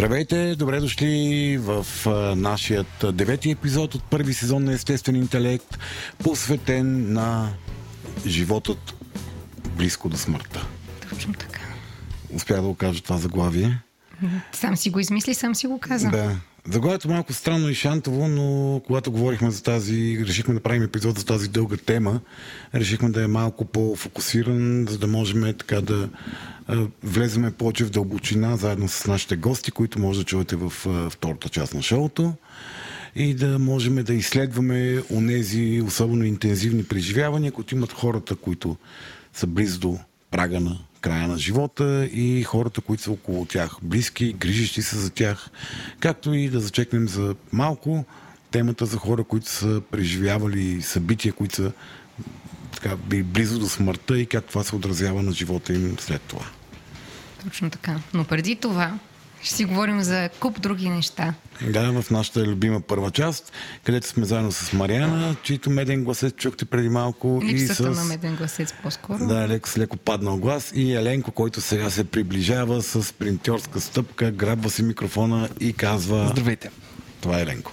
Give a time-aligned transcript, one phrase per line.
[0.00, 1.86] Здравейте, добре дошли в
[2.36, 5.78] нашият девети епизод от първи сезон на Естествен интелект,
[6.24, 7.52] посветен на
[8.26, 8.94] животът
[9.76, 10.66] близко до смъртта.
[11.10, 11.60] Точно така.
[12.34, 13.78] Успях да го кажа това заглавие.
[14.52, 16.08] Сам си го измисли, сам си го каза.
[16.10, 16.36] Да.
[16.72, 21.18] Заглавието е малко странно и шантово, но когато говорихме за тази, решихме да правим епизод
[21.18, 22.20] за тази дълга тема,
[22.74, 26.08] решихме да е малко по-фокусиран, за да можем така да
[26.66, 31.10] а, влеземе повече в дълбочина заедно с нашите гости, които може да чуете в а,
[31.10, 32.34] втората част на шоуто.
[33.16, 38.76] И да можем да изследваме онези особено интензивни преживявания, които имат хората, които
[39.32, 39.98] са близо до
[40.30, 45.10] прага на края на живота и хората, които са около тях, близки, грижещи се за
[45.10, 45.50] тях,
[46.00, 48.04] както и да зачекнем за малко
[48.50, 51.72] темата за хора, които са преживявали събития, които са
[52.72, 56.44] така, близо до смъртта и как това се отразява на живота им след това.
[57.44, 57.96] Точно така.
[58.14, 58.98] Но преди това
[59.42, 61.34] ще си говорим за куп други неща.
[61.68, 63.52] Да, в нашата любима първа част,
[63.84, 67.40] където сме заедно с Мариана, чийто меден гласец чухте преди малко.
[67.44, 67.98] Липсата и с...
[67.98, 69.26] на меден гласец по-скоро.
[69.26, 70.72] Да, леко с леко паднал глас.
[70.74, 76.28] И Еленко, който сега се приближава с принтьорска стъпка, грабва си микрофона и казва...
[76.32, 76.70] Здравейте!
[77.20, 77.72] Това е Еленко.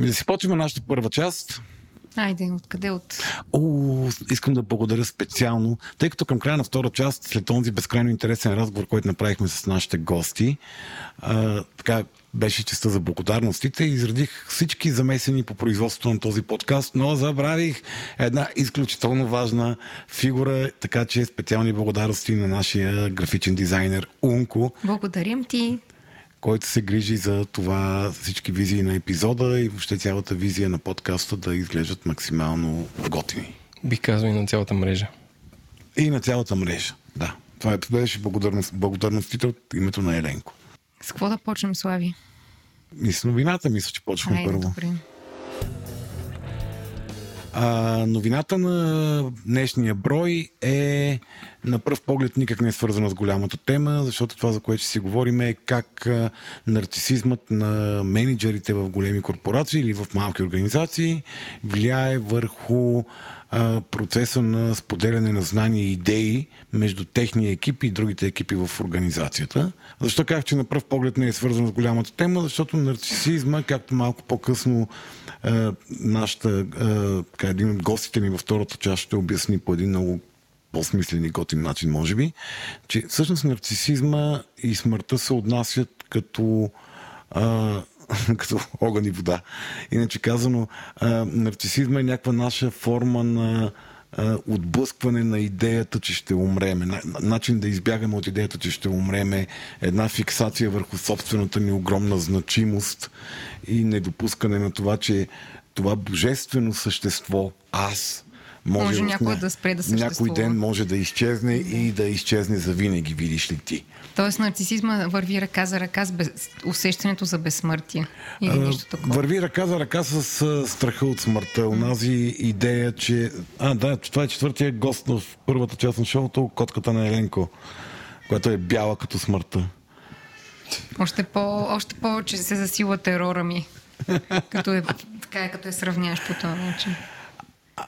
[0.00, 1.62] Да си почваме нашата първа част.
[2.16, 3.22] Айде, откъде от...
[3.52, 8.10] О, искам да благодаря специално, тъй като към края на втора част, след този безкрайно
[8.10, 10.58] интересен разговор, който направихме с нашите гости,
[11.18, 16.94] а, така беше честа за благодарностите и изредих всички замесени по производството на този подкаст,
[16.94, 17.82] но забравих
[18.18, 19.76] една изключително важна
[20.08, 25.78] фигура, така че специални благодарности на нашия графичен дизайнер Унко, Благодарим ти.
[26.40, 31.36] Който се грижи за това всички визии на епизода и въобще цялата визия на подкаста
[31.36, 33.54] да изглеждат максимално готини.
[33.84, 35.06] Бих казал и на цялата мрежа.
[35.96, 37.36] И на цялата мрежа, да.
[37.58, 40.52] Това е- беше благодарност, благодарностите от името на Еленко.
[41.02, 42.14] С какво да почнем, Слави?
[43.02, 44.60] И с новината мисля, че почваме първо.
[44.60, 44.88] добре.
[47.52, 51.18] А, новината на днешния брой е
[51.64, 54.90] на пръв поглед никак не е свързана с голямата тема, защото това, за което ще
[54.90, 56.08] си говорим е как
[56.66, 61.22] нарцисизмът на менеджерите в големи корпорации или в малки организации
[61.64, 63.02] влияе върху
[63.50, 68.70] а, процеса на споделяне на знания и идеи между техния екип и другите екипи в
[68.80, 69.72] организацията.
[70.00, 72.40] Защо казах, че на пръв поглед не е свързано с голямата тема?
[72.40, 74.88] Защото нарцисизма, както малко по-късно
[76.00, 76.48] нашата,
[76.80, 80.20] а, така, един от гостите ни във втората част ще обясни по един много
[80.72, 82.32] по-смислен и готин начин, може би,
[82.88, 86.70] че всъщност нарцисизма и смъртта се отнасят като
[87.30, 87.82] а,
[88.36, 89.40] като огън и вода.
[89.90, 93.72] Иначе казано, а, нарцисизма е някаква наша форма на
[94.48, 96.86] отблъскване на идеята, че ще умреме.
[96.86, 99.46] На- Начин да избягаме от идеята, че ще умреме.
[99.80, 103.10] Една фиксация върху собствената ни огромна значимост
[103.66, 105.28] и недопускане на това, че
[105.74, 108.24] това божествено същество, аз,
[108.64, 110.34] може, Може в някога ня- да спре да Някой съществува.
[110.34, 113.84] ден може да изчезне и да изчезне завинаги, видиш ли ти.
[114.16, 116.30] Тоест нарцисизма върви ръка за ръка с без...
[116.64, 118.06] усещането за безсмъртие.
[118.40, 119.14] Или нещо такова.
[119.14, 121.68] Върви ръка за ръка с а, страха от смъртта.
[121.68, 123.30] Онази идея, че...
[123.58, 127.48] А, да, това е четвъртия гост в първата част на шоуто, котката на Еленко,
[128.28, 129.68] която е бяла като смъртта.
[130.98, 133.66] Още, по, още повече се засила терора ми.
[134.50, 134.82] като е,
[135.22, 136.94] така е, като е сравняваш по този начин.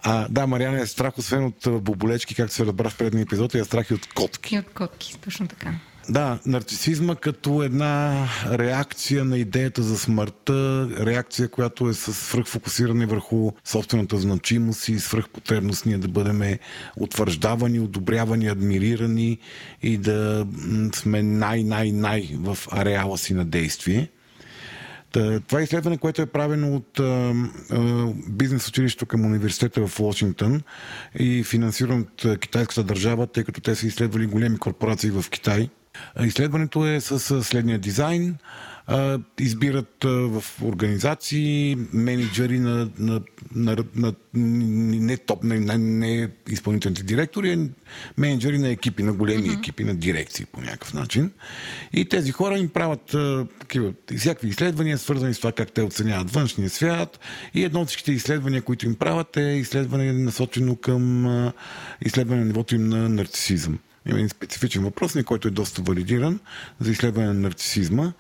[0.02, 3.64] А, да, Мариана е страх, освен от боболечки, както се разбра в предния епизод, е
[3.64, 4.54] страх и от котки.
[4.54, 5.74] И от котки, точно така.
[6.08, 13.52] Да, нарцисизма като една реакция на идеята за смъртта, реакция, която е с свръхфокусиране върху
[13.64, 16.58] собствената значимост и свръхпотребност ние да бъдем
[16.96, 19.38] утвърждавани, одобрявани, адмирирани
[19.82, 20.46] и да
[20.94, 24.08] сме най-най-най в ареала си на действие.
[25.12, 27.34] Та, Това е изследване, което е правено от а,
[27.70, 30.62] а, бизнес училището към университета в Вашингтон
[31.18, 35.68] и финансирано от китайската държава, тъй като те са изследвали големи корпорации в Китай.
[36.24, 38.36] Изследването е с следния дизайн.
[39.40, 43.20] Избират в организации менеджери на, на,
[43.54, 47.68] на, на не топ, не, не, не изпълнителните директори, а
[48.18, 49.58] менеджери на екипи, на големи mm-hmm.
[49.58, 51.30] екипи, на дирекции по някакъв начин.
[51.92, 56.30] И тези хора им правят а, такива, всякакви изследвания, свързани с това как те оценяват
[56.30, 57.20] външния свят.
[57.54, 61.52] И едно от всичките изследвания, които им правят, е изследване насочено към а,
[62.00, 63.78] изследване на нивото им на нарцисизъм.
[64.06, 66.40] Има един специфичен въпрос, който е доста валидиран
[66.80, 68.12] за изследване на нарцисизма.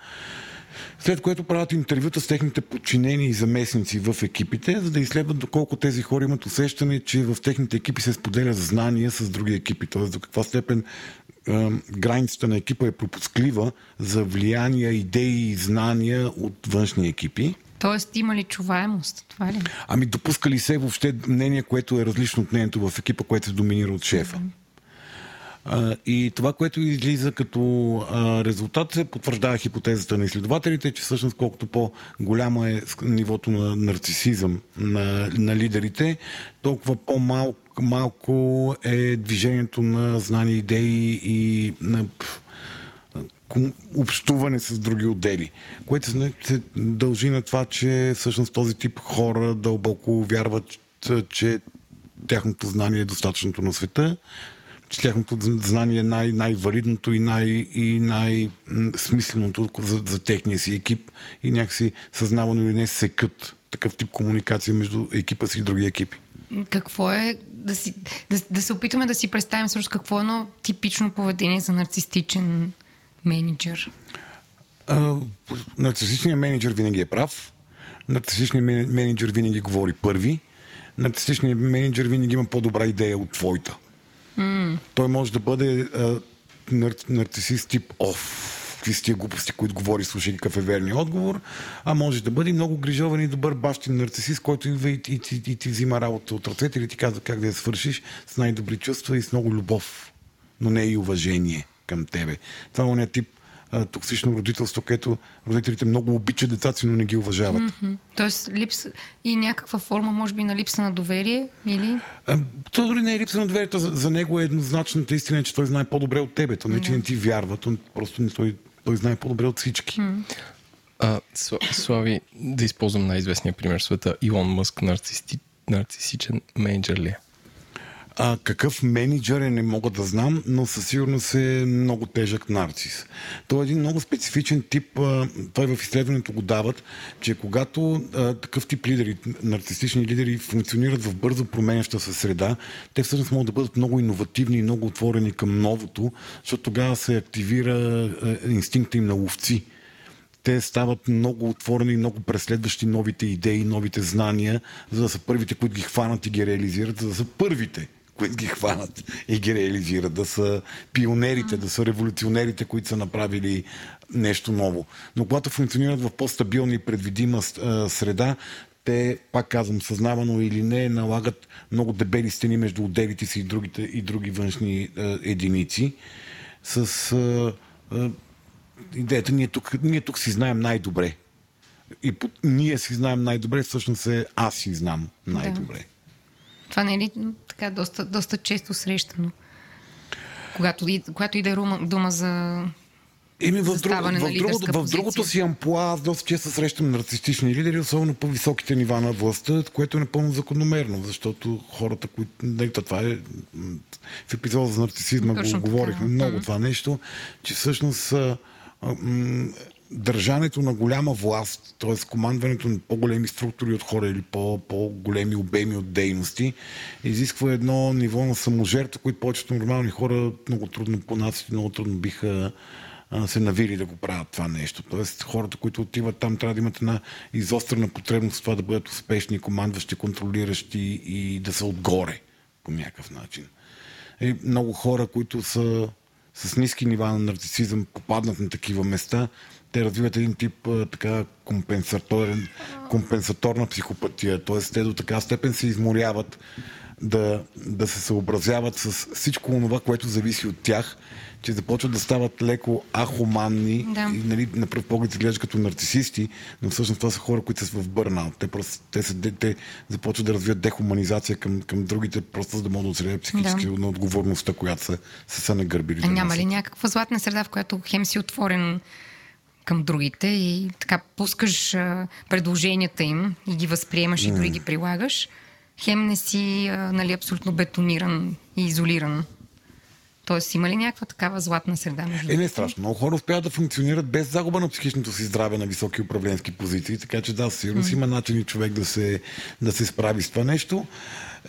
[1.04, 5.76] След което правят интервюта с техните подчинени и заместници в екипите, за да изследват доколко
[5.76, 9.86] тези хора имат усещане, че в техните екипи се споделят знания с други екипи.
[9.86, 10.02] Т.е.
[10.02, 10.84] до каква степен
[11.48, 17.54] е, границата на екипа е пропусклива за влияния, идеи и знания от външни екипи.
[17.78, 19.24] Тоест има ли чуваемост?
[19.28, 19.60] Това ли?
[19.88, 23.52] Ами допуска ли се въобще мнение, което е различно от мнението в екипа, което се
[23.52, 24.36] доминира от шефа?
[24.36, 24.61] Mm-hmm.
[26.06, 28.04] И това, което излиза като
[28.44, 35.30] резултат, се потвърждава хипотезата на изследователите, че всъщност колкото по-голямо е нивото на нарцисизъм на,
[35.38, 36.16] на лидерите,
[36.62, 42.06] толкова по-малко малко е движението на знания, идеи и на
[43.96, 45.50] общуване с други отдели,
[45.86, 46.10] което
[46.42, 50.64] се дължи на това, че всъщност този тип хора дълбоко вярват,
[51.28, 51.60] че
[52.26, 54.16] тяхното знание е достатъчното на света,
[54.92, 61.10] че тяхното знание е най- най-валидното и, най- и най-смисленото за, за техния си екип
[61.42, 66.18] и някакси съзнавано или не секът такъв тип комуникация между екипа си и други екипи.
[66.70, 67.94] Какво е да, си,
[68.30, 72.72] да, да се опитаме да си представим също какво е едно типично поведение за нарцистичен
[73.24, 73.90] менеджер?
[75.78, 77.52] нарцистичният менеджер винаги е прав.
[78.08, 80.40] Нарцистичният менеджер винаги говори първи.
[80.98, 83.76] Нарцистичният менеджер винаги има по-добра идея от твоята.
[84.94, 86.20] Той може да бъде а,
[86.72, 91.40] нар, нарцисист тип оф какви са тия глупости, които говори, слушай какъв е верният отговор,
[91.84, 95.42] а може да бъде много грижовен и добър бащин нарцисист, който идва и, и, и,
[95.50, 98.76] и ти взима работа от ръцете или ти казва как да я свършиш с най-добри
[98.76, 100.12] чувства и с много любов,
[100.60, 102.36] но не и уважение към тебе.
[102.72, 103.28] Това е тип
[103.90, 107.62] токсично родителство, където родителите много обичат децата си, но не ги уважават.
[107.62, 107.96] Mm-hmm.
[108.16, 108.92] Тоест липса
[109.24, 112.00] и някаква форма, може би, на липса на доверие или?
[112.26, 112.38] А,
[112.72, 115.66] то дори не е липса на доверие, за, за него е еднозначната истина, че той
[115.66, 116.56] знае по-добре от тебе.
[116.56, 120.00] То не, че не ти вярва, то просто не, той, той знае по-добре от всички.
[120.00, 120.22] Mm.
[120.98, 121.20] А,
[121.72, 124.16] Слави, да използвам най-известния пример в света.
[124.22, 125.38] Илон Мъск нарцисти,
[125.70, 127.18] нарцисичен менеджер ли е?
[128.18, 133.06] А, какъв менеджер е, не мога да знам, но със сигурност е много тежък нарцис.
[133.48, 136.82] Той е един много специфичен тип, а, той в изследването го дават,
[137.20, 142.56] че когато а, такъв тип лидери, нарцистични лидери функционират в бързо променяща се среда,
[142.94, 146.12] те всъщност могат да бъдат много иновативни и много отворени към новото,
[146.42, 149.64] защото тогава се активира а, инстинкта им на ловци
[150.42, 154.60] те стават много отворени, много преследващи новите идеи, новите знания,
[154.92, 158.36] за да са първите, които ги хванат и ги реализират, за да са първите, които
[158.36, 160.62] ги хванат и ги реализират, да са
[160.92, 163.64] пионерите, да са революционерите, които са направили
[164.14, 164.86] нещо ново.
[165.16, 167.42] Но когато функционират в по-стабилна и предвидима
[167.88, 168.36] среда,
[168.84, 173.82] те, пак казвам, съзнавано или не, налагат много дебели стени между отделите си и, другите,
[173.82, 175.94] и други външни е, единици
[176.62, 177.52] с е,
[177.98, 178.10] е,
[178.94, 181.16] идеята ние тук, ние тук си знаем най-добре.
[182.02, 185.78] И по, ние си знаем най-добре, всъщност е аз си знам най-добре.
[185.78, 185.91] Да.
[186.72, 187.10] Това не е ли
[187.48, 189.30] така доста, доста често срещано?
[190.56, 192.62] Когато, когато иде дума за
[193.40, 197.78] Еми, в, друг, в, другото, в другото си амплуа аз доста често срещам нарцистични лидери,
[197.78, 202.30] особено по високите нива на властта, което е напълно закономерно, защото хората, които...
[202.42, 203.18] Не, това е...
[204.28, 206.42] В епизода за нарцисизма го говорихме много mm-hmm.
[206.42, 206.98] това нещо,
[207.42, 208.14] че всъщност
[209.92, 212.06] държането на голяма власт, т.е.
[212.10, 216.52] командването на по-големи структури от хора или по- по-големи обеми от дейности,
[217.04, 222.52] изисква едно ниво на саможертва, които повечето нормални хора много трудно понасят много трудно биха
[223.26, 224.82] се навили да го правят това нещо.
[224.82, 227.00] Тоест хората, които отиват там, трябва да имат една
[227.32, 232.20] изострена потребност това да бъдат успешни, командващи, контролиращи и да са отгоре
[232.64, 233.46] по някакъв начин.
[234.20, 235.88] И много хора, които са
[236.34, 239.28] с ниски нива на нарцисизъм попаднат на такива места,
[239.72, 242.48] те развиват един тип а, така компенсаторен,
[242.90, 244.44] компенсаторна психопатия.
[244.44, 244.58] Т.е.
[244.58, 246.38] те до така степен се изморяват
[247.02, 250.96] да, да се съобразяват с всичко това, което зависи от тях,
[251.42, 254.00] че започват да стават леко ахоманни да.
[254.00, 256.28] и нали, на пръв поглед изглеждат като нарцисисти,
[256.62, 258.34] но всъщност това са хора, които са в бърнаут.
[258.38, 259.56] Те, просто, те, са, те
[259.88, 263.72] започват да развият дехуманизация към, към другите, просто за да могат да оцелят психически да.
[263.72, 266.00] на отговорността, която са, са, са нагърбили.
[266.04, 268.80] А няма ли някаква златна среда, в която хем си отворен
[269.64, 275.28] към другите и така пускаш а, предложенията им и ги възприемаш и дори ги прилагаш,
[275.80, 279.24] хем не си а, нали, абсолютно бетониран и изолиран.
[280.24, 282.80] Тоест, има ли някаква такава златна среда между Е, не е страшно.
[282.80, 286.98] Много хора успяват да функционират без загуба на психичното си здраве на високи управленски позиции,
[286.98, 289.20] така че да, със сигурност има начини човек да се,
[289.62, 290.86] да се справи с това нещо.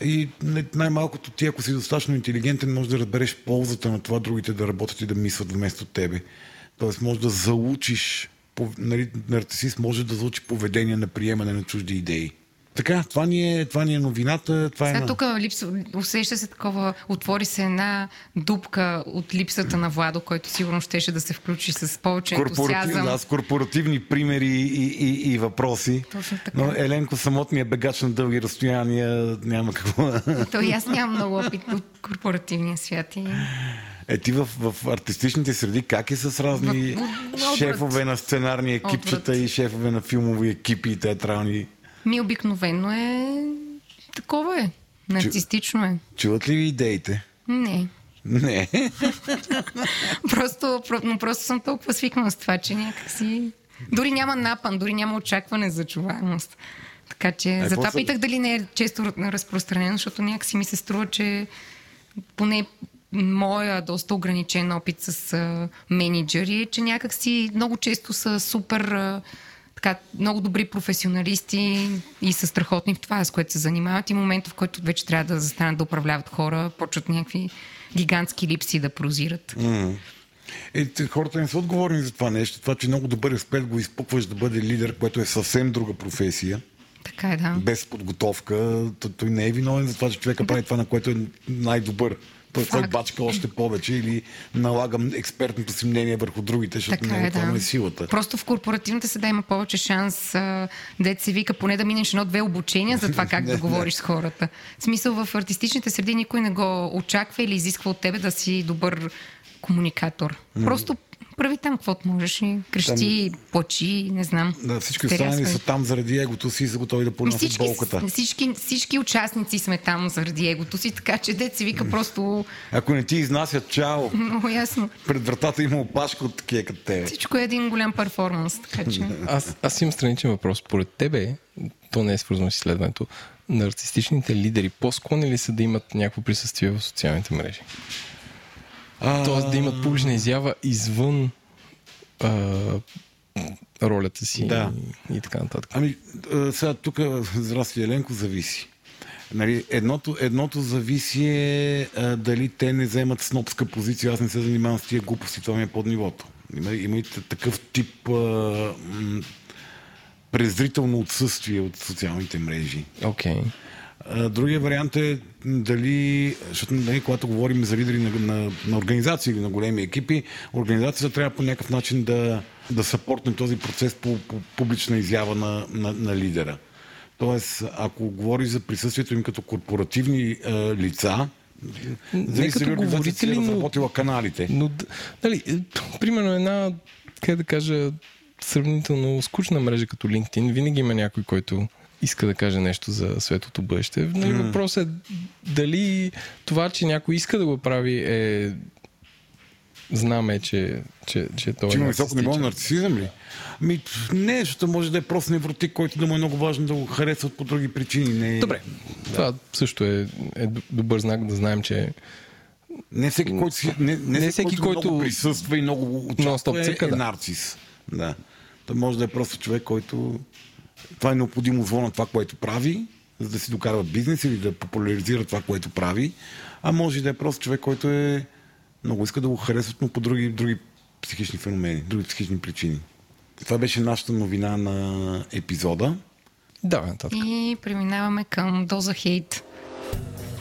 [0.01, 0.29] И
[0.75, 5.01] най-малкото ти, ако си достатъчно интелигентен, може да разбереш ползата на това другите да работят
[5.01, 6.21] и да мислят вместо тебе.
[6.77, 8.29] Тоест, може да заучиш,
[8.77, 12.31] нали, нарцисист може да заучи поведение на приемане на чужди идеи.
[12.75, 14.69] Така, това ни е, това ни е новината.
[14.69, 15.07] Това е Сега на...
[15.07, 20.81] тук липса, усеща се такова, отвори се една дупка от липсата на Владо, който сигурно
[20.81, 23.05] щеше да се включи с повече ентусиазъм.
[23.05, 26.03] да, с корпоративни примери и, и, и въпроси.
[26.11, 26.57] Точно така.
[26.57, 30.11] Но Еленко самотният бегач на дълги разстояния няма какво.
[30.51, 33.15] То и аз нямам много опит от корпоративния свят.
[33.15, 33.23] И...
[34.07, 37.57] Е, ти в, в артистичните среди как е с разни отврат.
[37.57, 39.37] шефове на сценарни екипчета Отврат.
[39.37, 41.67] и шефове на филмови екипи и театрални?
[42.05, 43.43] Ми обикновено е...
[44.15, 44.69] Такова е.
[45.09, 45.97] Нарцистично е.
[46.15, 47.23] Чуват ли ви идеите?
[47.47, 47.87] Не.
[48.25, 48.67] Не.
[50.29, 53.51] Просто, про- но просто съм толкова свикнала с това, че някакси...
[53.91, 56.57] Дори няма напън, дори няма очакване за чуваемост.
[57.09, 60.75] Така че, Е, затова после- питах дали не е често разпространено, защото някакси ми се
[60.75, 61.47] струва, че
[62.35, 62.65] поне
[63.13, 69.21] моя доста ограничен опит с а, менеджери е, че някакси много често са супер а,
[69.75, 71.89] така, много добри професионалисти
[72.21, 75.23] и са страхотни в това, с което се занимават и момента, в който вече трябва
[75.25, 77.49] да застанат да управляват хора, почват някакви
[77.95, 79.55] гигантски липси да прозират.
[80.73, 82.61] Е, те- хората не са отговорни за това нещо.
[82.61, 86.61] Това, че много добър експерт го изпукваш да бъде лидер, което е съвсем друга професия,
[87.03, 87.49] Така е, да.
[87.49, 88.55] без подготовка,
[88.99, 91.15] то- той не е виновен за това, че човека прави това, на което е
[91.49, 92.15] най-добър.
[92.53, 92.91] Той, Факт.
[92.91, 94.21] бачка още повече или
[94.55, 97.51] налагам експертното си мнение върху другите, защото Така не е, това да.
[97.51, 98.07] му е силата.
[98.07, 100.67] Просто в корпоративната седа има повече шанс, а,
[100.99, 104.47] дет се вика, поне да минеш едно-две обучения за това как да говориш с хората.
[104.79, 108.63] В смисъл, в артистичните среди никой не го очаква или изисква от тебе да си
[108.63, 109.09] добър
[109.61, 110.37] комуникатор.
[110.63, 110.95] Просто
[111.37, 114.53] прави там каквото можеш и крещи, плачи, не знам.
[114.63, 117.57] Да, всички останали са там заради егото си и са готови да Ми понасят всички,
[117.65, 118.07] болката.
[118.07, 123.03] всички, всички участници сме там заради егото си, така че дет вика просто Ако не
[123.03, 124.89] ти изнасят чао, много ясно.
[125.07, 127.05] пред вратата има опашка от такива като тебе.
[127.05, 129.01] Всичко е един голям перформанс, така че...
[129.27, 130.57] Аз, аз имам страничен въпрос.
[130.57, 131.35] Според тебе,
[131.91, 133.07] то не е свързано с изследването,
[133.49, 137.61] нарцистичните лидери по-склонни ли са да имат някакво присъствие в социалните мрежи?
[139.03, 141.29] А, Тоест да имат публична изява извън
[142.19, 142.49] а,
[143.83, 144.71] ролята си Да.
[145.11, 145.71] и, и така нататък.
[145.73, 145.95] Ами,
[146.51, 146.99] сега тук,
[147.35, 148.69] здрасти, Еленко, зависи.
[149.33, 154.13] Нали, едното, едното зависи е а, дали те не вземат снопска позиция.
[154.13, 156.25] Аз не се занимавам с тия глупости, това ми е под нивото.
[156.57, 159.21] Има, има и такъв тип а, м,
[160.31, 162.85] презрително отсъствие от социалните мрежи.
[163.03, 163.33] Окей.
[163.33, 163.43] Okay.
[164.29, 169.39] Другия вариант е дали, защото нали, когато говорим за лидери на, на, на организации или
[169.39, 172.41] на големи екипи, организацията трябва по някакъв начин да,
[172.71, 176.57] да съпортне този процес по, по публична изява на, на, на лидера.
[177.17, 181.29] Тоест, ако говори за присъствието им като корпоративни а, лица,
[182.13, 184.47] зависи дали организацията е разработила каналите.
[184.49, 184.85] Но, д-
[185.23, 185.39] е,
[185.99, 186.71] примерно една,
[187.21, 187.91] как да кажа,
[188.41, 191.67] сравнително скучна мрежа като LinkedIn, винаги има някой, който
[192.03, 194.09] иска да каже нещо за светлото бъдеще.
[194.15, 194.91] Нали, Въпросът е
[195.43, 196.11] дали
[196.45, 198.53] това, че някой иска да го прави е
[199.91, 203.09] знаме, че, че, че това Че е има високо ниво нарцисизъм ли?
[203.61, 203.81] Ми,
[204.13, 206.85] не, защото може да е просто невротик, който да му е много важно да го
[206.85, 208.13] харесват по други причини.
[208.13, 208.61] Не, Добре,
[209.03, 211.93] това също е, е добър знак да знаем, че
[212.91, 216.75] Не всеки, който, не, не, Не всеки, който, който много присъства и много участва е,
[216.81, 216.95] е да.
[216.95, 217.57] нарцис.
[217.91, 218.15] Да.
[218.65, 220.19] Той може да е просто човек, който
[220.99, 222.85] това е необходимо зло на това, което прави,
[223.19, 226.13] за да си докарва бизнес или да популяризира това, което прави.
[226.63, 228.25] А може да е просто човек, който е
[228.83, 230.57] много иска да го харесват, но по други, други
[231.01, 232.79] психични феномени, други психични причини.
[233.45, 235.95] Това беше нашата новина на епизода.
[236.63, 237.19] да, нататък.
[237.25, 239.43] И преминаваме към доза хейт.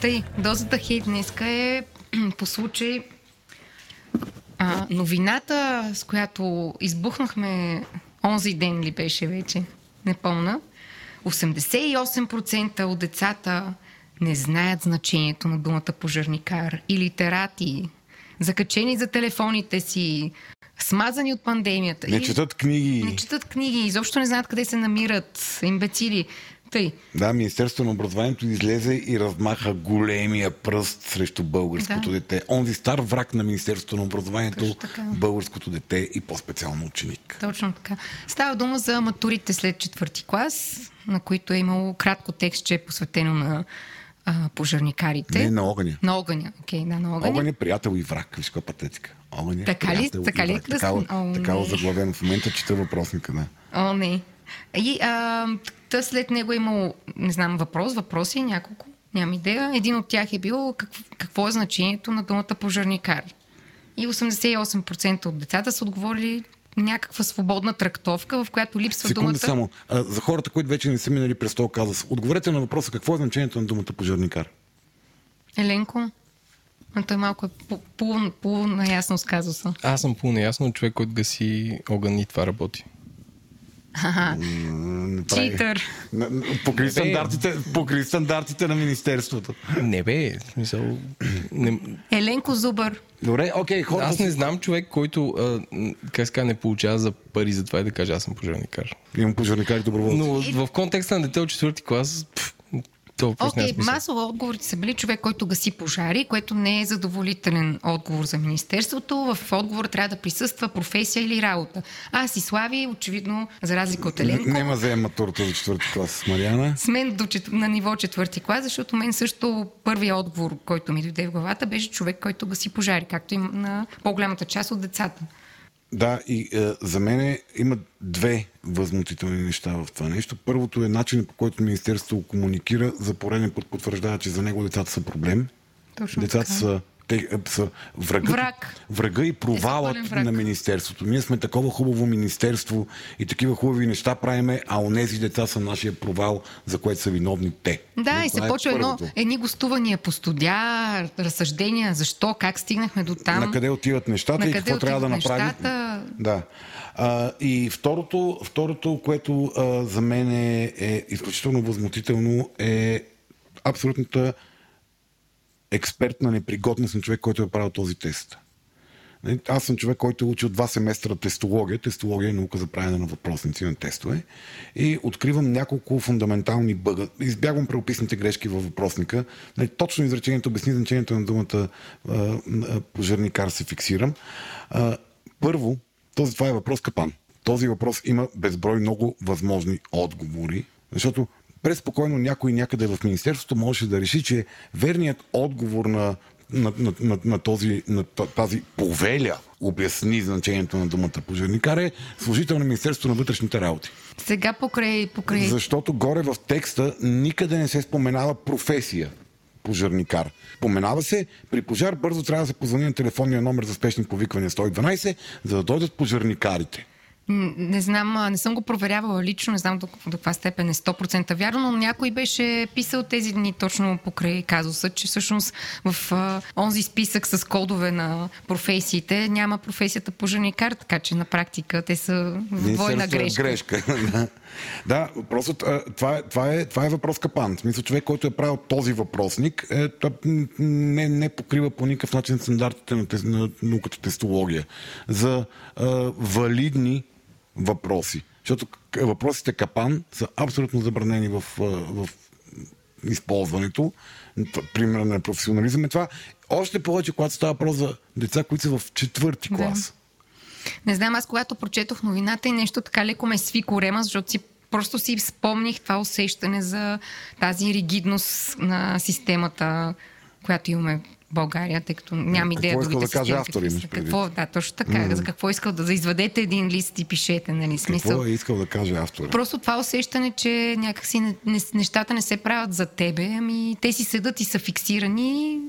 [0.01, 1.83] Тъй, дозата хейт днеска е
[2.37, 3.03] по случай
[4.57, 7.83] а, новината, с която избухнахме
[8.23, 9.63] онзи ден ли беше вече,
[10.05, 10.59] не помна.
[11.25, 13.73] 88% от децата
[14.21, 17.89] не знаят значението на думата пожарникар и литерати,
[18.39, 20.31] закачени за телефоните си,
[20.79, 22.07] смазани от пандемията.
[22.07, 23.03] Не четат книги.
[23.03, 25.59] не четат книги, изобщо не знаят къде се намират.
[25.63, 26.25] Имбецили.
[26.73, 26.91] Тъй.
[27.15, 32.11] Да, Министерството на образованието излезе и размаха големия пръст срещу българското Да.
[32.11, 32.41] дете.
[32.49, 37.37] Онзи стар враг на Министерството на образованието, българското дете и по-специално ученик.
[37.39, 37.97] Точно така.
[38.27, 42.77] Става дума за матурите след четвърти клас, на които е имало кратко текст, че е
[42.77, 43.63] посветено на
[44.25, 45.43] а, пожарникарите.
[45.43, 45.97] Не на огъня.
[46.03, 46.51] На огъня.
[46.61, 47.31] Окей, да, на огъня.
[47.31, 48.35] Огън е приятел и враг.
[48.37, 49.13] Виж каква патетика.
[49.31, 49.97] Огън е Така ли?
[49.97, 50.65] приятел Така и ли е враг.
[50.65, 53.31] Такава, О, такава заглавено в момента чета въпросника.
[53.33, 53.45] Да.
[53.73, 54.21] О, не.
[54.77, 55.47] И а,
[55.89, 59.71] та след него е имало, не знам, въпрос, въпроси, няколко, нямам идея.
[59.75, 63.21] Един от тях е бил как, какво е значението на думата пожарникар.
[63.97, 66.43] И 88% от децата са отговорили
[66.77, 69.39] някаква свободна трактовка, в която липсва Секунда думата.
[69.39, 69.69] само.
[69.89, 73.13] А, за хората, които вече не са минали през този казус, отговорете на въпроса какво
[73.13, 74.49] е значението на думата пожарникар.
[75.57, 76.11] Еленко?
[76.95, 79.73] А той малко е по- по- по-наясно с казуса.
[79.83, 82.85] Аз съм по-неясно човек, който гаси огън и това работи.
[85.35, 85.81] Читър.
[86.65, 89.53] Покри стандартите, покри стандартите на Министерството.
[89.81, 90.97] Не бе, смисъл...
[91.51, 91.79] Не,
[92.11, 93.01] Еленко Зубър.
[93.23, 94.09] Добре, окей, хората...
[94.09, 95.35] аз не знам човек, който
[96.17, 98.95] а, ска, не получава за пари за това и да каже аз съм пожарникар.
[99.17, 100.17] Имам пожарникари доброволци.
[100.17, 102.55] Но в контекста на дете от четвърти клас, пф,
[103.25, 103.93] няма Окей, смисъл.
[103.93, 109.35] масово отговорите са били човек, който гаси пожари, което не е задоволителен отговор за Министерството.
[109.35, 111.81] В отговора трябва да присъства професия или работа.
[112.11, 116.27] Аз и Слави, очевидно, за разлика от Еленко, Нема взема матурата за четвърти клас с
[116.27, 116.73] Мариана.
[116.77, 121.01] с мен до, чет- на ниво четвърти клас, защото мен също първият отговор, който ми
[121.01, 125.21] дойде в главата, беше човек, който гаси пожари, както и на по-голямата част от децата.
[125.93, 130.35] Да, и е, за мен има две възмутителни неща в това нещо.
[130.35, 134.91] Първото е начинът по който Министерството комуникира, за пореден път потвърждава, че за него децата
[134.91, 135.47] са проблем.
[135.95, 136.53] Точно децата така.
[136.53, 137.67] са, те, е, са
[137.97, 138.75] врагът, Враг.
[138.89, 140.25] врага и провалът пълен враг.
[140.25, 141.05] на Министерството.
[141.05, 142.87] Ние сме такова хубаво Министерство
[143.19, 147.51] и такива хубави неща правиме, а онези деца са нашия провал, за което са виновни
[147.63, 147.81] те.
[147.97, 150.53] Да, и Това се е почва едно, едни гостувания по студия,
[151.19, 153.39] разсъждения, защо, как стигнахме до там.
[153.39, 155.45] На къде отиват нещата На и какво трябва да направим.
[155.45, 156.03] нещата?
[156.19, 156.41] Да.
[156.95, 163.03] А, и второто, второто, което а, за мен е, е изключително възмутително, е
[163.63, 164.33] абсолютната
[165.73, 168.37] експертна непригодност на човек, който е правил този тест.
[169.23, 171.79] Нали, Аз съм човек, който е учил два семестра тестология.
[171.79, 174.23] Тестология е наука за правене на въпросници на тестове.
[174.75, 177.07] И откривам няколко фундаментални бъга.
[177.19, 179.25] Избягвам правописните грешки във въпросника.
[179.57, 181.69] Нали, Точно изречението обясни значението на думата
[182.93, 184.13] пожарникар се фиксирам.
[185.39, 185.77] Първо,
[186.15, 187.13] този, това е въпрос капан.
[187.43, 191.27] Този въпрос има безброй много възможни отговори, защото
[191.63, 196.15] преспокойно някой някъде в Министерството можеше да реши, че верният отговор на
[196.53, 202.59] на, на, на, на, този, на тази повеля обясни значението на думата пожарникар е служител
[202.59, 203.89] на Министерството на вътрешните работи.
[204.17, 209.09] Сега покрай, покрай Защото горе в текста никъде не се споменава професия
[209.63, 210.31] пожарникар.
[210.59, 214.49] Поменава се, при пожар бързо трябва да се позвони на телефонния номер за спешни повиквания
[214.49, 216.85] 112, за да дойдат пожарникарите.
[217.29, 221.33] Не знам, не съм го проверявала лично, не знам до, до каква степен е 100%
[221.35, 225.53] вярно, но някой беше писал тези дни точно покрай казуса, че всъщност
[225.85, 231.81] в а, онзи списък с кодове на професиите няма професията пожарникар, така че на практика
[231.81, 233.43] те са в двойна грешка.
[233.43, 233.83] грешка.
[234.85, 235.09] Да.
[235.29, 237.55] просто това, е, това, е, това е въпрос капан.
[237.57, 239.87] В смисъл, човек, който е правил този въпросник, е,
[240.59, 244.65] не, не покрива по никакъв начин стандартите на, тез- на науката тестология
[245.07, 245.85] за а,
[246.17, 247.03] валидни
[247.55, 248.23] въпроси.
[248.39, 248.67] Защото
[249.01, 252.09] въпросите капан са абсолютно забранени в, в
[253.09, 253.93] използването.
[254.73, 256.07] Пример на професионализъм е това.
[256.49, 259.55] Още повече, когато става въпрос за деца, които са в четвърти Да.
[259.55, 259.93] клас.
[260.85, 264.39] Не знам, аз когато прочетох новината и нещо така леко ме сви корема, защото си
[264.71, 266.99] просто си спомних това усещане за
[267.39, 269.93] тази ригидност на системата,
[270.43, 271.01] която имаме
[271.33, 273.87] България, тъй като нямам Какво идея другите да каже автор, имаш са.
[273.87, 274.11] предвид?
[274.11, 274.91] Какво, да, точно така.
[274.91, 275.13] Mm.
[275.13, 277.77] За какво искал да, да извадете един лист и пишете, нали?
[277.77, 278.11] Смисъл.
[278.11, 279.29] Какво е искал да каже автора?
[279.29, 283.93] Просто това усещане, че някакси не, не, нещата не се правят за тебе, ами те
[283.93, 285.59] си седат и са фиксирани.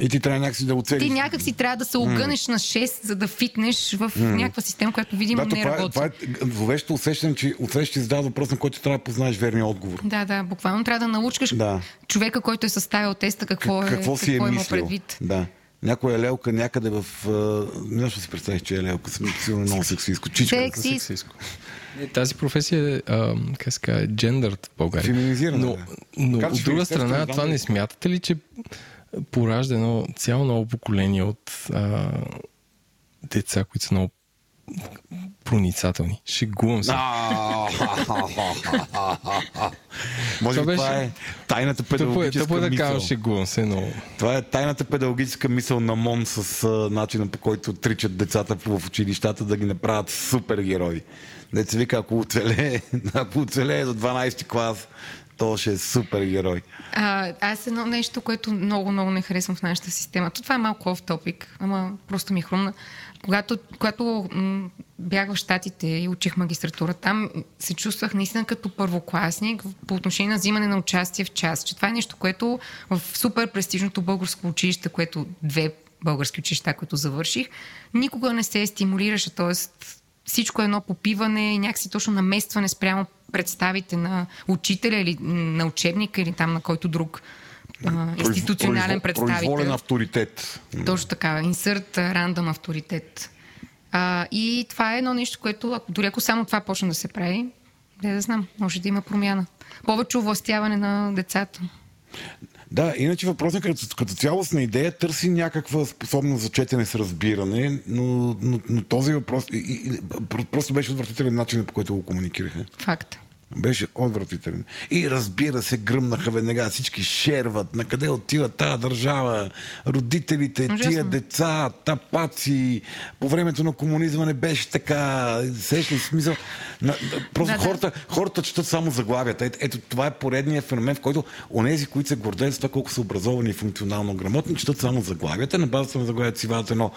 [0.00, 1.02] И ти трябва някакси да оцелиш.
[1.02, 5.16] Ти някакси трябва да се огънеш на 6, за да фитнеш в някаква система, която
[5.16, 5.94] видимо Да, не това, е, работи.
[5.94, 6.10] това е
[6.52, 10.00] зловещо усещане, че отсреща ти задава въпрос, на който трябва да познаеш верния отговор.
[10.04, 11.80] Да, да, буквално трябва да научиш Да.
[12.08, 14.80] човека, който е съставил теста, какво, е, какво си е има мислил?
[14.80, 15.18] предвид.
[15.20, 15.46] Да.
[15.82, 17.04] Някоя лелка някъде в...
[17.88, 19.10] Не знам, ще си представиш, че е лелка.
[19.10, 20.28] Съм сигурно много сексистко.
[20.28, 20.56] Чичка.
[20.56, 20.88] Секси.
[20.88, 21.34] Сексистко.
[22.12, 23.02] Тази професия е,
[23.58, 25.14] как се казва, джендърт в България.
[25.14, 25.84] Феминизирана, Но, да.
[26.16, 28.36] но Както от друга страна, на това не смятате ли, че
[29.30, 32.10] поражда едно цяло ново поколение от а,
[33.22, 34.10] деца, които са много
[35.44, 36.22] проницателни.
[36.26, 36.92] Шегувам се.
[40.42, 41.10] Може би Това е
[41.48, 43.00] тайната Тъпо е, педагогическа тъпо е да мисъл.
[43.00, 43.88] шегувам се, но...
[44.18, 49.44] Това е тайната педагогическа мисъл на МОН с начина по който отричат децата в училищата
[49.44, 51.02] да ги направят супергерои.
[51.54, 52.80] Деца вика, ако оцелее,
[53.14, 54.88] ако оцелее до 12 клас,
[55.42, 56.62] то ще е супергерой.
[56.92, 60.30] А, аз едно нещо, което много, много не харесвам в нашата система.
[60.30, 62.72] То това е малко оф топик, ама просто ми е хрумна.
[63.24, 64.28] Когато, когато
[64.98, 70.38] бях в Штатите и учих магистратура, там се чувствах наистина като първокласник по отношение на
[70.38, 71.64] взимане на участие в час.
[71.64, 72.58] Че това е нещо, което
[72.90, 75.74] в супер престижното българско училище, което две
[76.04, 77.46] български училища, които завърших,
[77.94, 79.34] никога не се стимулираше.
[79.34, 85.66] Тоест, всичко е едно попиване и някакси точно наместване спрямо представите на учителя или на
[85.66, 87.22] учебника или там на който друг
[87.86, 89.74] а, институционален Произволен представител.
[89.74, 90.60] авторитет.
[90.86, 93.30] Точно така, инсърт, рандъм авторитет.
[93.92, 97.08] А, и това е едно нещо, което, ако, дори ако само това почне да се
[97.08, 97.46] прави,
[98.02, 99.46] не да знам, може да има промяна.
[99.84, 101.60] Повече овластяване на децата.
[102.72, 107.80] Да, иначе въпросът е като, като цялостна идея търси някаква способност за четене с разбиране,
[107.86, 110.00] но, но, но този въпрос и, и,
[110.50, 112.64] просто беше отвратителен начин, по който го комуникираха.
[112.78, 113.21] Факт.
[113.56, 114.64] Беше отвратителен.
[114.90, 116.70] И разбира се, гръмнаха веднага.
[116.70, 117.74] Всички шерват.
[117.74, 119.50] На къде отива тази държава?
[119.86, 120.90] Родителите, Ужасно.
[120.90, 122.82] тия деца, тапаци.
[123.20, 125.38] По времето на комунизма не беше така.
[125.54, 126.34] Сещаш ли смисъл?
[126.82, 126.94] На,
[127.34, 127.64] просто Да, да.
[127.64, 129.44] хората, хората четат само заглавията.
[129.44, 132.90] Ето, ето това е поредният феномен, в който онези, които се гордеят с това колко
[132.90, 135.58] са образовани и функционално грамотни, четат само заглавията.
[135.58, 136.90] На базата на заглавията си вадят едно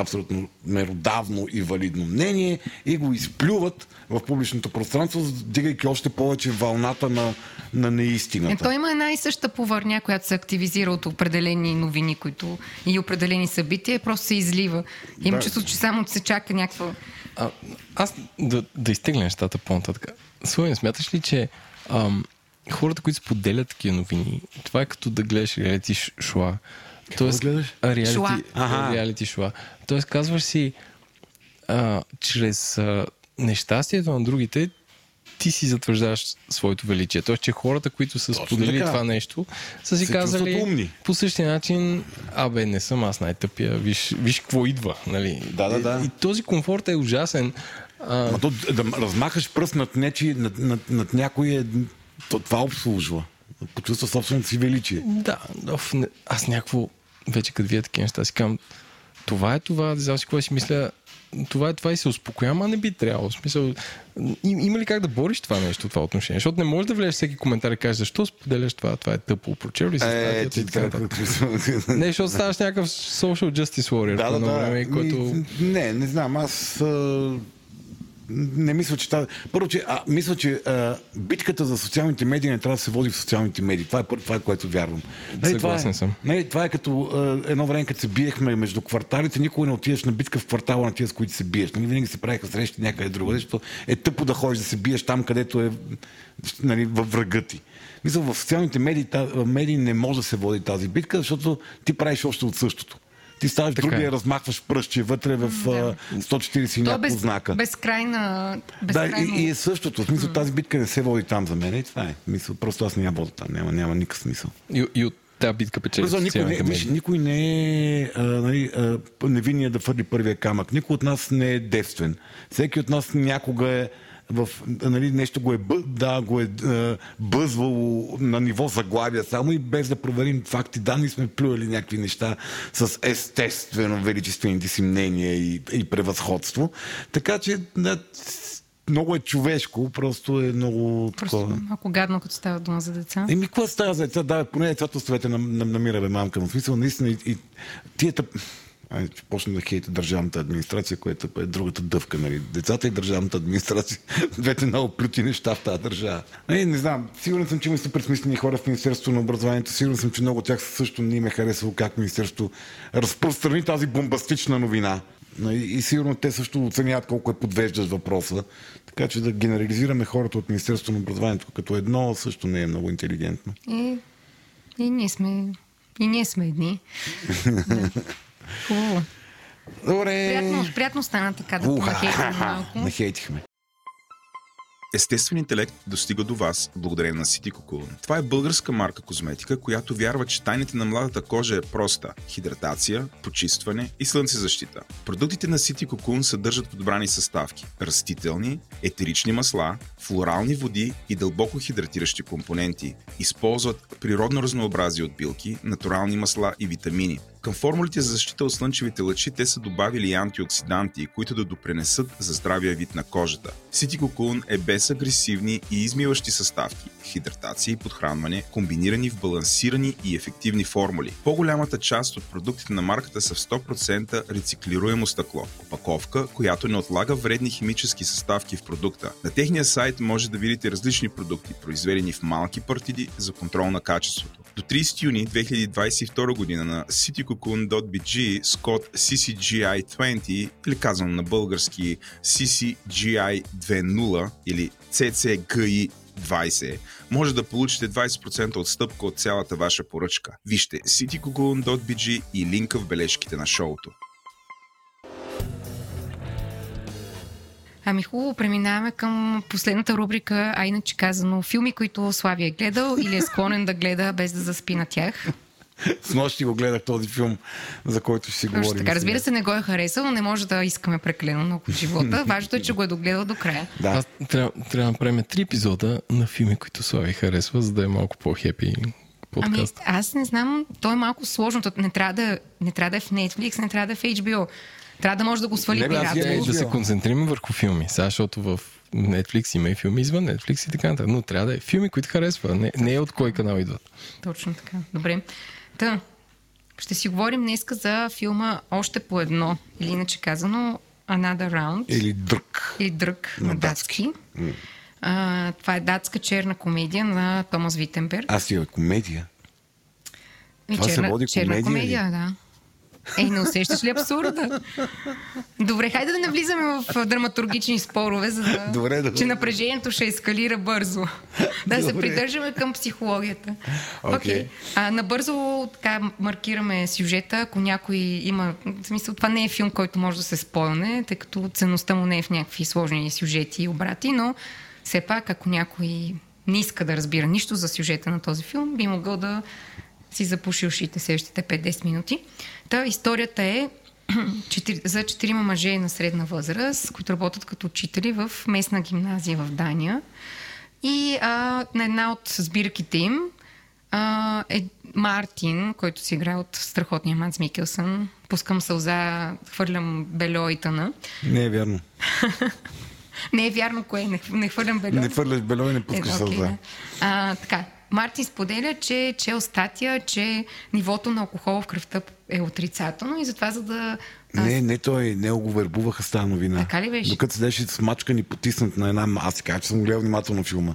[0.00, 7.08] абсолютно меродавно и валидно мнение и го изплюват в публичното пространство, дигайки още повече вълната
[7.08, 7.34] на,
[7.74, 8.64] на Е, неистината.
[8.64, 13.46] той има една и съща повърня, която се активизира от определени новини които, и определени
[13.46, 14.84] събития, просто се излива.
[15.22, 15.42] Има Да.
[15.42, 16.94] чувство, че само се чака някаква...
[17.36, 17.50] А,
[17.94, 20.06] аз да, да изтегля нещата по-нататък.
[20.44, 21.48] Славен, смяташ ли, че
[21.90, 22.24] ам,
[22.70, 26.54] хората, които споделят такива новини, това е като да гледаш реалити ш- шоа.
[27.16, 27.74] Тоест, гледаш?
[27.82, 28.38] а, реалити, Шоа.
[28.54, 28.94] Аха.
[28.94, 29.52] реалити шоа.
[29.90, 30.72] Тоест, казваш си,
[31.68, 33.06] а, чрез а,
[33.38, 34.70] нещастието на другите,
[35.38, 37.22] ти си затвърждаваш своето величие.
[37.22, 38.90] Тоест, че хората, които са Точно споделили така.
[38.90, 39.46] това нещо,
[39.84, 40.90] са си Се казали умни.
[41.04, 44.96] по същия начин, абе, не съм аз най-тъпия, виж, виж какво идва.
[45.06, 45.42] Нали?
[45.52, 46.00] Да, да, да.
[46.02, 47.52] И, и този комфорт е ужасен.
[48.00, 51.64] А, Ма то, да размахаш пръст над, нечи, над, над, над някой е,
[52.28, 53.24] то, това обслужва.
[53.74, 55.02] Почувства собственото си величие.
[55.06, 56.88] Да, оф, не, аз някакво,
[57.28, 58.58] вече като вие такива неща си казвам,
[59.26, 60.90] това е това, знам си какво си мисля,
[61.48, 63.30] това е това и се успокоявам, а не би трябвало.
[63.30, 63.74] В смисъл,
[64.44, 66.36] им, има ли как да бориш това нещо, това отношение?
[66.36, 69.54] Защото не можеш да влезеш всеки коментар и кажеш, защо споделяш това, това е тъпо,
[69.54, 70.98] прочел ли си Е, ти така.
[71.88, 74.58] Не, защото ставаш някакъв social justice warrior Да, по да, едно да.
[74.58, 74.84] време.
[74.84, 76.36] Ми, Не, не знам.
[76.36, 76.82] Аз
[78.56, 79.26] не мисля, че тази...
[79.52, 83.10] Първо, че а, мисля, че а, битката за социалните медии не трябва да се води
[83.10, 83.84] в социалните медии.
[83.84, 85.02] Това е, това е което вярвам.
[85.30, 86.14] Нали, това Съгласен е, съм.
[86.24, 90.04] Нали, това е като а, едно време, като се биехме между кварталите, никога не отидеш
[90.04, 91.72] на битка в квартала на тия, с които се биеш.
[91.72, 95.02] Нали, винаги се правиха срещи някъде друго, защото е тъпо да ходиш да се биеш
[95.02, 95.70] там, където е
[96.62, 97.60] нали, във врага ти.
[98.04, 101.92] Мисля, в социалните медии, та, медии не може да се води тази битка, защото ти
[101.92, 102.98] правиш още от същото.
[103.40, 104.12] Ти ставаш Така другия, е.
[104.12, 107.54] размахваш пръстче вътре в а, 140 и е няколко без, знака.
[107.54, 108.56] безкрайна...
[108.82, 109.36] Да, безкрайно...
[109.36, 110.02] и, и, е същото.
[110.02, 111.76] В смисъл, тази битка не се води там за мен.
[111.76, 112.14] И това е.
[112.26, 113.48] Мисъл, просто аз не я вода там.
[113.50, 114.50] Няма, няма никакъв смисъл.
[114.74, 118.70] И, и от тази битка печели Просто никой, не, виж, никой не е а, нали,
[118.76, 120.72] а, невинният да фърли първия камък.
[120.72, 122.16] Никой от нас не е девствен.
[122.50, 123.88] Всеки от нас някога е
[124.30, 129.58] в нали, нещо го е, да, го е а, бъзвало на ниво заглавия само и
[129.58, 132.36] без да проверим факти данни сме плювали някакви неща
[132.72, 136.72] с естествено величествените си мнения и, и превъзходство.
[137.12, 137.98] Така че да,
[138.90, 141.56] много е човешко, просто е много Просто такова.
[141.56, 143.26] малко гадно, като става дума за деца.
[143.28, 144.22] Еми, какво става за деца?
[144.22, 146.40] Да, поне децата оставете на, на, бе мамка.
[146.40, 147.36] Но в смисъл, наистина, и, и
[147.96, 148.12] тия
[149.14, 152.38] че почна да хейта държавната администрация, която е другата дъвка, нали?
[152.38, 153.98] Децата и държавната администрация.
[154.38, 156.22] Двете много плюти неща в тази държава.
[156.48, 157.08] Не, не знам.
[157.20, 159.72] Сигурен съм, че има супер смислени хора в Министерството на образованието.
[159.72, 162.50] Сигурен съм, че много от тях също не им е харесало как Министерството
[162.94, 165.00] разпространи тази бомбастична новина.
[165.38, 168.44] Нали, И сигурно те също оценяват колко е подвеждащ въпроса.
[168.86, 172.90] Така че да генерализираме хората от Министерството на образованието като едно също не е много
[172.90, 173.54] интелигентно.
[173.68, 173.98] И,
[174.78, 175.52] и ние сме...
[176.00, 176.80] И ние сме едни.
[177.46, 177.90] Да.
[178.66, 179.02] Хубаво.
[179.86, 180.36] Добре.
[180.38, 181.68] Приятно, приятно стана така да
[182.40, 182.78] малко.
[182.78, 183.42] Нахейтихме.
[184.94, 188.02] Естествен интелект достига до вас благодарение на City Cocoon.
[188.02, 193.08] Това е българска марка козметика, която вярва, че тайните на младата кожа е проста– хидратация,
[193.22, 194.80] почистване и слънцезащита.
[195.04, 202.22] Продуктите на City Cocoon съдържат подбрани съставки– растителни, етерични масла, флорални води и дълбоко хидратиращи
[202.22, 202.94] компоненти.
[203.18, 209.02] Използват природно разнообразие от билки, натурални масла и витамини– към формулите за защита от слънчевите
[209.02, 213.52] лъчи те са добавили антиоксиданти, които да допренесат за здравия вид на кожата.
[213.72, 220.16] City Cocoon е без агресивни и измиващи съставки, хидратация и подхранване, комбинирани в балансирани и
[220.16, 221.12] ефективни формули.
[221.24, 227.14] По-голямата част от продуктите на марката са в 100% рециклируемо стъкло, опаковка, която не отлага
[227.14, 229.12] вредни химически съставки в продукта.
[229.24, 233.80] На техния сайт може да видите различни продукти, произведени в малки партиди за контрол на
[233.80, 234.39] качеството.
[234.56, 244.30] До 30 юни 2022 година на citycocoon.bg с код CCGI20 или казано на български CCGI20
[244.46, 246.78] или CCGI 20,
[247.10, 250.36] може да получите 20% отстъпка от цялата ваша поръчка.
[250.46, 253.90] Вижте citycocoon.bg и линка в бележките на шоуто.
[257.84, 263.16] Ами хубаво, преминаваме към последната рубрика, а иначе казано филми, които Слави е гледал или
[263.16, 265.26] е склонен да гледа без да заспи на тях.
[266.02, 267.38] С нощи го гледах този филм,
[267.84, 268.78] за който ще си Точно говорим.
[268.78, 268.94] така.
[268.94, 272.24] Разбира се, не го е харесал, но не може да искаме прекалено много от живота.
[272.26, 273.66] Важното е, че го е догледал до края.
[273.80, 273.88] Да.
[273.88, 277.88] Аз трябва, трябва да направим три епизода на филми, които Слави харесва, за да е
[277.88, 278.92] малко по-хепи Ами,
[279.30, 279.80] подкаст.
[279.86, 281.62] аз не знам, то е малко сложно.
[281.76, 284.46] Не трябва, да, не трябва да е в Netflix, не трябва да е в HBO.
[285.02, 286.18] Трябва да може да го свали Не, пиратство.
[286.18, 288.60] я- Е, да се концентрираме върху филми, сега, защото в
[288.94, 291.06] Netflix има и филми извън Netflix и така нататък.
[291.08, 293.90] Но трябва да е филми, които харесва, не, не е от кой канал идват.
[294.22, 294.76] Точно така.
[294.94, 295.20] Добре.
[295.78, 296.00] Та,
[296.78, 301.84] ще си говорим днеска за филма Още по едно, или иначе казано Another Round.
[301.88, 302.76] Или друг.
[302.78, 304.08] или Дръг на, На датски.
[305.02, 308.24] А, това е датска черна комедия на Томас Витенберг.
[308.28, 309.26] Аз си е комедия.
[310.68, 311.64] И това се черна, води черна комедия ли?
[311.64, 312.34] комедия, да.
[313.18, 314.60] Ей, не усещаш ли абсурда?
[315.60, 318.66] Добре, хайде да не влизаме в драматургични спорове, за да...
[318.72, 319.18] Добре, добре.
[319.18, 321.06] Че напрежението ще ескалира бързо.
[321.66, 322.00] да се Добре.
[322.00, 323.54] придържаме към психологията.
[324.02, 324.16] Окей.
[324.16, 324.48] Окей.
[324.74, 328.54] А, набързо така маркираме сюжета, ако някой има...
[328.66, 332.06] В смисъл, това не е филм, който може да се спойне, тъй като ценността му
[332.06, 334.34] не е в някакви сложни сюжети и обрати, но
[334.84, 336.14] все пак, ако някой
[336.46, 339.42] не иска да разбира нищо за сюжета на този филм, би могъл да
[340.10, 342.18] си запуши ушите следващите 5-10 минути.
[342.68, 343.68] Та историята е
[344.84, 350.02] за четирима мъже на средна възраст, които работят като учители в местна гимназия в Дания.
[350.82, 351.30] И а,
[351.74, 353.18] на една от сбирките им
[353.90, 358.08] а, е Мартин, който си играе от страхотния Мац Микелсън.
[358.28, 360.92] Пускам сълза, хвърлям бельо и тъна.
[361.24, 361.80] Не е вярно.
[363.32, 365.00] Не е вярно кое, не, не хвърлям бельо.
[365.00, 366.46] Не фърляш бело и не пускаш Е, окей, сълза.
[366.46, 366.56] да.
[367.00, 373.20] А, така, Мартин споделя, че чел статия, че нивото на алкохол в кръвта е отрицателно
[373.20, 373.98] и затова за да...
[374.34, 376.58] Не, не той, не го вербуваха с тази новина.
[376.58, 377.10] Така ли беше?
[377.10, 379.06] Докато седеше смачкан и потиснат на една...
[379.20, 380.74] Аз си кажа, че съм гледал внимателно филма.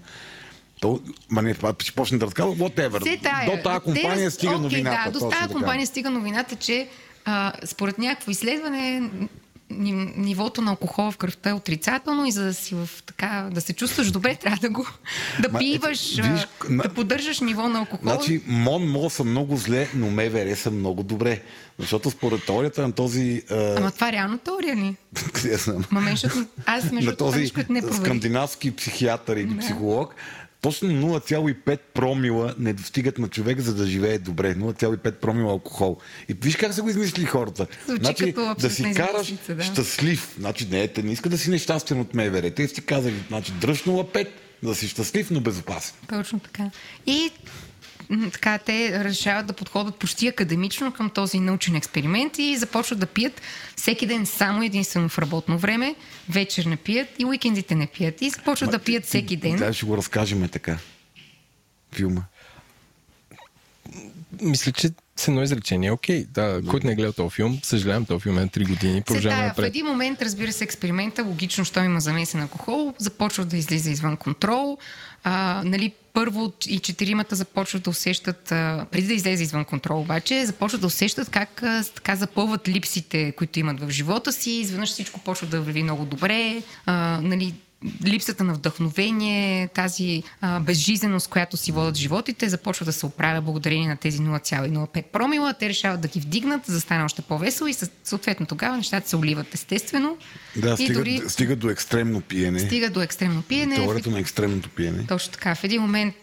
[0.81, 0.99] То,
[1.29, 2.99] ма не, ще почне да разказва, whatever.
[2.99, 3.57] Все тая.
[3.57, 5.11] До тази компания Те стига окей, новината.
[5.11, 5.53] Да, до тази така.
[5.53, 6.87] компания стига новината, че
[7.25, 9.09] а, според някакво изследване
[9.69, 13.73] нивото на алкохол в кръвта е отрицателно и за да си в така, да се
[13.73, 14.87] чувстваш добре, трябва да го
[15.41, 18.11] да Ма, пиваш, ето, виж, да поддържаш ниво на алкохол.
[18.11, 21.41] Значи, МОН МО са много зле, но МВР са много добре.
[21.79, 23.41] Защото според теорията на този...
[23.51, 24.95] А, Ама това е реална теория ли?
[25.33, 25.85] къде съм?
[25.91, 28.01] Ма защото аз между на този не проверих.
[28.01, 30.15] скандинавски психиатър или психолог,
[30.65, 34.55] точно 0,5 промила не достигат на човек, за да живее добре.
[34.55, 35.97] 0,5 промила алкохол.
[36.29, 37.67] И виж как са го измислили хората.
[37.87, 39.63] Звучи като да си караш да.
[39.63, 40.35] щастлив.
[40.39, 42.51] Значи, не, те не иска да си нещастен от МВР.
[42.51, 44.27] Те си казали, значи, дръж 0,5,
[44.63, 45.95] да си щастлив, но безопасен.
[46.09, 46.69] Точно така.
[47.05, 47.31] И
[48.31, 53.41] така, те решават да подходят почти академично към този научен експеримент и започват да пият
[53.75, 55.95] всеки ден само единствено в работно време,
[56.29, 58.21] вечер не пият и уикендите не пият.
[58.21, 59.55] И започват да пият всеки ден.
[59.55, 60.77] Да, ще го разкажем така.
[61.91, 62.21] Филма.
[64.41, 68.23] Мисля, че с едно изречение, окей, да, който не е гледал този филм, съжалявам, този
[68.23, 71.83] филм е на 3 години, продължаваме тая, в един момент, разбира се, експеримента, логично, що
[71.83, 74.77] има замесен алкохол, започва да излиза извън контрол.
[75.23, 80.45] А, нали, първо и четиримата започват да усещат, а, преди да излезе извън контрол обаче,
[80.45, 84.51] започват да усещат как а, така запълват липсите, които имат в живота си.
[84.51, 86.61] Изведнъж всичко почва да върви много добре.
[86.85, 87.53] А, нали,
[88.05, 93.87] липсата на вдъхновение, тази а, безжизненост, която си водят животите, започва да се оправя благодарение
[93.87, 95.53] на тези 0,05 промила.
[95.53, 99.15] Те решават да ги вдигнат, за да стане още по-весело и съответно тогава нещата се
[99.15, 100.17] оливат естествено.
[100.55, 102.59] Да, стига, дори стига до екстремно пиене.
[102.59, 103.75] стига до екстремно пиене.
[103.75, 105.05] Теорията на екстремното пиене.
[105.07, 105.55] Точно така.
[105.55, 106.15] В един момент,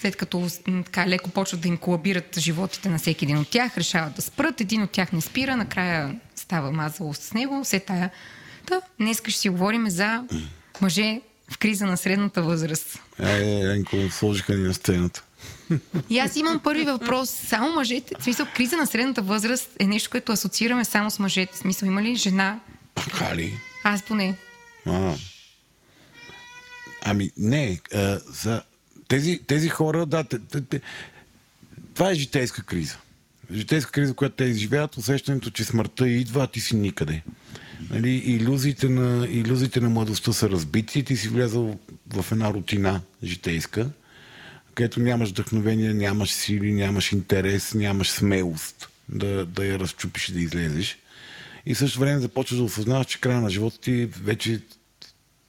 [0.00, 0.48] след като
[0.84, 4.60] така леко почват да им колабират животите на всеки един от тях, решават да спрат,
[4.60, 8.10] един от тях не спира, накрая става мазало с него, все тая.
[8.66, 10.24] Та, днес ще си говорим за
[10.82, 12.98] мъже в криза на средната възраст.
[13.18, 15.24] Е, Енко, сложиха ни на сцената.
[16.10, 17.30] И аз имам първи въпрос.
[17.30, 21.52] Само мъжете, в смисъл, криза на средната възраст е нещо, което асоциираме само с мъжете.
[21.52, 22.60] В смисъл, има ли жена?
[23.12, 23.58] Хали.
[23.84, 24.36] Аз поне.
[24.86, 25.14] А.
[27.04, 27.80] Ами, не.
[27.94, 28.62] А, за
[29.08, 30.80] тези, тези хора, да, те, те, те,
[31.94, 32.96] това е житейска криза.
[33.52, 37.22] Житейска криза, която те изживяват, усещането, че смъртта идва, а ти си никъде.
[37.90, 41.78] Нали, иллюзиите, на, иллюзиите на младостта са разбити и ти си влязал
[42.14, 43.90] в една рутина житейска,
[44.74, 50.40] където нямаш вдъхновение, нямаш сили, нямаш интерес, нямаш смелост да, да я разчупиш и да
[50.40, 50.98] излезеш.
[51.66, 54.60] И в същото време започваш да осъзнаваш, че края на живота ти вече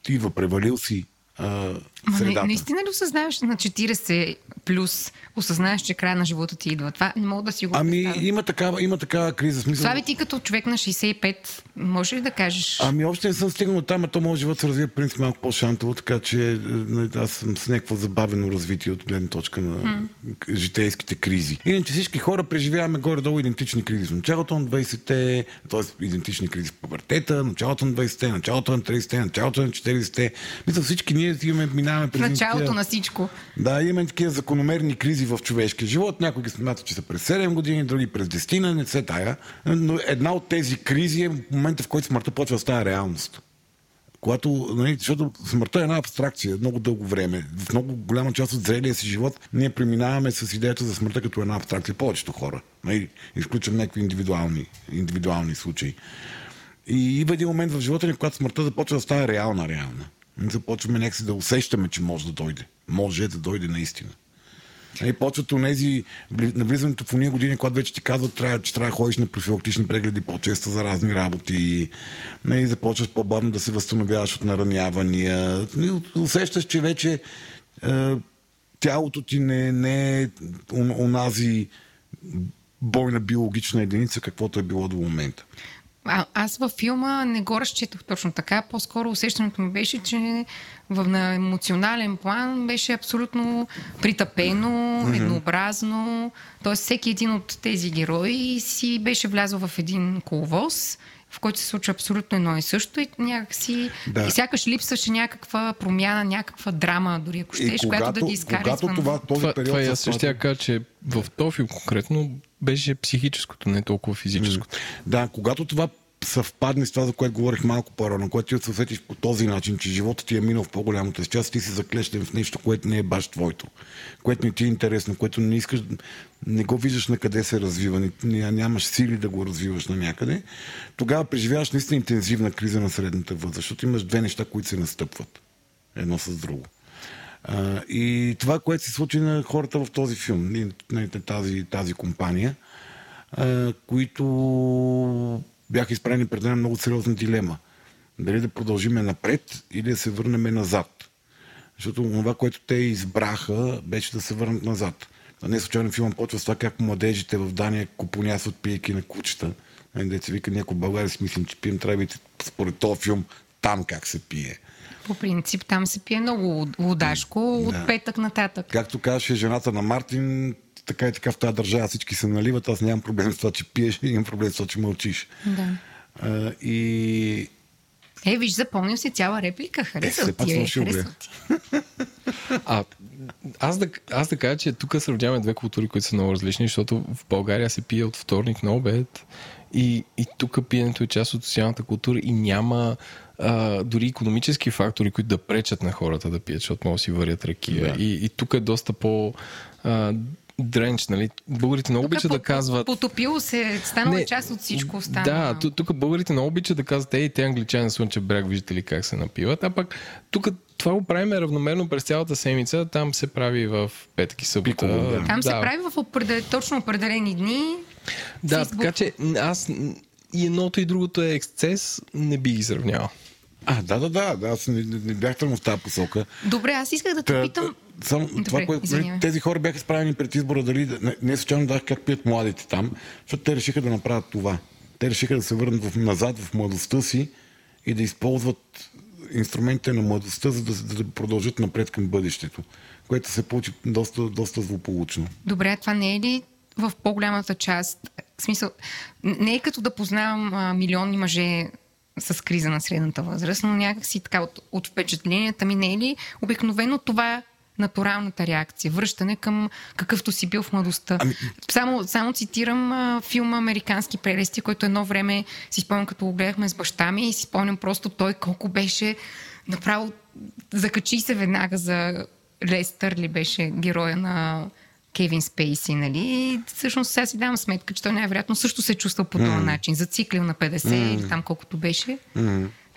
[0.04, 1.06] ти идва, превалил си
[1.38, 1.74] а,
[2.18, 2.48] средата.
[2.48, 4.36] наистина ли осъзнаеш на 40
[4.66, 6.92] плюс, осъзнаеш, че края на живота ти идва?
[6.92, 8.28] Това не мога да си го Ами, представя.
[8.28, 9.62] има такава, има такава криза.
[9.62, 11.36] Смисъл, Слави, ти като човек на 65,
[11.76, 12.78] може ли да кажеш?
[12.84, 15.94] Ами още не съм стигнал там, а то моят живот се развива принцип малко по-шантово,
[15.94, 20.56] така че е, нали, аз съм с някакво забавено развитие от гледна точка на mm.
[20.56, 21.58] житейските кризи.
[21.66, 24.06] Иначе всички хора преживяваме горе-долу идентични кризи.
[24.06, 26.06] В началото на 20-те, т.е.
[26.06, 30.34] идентични кризи в пубертета, началото на 20-те, началото на 30-те, началото на 40-те.
[30.68, 33.30] Мисля, всички ние имаме, минаваме в през началото такива- на всичко.
[33.58, 36.22] да, имаме такива закономерни кризи в човешкия живот.
[36.22, 39.38] Някои ги смятат, че са през 7 години, други през 10, не се тая.
[39.66, 43.42] Но една от тези кризи е момента, в който смъртта почва да става реалност.
[44.22, 47.46] Когато, нали, защото смъртта е една абстракция много дълго време.
[47.58, 51.42] В много голяма част от зрелия си живот ние преминаваме с идеята за смъртта като
[51.42, 51.96] една абстракция.
[51.96, 52.62] Повечето хора.
[52.84, 55.96] Нали, изключвам някакви индивидуални, индивидуални случаи.
[56.88, 60.06] И има един момент в живота ни, когато смъртта започва да става реална, реална.
[60.38, 62.68] Започваме някакси да усещаме, че може да дойде.
[62.88, 64.10] Може да дойде наистина.
[65.06, 68.90] И почват онези, бли- навлизането в уния години, когато вече ти казват, трябва, че трябва
[68.90, 71.90] да ходиш на профилактични прегледи по-често за разни работи.
[72.52, 75.68] И започваш по-бавно да се възстановяваш от наранявания.
[75.80, 77.20] И усещаш, че вече
[77.84, 78.16] е,
[78.80, 80.28] тялото ти не, не е
[80.72, 81.68] он- онази
[82.82, 85.46] бойна биологична единица, каквото е било до момента.
[86.06, 88.62] А, аз във филма не го разчитах точно така.
[88.62, 90.46] По-скоро усещането ми беше, че
[90.90, 93.68] в, на емоционален план беше абсолютно
[94.02, 95.16] притъпено, mm-hmm.
[95.16, 96.32] еднообразно.
[96.64, 100.98] Тоест всеки един от тези герои си беше влязъл в един коловоз,
[101.32, 103.92] в който се случва абсолютно едно и също и някакси...
[104.08, 104.26] Да.
[104.28, 108.86] И сякаш липсваше някаква промяна, някаква драма, дори ако щеш, която да ги изкара когато
[108.86, 108.96] извън.
[108.96, 109.68] това, този Това, период...
[109.68, 114.16] това и с аз ще това- кажа, че в този конкретно беше психическото, не толкова
[114.16, 114.78] физическото.
[115.08, 115.88] Да, когато това
[116.26, 119.78] съвпадне с това, за което говорих малко по-рано, което ти се усетиш по този начин,
[119.78, 122.98] че живота ти е минал в по-голямата част, ти си заклещен в нещо, което не
[122.98, 123.68] е баш твоето,
[124.24, 125.84] което не ти е интересно, което не искаш,
[126.48, 130.44] не го виждаш на къде се развива, нямаш сили да го развиваш на някъде,
[130.98, 135.42] тогава преживяваш наистина интензивна криза на средната възраст, защото имаш две неща, които се настъпват
[135.96, 136.66] едно с друго.
[137.44, 141.94] А, и това, което се случи на хората в този филм, и на тази, тази
[141.94, 142.56] компания,
[143.32, 147.58] а, които бяха изправени пред една много сериозна дилема.
[148.20, 151.10] Дали да продължиме напред или да се върнем назад.
[151.78, 155.08] Защото това, което те избраха, беше да се върнат назад.
[155.44, 159.52] А не случайно филма почва с това как младежите в Дания купонясват пиеки на кучета.
[159.96, 163.26] Нали, Деца вика, някой в България си мислим, че пием, трябва да според този филм
[163.62, 164.60] там как се пие.
[165.08, 167.40] По принцип там се пие много лудашко
[167.72, 167.80] Да.
[167.80, 168.66] от петък нататък.
[168.70, 170.56] Както казваше жената на Мартин,
[170.86, 172.70] така и така в тази държава всички се наливат.
[172.70, 175.28] Аз нямам проблем с това, че пиеш, имам проблем с това, че мълчиш.
[175.46, 175.68] Да.
[176.22, 177.50] А, и
[178.26, 179.82] Е, виж, запомням си цяла реплика.
[179.82, 181.30] Е, Харесва все пак ти, е, харесва ти.
[182.66, 182.84] А,
[183.60, 187.06] аз да, аз да кажа, че тук сравняваме две култури, които са много различни, защото
[187.14, 189.26] в България се пие от вторник на обед
[189.74, 192.98] и, и тук пиенето е част от социалната култура и няма
[193.40, 197.12] а, дори економически фактори, които да пречат на хората да пият, защото могат да си
[197.12, 197.94] варят ракия.
[197.94, 198.04] Да.
[198.04, 199.34] И, и тук е доста по...
[199.84, 200.14] А,
[200.64, 201.30] дренч, нали?
[201.48, 202.86] Българите много обичат да казват...
[202.86, 205.54] Потопило се, станало Не, част от всичко останало.
[205.54, 208.74] Да, ту- тук българите много обичат да казват, ей, те англичани на Слънчев бряг, виждате
[208.74, 209.64] ли как се напиват.
[209.64, 209.96] А пък
[210.32, 210.48] тук
[210.78, 214.72] това го правим равномерно през цялата седмица, там се прави в петък и събота.
[214.72, 215.26] Пиково, да.
[215.26, 216.42] Там се прави в определ...
[216.52, 217.76] точно определени дни.
[218.44, 218.82] Да, Фейсбук.
[218.82, 219.70] така че аз
[220.34, 223.10] и едното и другото е ексцес, не би ги сравнявал.
[223.66, 226.26] А, да, да, да, да аз не, не, не бях тръгнал в тази посока.
[226.46, 227.76] Добре, аз исках да те Та, питам...
[228.04, 229.20] Само Добре, това, което извинявай.
[229.20, 230.86] тези хора бяха справени пред избора, дали.
[230.86, 234.58] да- Не, не случайно дах как пият младите там, защото те решиха да направят това.
[235.00, 237.30] Те решиха да се върнат в, назад в младостта си
[237.86, 238.90] и да използват
[239.32, 242.62] инструментите на младостта, за да, да продължат напред към бъдещето,
[243.08, 245.28] което се получи доста, доста злополучно.
[245.46, 246.44] Добре, а това не е ли
[246.78, 248.00] в по-голямата част?
[248.38, 248.72] В смисъл,
[249.24, 251.68] не е като да познавам а, милиони мъже
[252.22, 256.16] с криза на средната възраст, но някакси така от, от впечатленията ми не е ли
[256.42, 257.42] обикновено това
[257.80, 261.18] натуралната реакция, връщане към какъвто си бил в младостта.
[261.22, 261.36] Ами-
[261.72, 266.70] Само, само цитирам а, филма Американски прелести, който едно време си спомням като го гледахме
[266.70, 269.16] с баща ми и си спомням просто той колко беше
[269.68, 270.12] направо
[270.74, 272.26] закачи се веднага за
[272.70, 274.66] Лестър ли беше героя на
[275.14, 276.20] Кевин Спейси, нали?
[276.20, 279.50] И всъщност сега си давам сметка, че той най-вероятно също се е чувствал по този
[279.50, 279.96] начин.
[279.96, 282.18] Зациклил на 50 или там колкото беше.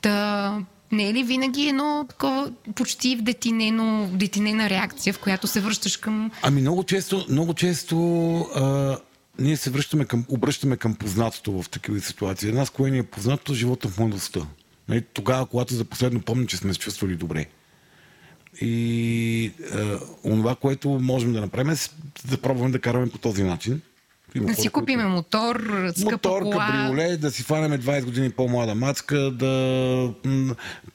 [0.03, 0.59] Та,
[0.93, 5.97] не е ли винаги едно такова почти в детинено, детинена реакция, в която се връщаш
[5.97, 6.31] към...
[6.43, 7.97] Ами много често, много често
[8.55, 8.99] а,
[9.39, 12.49] ние се връщаме към, обръщаме към познатото в такива ситуации.
[12.49, 14.41] Една с кое ни е познато живота в младостта.
[14.89, 17.47] Нали, тогава, когато за последно помня, че сме се чувствали добре.
[18.61, 21.77] И а, онова, което можем да направим е
[22.25, 23.81] да пробваме да караме по този начин.
[24.35, 25.57] Има Да хора, си които- купиме мотор,
[25.97, 26.67] скъпа Мотор, кола.
[26.67, 30.13] кабриолет, да си фанеме 20 години по-млада мацка, да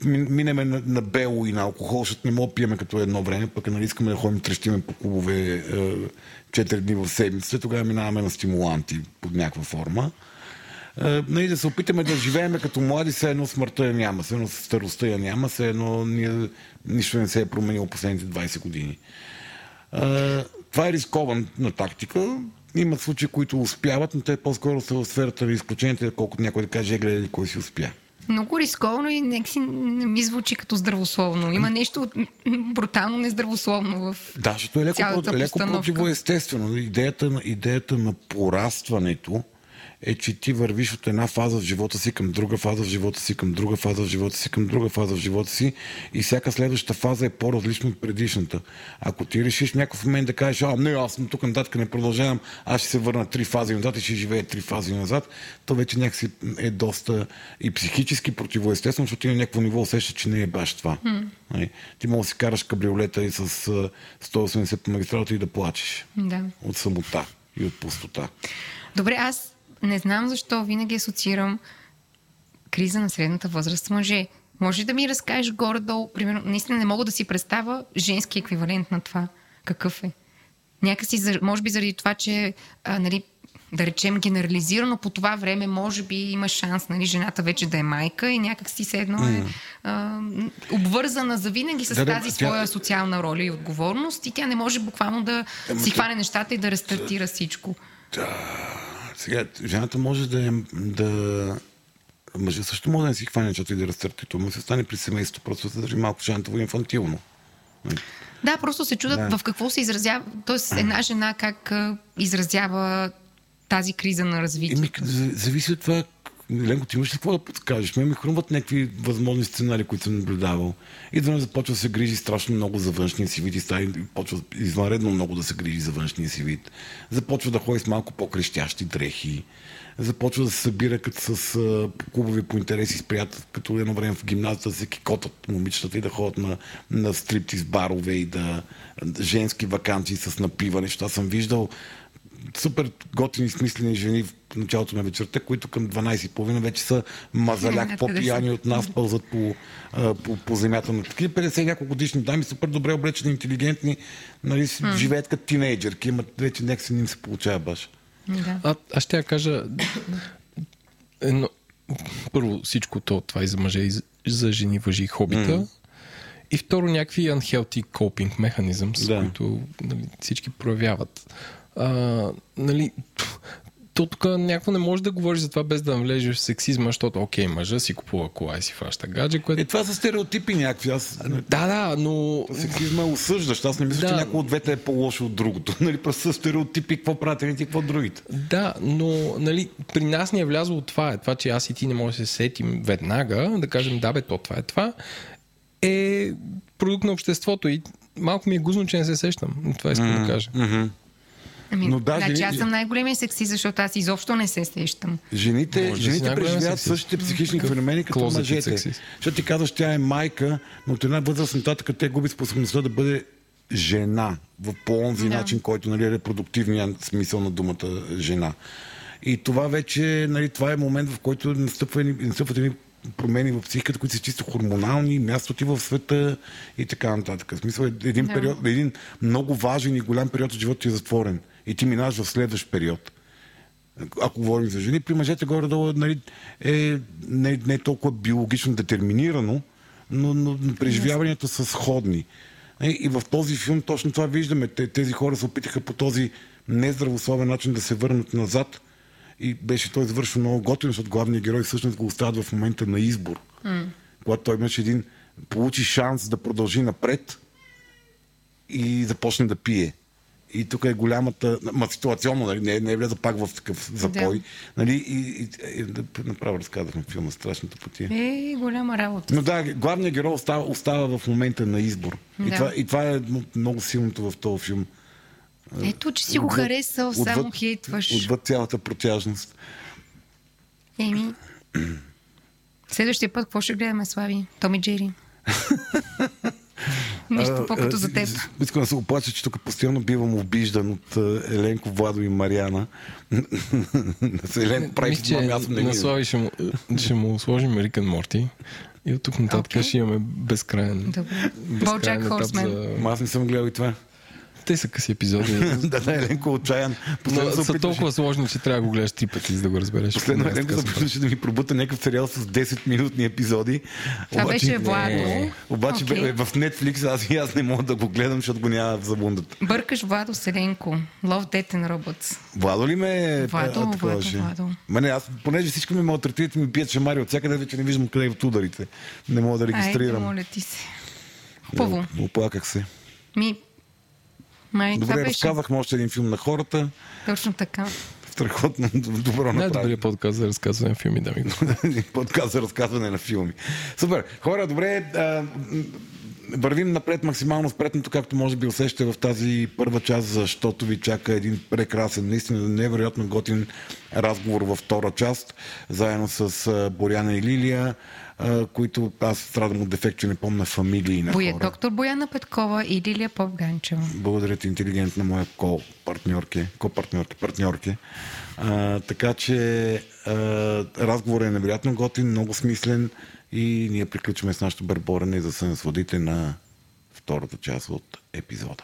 [0.06, 3.48] минеме на, на бело и на алкохол, защото не мога да пиеме като едно време,
[3.48, 5.62] пък нали искаме да ходим трещиме по клубове е,
[6.52, 10.12] 4 дни в седмицата, тогава минаваме на стимуланти под някаква форма.
[11.02, 14.34] Е, нали, да се опитаме да живеем като млади, все едно смъртта я няма, все
[14.34, 16.50] едно старостта я няма, все едно ние,
[16.86, 18.98] нищо не се е променило последните 20 години.
[19.92, 22.38] А, това е рискована тактика.
[22.76, 26.68] Има случаи, които успяват, но те по-скоро са в сферата на изключенията, колкото някой да
[26.68, 27.90] каже, «Е, гледай кой си успя.
[28.30, 31.54] Много рисковано и нека си не ми звучи като здравословно.
[31.54, 32.08] Има нещо
[32.48, 35.02] брутално нездравословно в Да, защото е леко,
[35.34, 36.78] леко противоестествено.
[36.78, 39.44] Идеята, идеята на порастването
[40.02, 43.20] е, че ти вървиш от една фаза в живота си към друга фаза в живота
[43.20, 45.74] си, към друга фаза в живота си, към друга фаза в живота си
[46.14, 48.60] и всяка следваща фаза е по-различна от предишната.
[49.00, 52.82] Ако ти решиш някакъв момент да кажеш, а, не, аз тук нататък не продължавам, аз
[52.82, 55.30] ще се върна три фази назад и ще живея три фази назад,
[55.66, 57.28] то вече някакси е доста
[57.62, 60.98] и психически противоестествено, защото ти на някакво ниво усещаш, че не е баш това.
[61.52, 61.70] Нали?
[62.00, 63.90] Ти може да си караш кабриолета и с а,
[64.24, 66.42] 180 по магистралата и да плачеш Да.
[66.62, 67.26] от самота
[67.60, 68.30] и от пустота.
[68.96, 71.60] Добре, аз не знам защо винаги асоциирам
[72.72, 74.28] криза на средната възраст с мъже.
[74.60, 79.00] Може да ми разкажеш горе-долу, примерно, наистина не мога да си представя женски еквивалент на
[79.02, 79.28] това.
[79.66, 80.12] Какъв е?
[80.84, 82.54] Някакси, може би заради това, че,
[82.84, 83.24] а, нали,
[83.74, 87.84] да речем генерализирано по това време, може би има шанс, нали, жената вече да е
[87.84, 89.44] майка и някакси се едно е
[89.84, 90.20] а,
[90.72, 94.56] обвързана завинаги с Да, да, тази тя- своя социална роля и отговорност и тя не
[94.56, 95.46] може буквално да
[95.78, 97.76] си хване нещата и да рестартира всичко.
[99.20, 100.50] Сега, жената може да е...
[100.74, 101.58] Да...
[102.38, 104.26] Мъжа също може да не си хване нещата и да разтърти.
[104.26, 107.20] Това му се стане при семейството, просто се държи малко шантово инфантилно.
[108.44, 109.38] Да, просто се чудат Да.
[109.38, 110.26] в какво се изразява.
[110.46, 111.72] Тоест, една жена как
[112.18, 113.12] изразява
[113.70, 114.78] тази криза на развитие.
[114.78, 116.04] Еми, за- зависи от това.
[116.52, 117.96] Ленко, ти имаш ли какво да подскажеш?
[117.96, 120.74] Ме ми хрумват някакви възможни сценарии, които съм наблюдавал.
[121.14, 124.42] Идване започва да се грижи страшно много за външния си вид и става, и почва
[124.56, 126.72] извънредно много да се грижи за външния си вид.
[127.12, 129.44] Започва да ходи с малко по-крещящи дрехи.
[129.98, 134.16] Започва да се събира като с а, клубови по интереси с приятели, като едно време
[134.16, 136.58] в гимназията да се кикотат момичетата и да ходят на,
[136.92, 138.64] на стриптиз барове и да
[139.20, 140.88] женски вакансии с напиване.
[141.02, 141.70] Аз съм виждал
[142.58, 148.52] супер готини, смислени жени в началото на вечерта, които към 12.30 вече са мазаляк, по-пияни
[148.52, 149.56] от нас, пълзат по,
[150.24, 153.98] по, по земята на такива 50 и няколко годишни дами, супер добре облечени, интелигентни,
[154.44, 154.68] нали,
[154.98, 157.90] живеят като тинейджърки, имат вече някакси не им се получава баш.
[158.28, 158.60] Да.
[158.64, 159.64] А, аз ще я кажа
[161.22, 161.50] едно,
[162.32, 165.42] първо всичко то, това и за мъже, и за- за жени въжи хобита.
[165.52, 165.68] Mm.
[166.52, 169.16] И второ, някакви unhealthy coping mechanisms, Да.
[169.16, 169.20] да.
[169.22, 171.34] които нали, всички проявяват.
[171.80, 172.92] А, нали,
[173.94, 177.22] то тук някакво не може да говориш за това без да навлезеш в сексизма, защото
[177.22, 179.62] окей, мъжа си купува кола и си фаща гадже, което...
[179.62, 180.90] Е, това са стереотипи някакви.
[180.90, 181.20] Аз
[181.50, 182.46] Да, да, но...
[182.54, 183.66] сексизма е осъждащ.
[183.66, 184.16] Аз не мисля, че Да.
[184.16, 185.76] някой от двете е по-лошо от другото.
[185.82, 188.22] Нали, просто са стереотипи, какво правят едните какво другите.
[188.30, 191.14] Да, но нали, при нас ни е влязло това.
[191.14, 194.14] Е, това, че аз и ти не може да се сетим веднага, да кажем, да
[194.14, 194.94] бе, то това е това,
[195.82, 196.32] е
[196.78, 197.82] продукт на обществото и
[198.18, 199.74] малко ми е гузно, че не се сещам.
[199.78, 200.50] Това искам да кажа.
[201.72, 205.18] Ами, Но да, значи жени- аз съм най-големия секси, защото аз изобщо не се сещам.
[205.34, 208.78] Жените, Може жените преживяват същите психични феномени като мъжете.
[208.78, 212.90] Защото ти казваш, тя е майка, но от една възраст нататък те губи способността да
[212.90, 213.24] бъде
[213.72, 215.36] жена в по онзи Да.
[215.36, 218.54] начин, който нали, е репродуктивният смисъл на думата жена.
[219.24, 222.72] И това вече, нали, това е момент, в който настъпва, настъпват едни
[223.18, 226.38] промени в психиката, които са чисто хормонални, мястото ти в света
[226.78, 227.52] и така нататък.
[227.56, 228.34] В смисъл, е един, Да.
[228.34, 228.92] период, един
[229.22, 231.40] много важен и голям период от живота ти е затворен.
[231.70, 233.12] И ти минаваш в следващ период
[234.22, 236.22] ако говорим за жени, при мъжете горе-долу нали,
[236.62, 236.98] е
[237.28, 239.62] не, не е толкова биологично детерминирано,
[240.12, 242.26] но, но, но преживяванията са сходни.
[242.84, 244.68] И, и в този филм точно това виждаме.
[244.68, 246.32] Те, тези хора се опитаха по този
[246.68, 248.82] нездравословен начин да се върнат назад
[249.40, 253.00] и беше той завършил много готин, защото главният герой всъщност го оставят в момента на
[253.00, 253.40] избор.
[253.66, 253.86] Mm.
[254.24, 255.04] Когато той имаше един,
[255.50, 257.40] получи шанс да продължи напред
[258.70, 259.94] и започне да пие.
[260.54, 264.38] И тук е голямата, ма ситуационно, нали, не, не е вляза пак в такъв запой.
[264.38, 264.44] Да.
[264.78, 268.10] Нали, и, и, и, да, направо разказахме филма, страшната потия.
[268.12, 269.36] Е, голяма работа.
[269.36, 272.18] Но да, главният герой остава, остава в момента на избор.
[272.40, 272.56] И, Да.
[272.56, 273.22] това, и това е
[273.56, 274.86] много силното в този филм.
[275.84, 278.12] Ето, че си го Отвъд- харесал, само хейтваш.
[278.14, 279.56] Отвъд цялата протяжност.
[281.00, 281.34] Еми,
[282.88, 284.46] следващия път какво ще гледаме, Слави?
[284.60, 285.12] Томи Джери.
[287.30, 288.30] Нищо А, по-като за теб.
[288.62, 291.18] Искам да се оплача, че тук постоянно бивам обиждан от
[291.52, 292.88] Еленко, Владо и Мариана.
[294.58, 295.94] Еленко прави че не на.
[295.94, 296.52] Слави ще му,
[296.98, 298.48] ще му сложим Рик Морти.
[299.06, 299.84] И от тук нататък Окей.
[299.84, 301.52] ще имаме безкрайен, Добре.
[301.56, 302.72] безкрайен етап Хорсмен.
[302.72, 303.10] за...
[303.10, 303.94] Аз не съм гледал и това.
[304.70, 305.54] Те са къси епизоди.
[305.84, 306.96] да, да, Еленко е отчаян.
[307.26, 309.82] Но са опитваше- толкова сложни, че трябва да го гледаш три пъти, за да го
[309.82, 310.14] разбереш.
[310.14, 313.82] Последно Еленко се опитваше да ми пробута някакъв сериал с 10-минутни епизоди.
[314.32, 315.52] Това беше Владо.
[315.70, 316.22] Обаче Окей.
[316.22, 319.04] бе, в Netflix аз и аз не мога да го гледам, защото го няма в
[319.04, 319.56] забундата.
[319.62, 320.98] Бъркаш Владо Селенко.
[321.26, 322.38] Love, Death and Robots.
[322.56, 323.46] Владо ли ме...
[323.48, 324.38] Владо, а, Владо, ще?
[324.38, 324.70] Владо.
[324.90, 327.84] Ма не, аз, понеже всички ме малтретират и ми бият шамари от всякъде, вече не
[327.84, 328.88] виждам къде от ударите.
[329.30, 330.24] Не мога да Айде, регистрирам.
[330.24, 330.78] моля ти се.
[331.70, 332.06] Хубаво.
[332.20, 332.86] Оплаках се.
[333.36, 333.58] Ми,
[334.74, 336.90] май, Добре, беше разказахме още един филм на хората.
[337.26, 337.86] точно така.
[338.32, 339.58] Страхотно, добро направи.
[339.58, 341.76] Най-добрият подкаст за разказване на филми, дами и господа.
[342.14, 343.54] подкаст за разказване на филми.
[343.98, 344.24] Супер.
[344.42, 344.98] Хора, добре.
[345.16, 345.44] А,
[346.58, 351.34] вървим напред максимално спретното, както може би усещате в тази първа част, защото ви чака
[351.34, 353.68] един прекрасен, наистина невероятно готин
[354.16, 355.54] разговор във втора част,
[355.90, 357.96] заедно с Боряна и Лилия,
[358.40, 361.64] а, които аз страдам от дефект, че не помня фамилии на Боя, хора.
[361.64, 364.02] доктор Бояна Петкова и Лилия Попганчева.
[364.16, 366.66] Благодаря ти, интелигентна моя ко-партньорки.
[366.80, 367.96] Ко-партньорки, партньорки.
[368.58, 369.94] А, така че
[370.26, 370.32] а,
[370.98, 373.10] разговорът е невероятно готин, много смислен
[373.52, 376.54] и ние приключваме с нашето бърборене, за да се насладите на
[377.14, 378.84] втората част от епизода.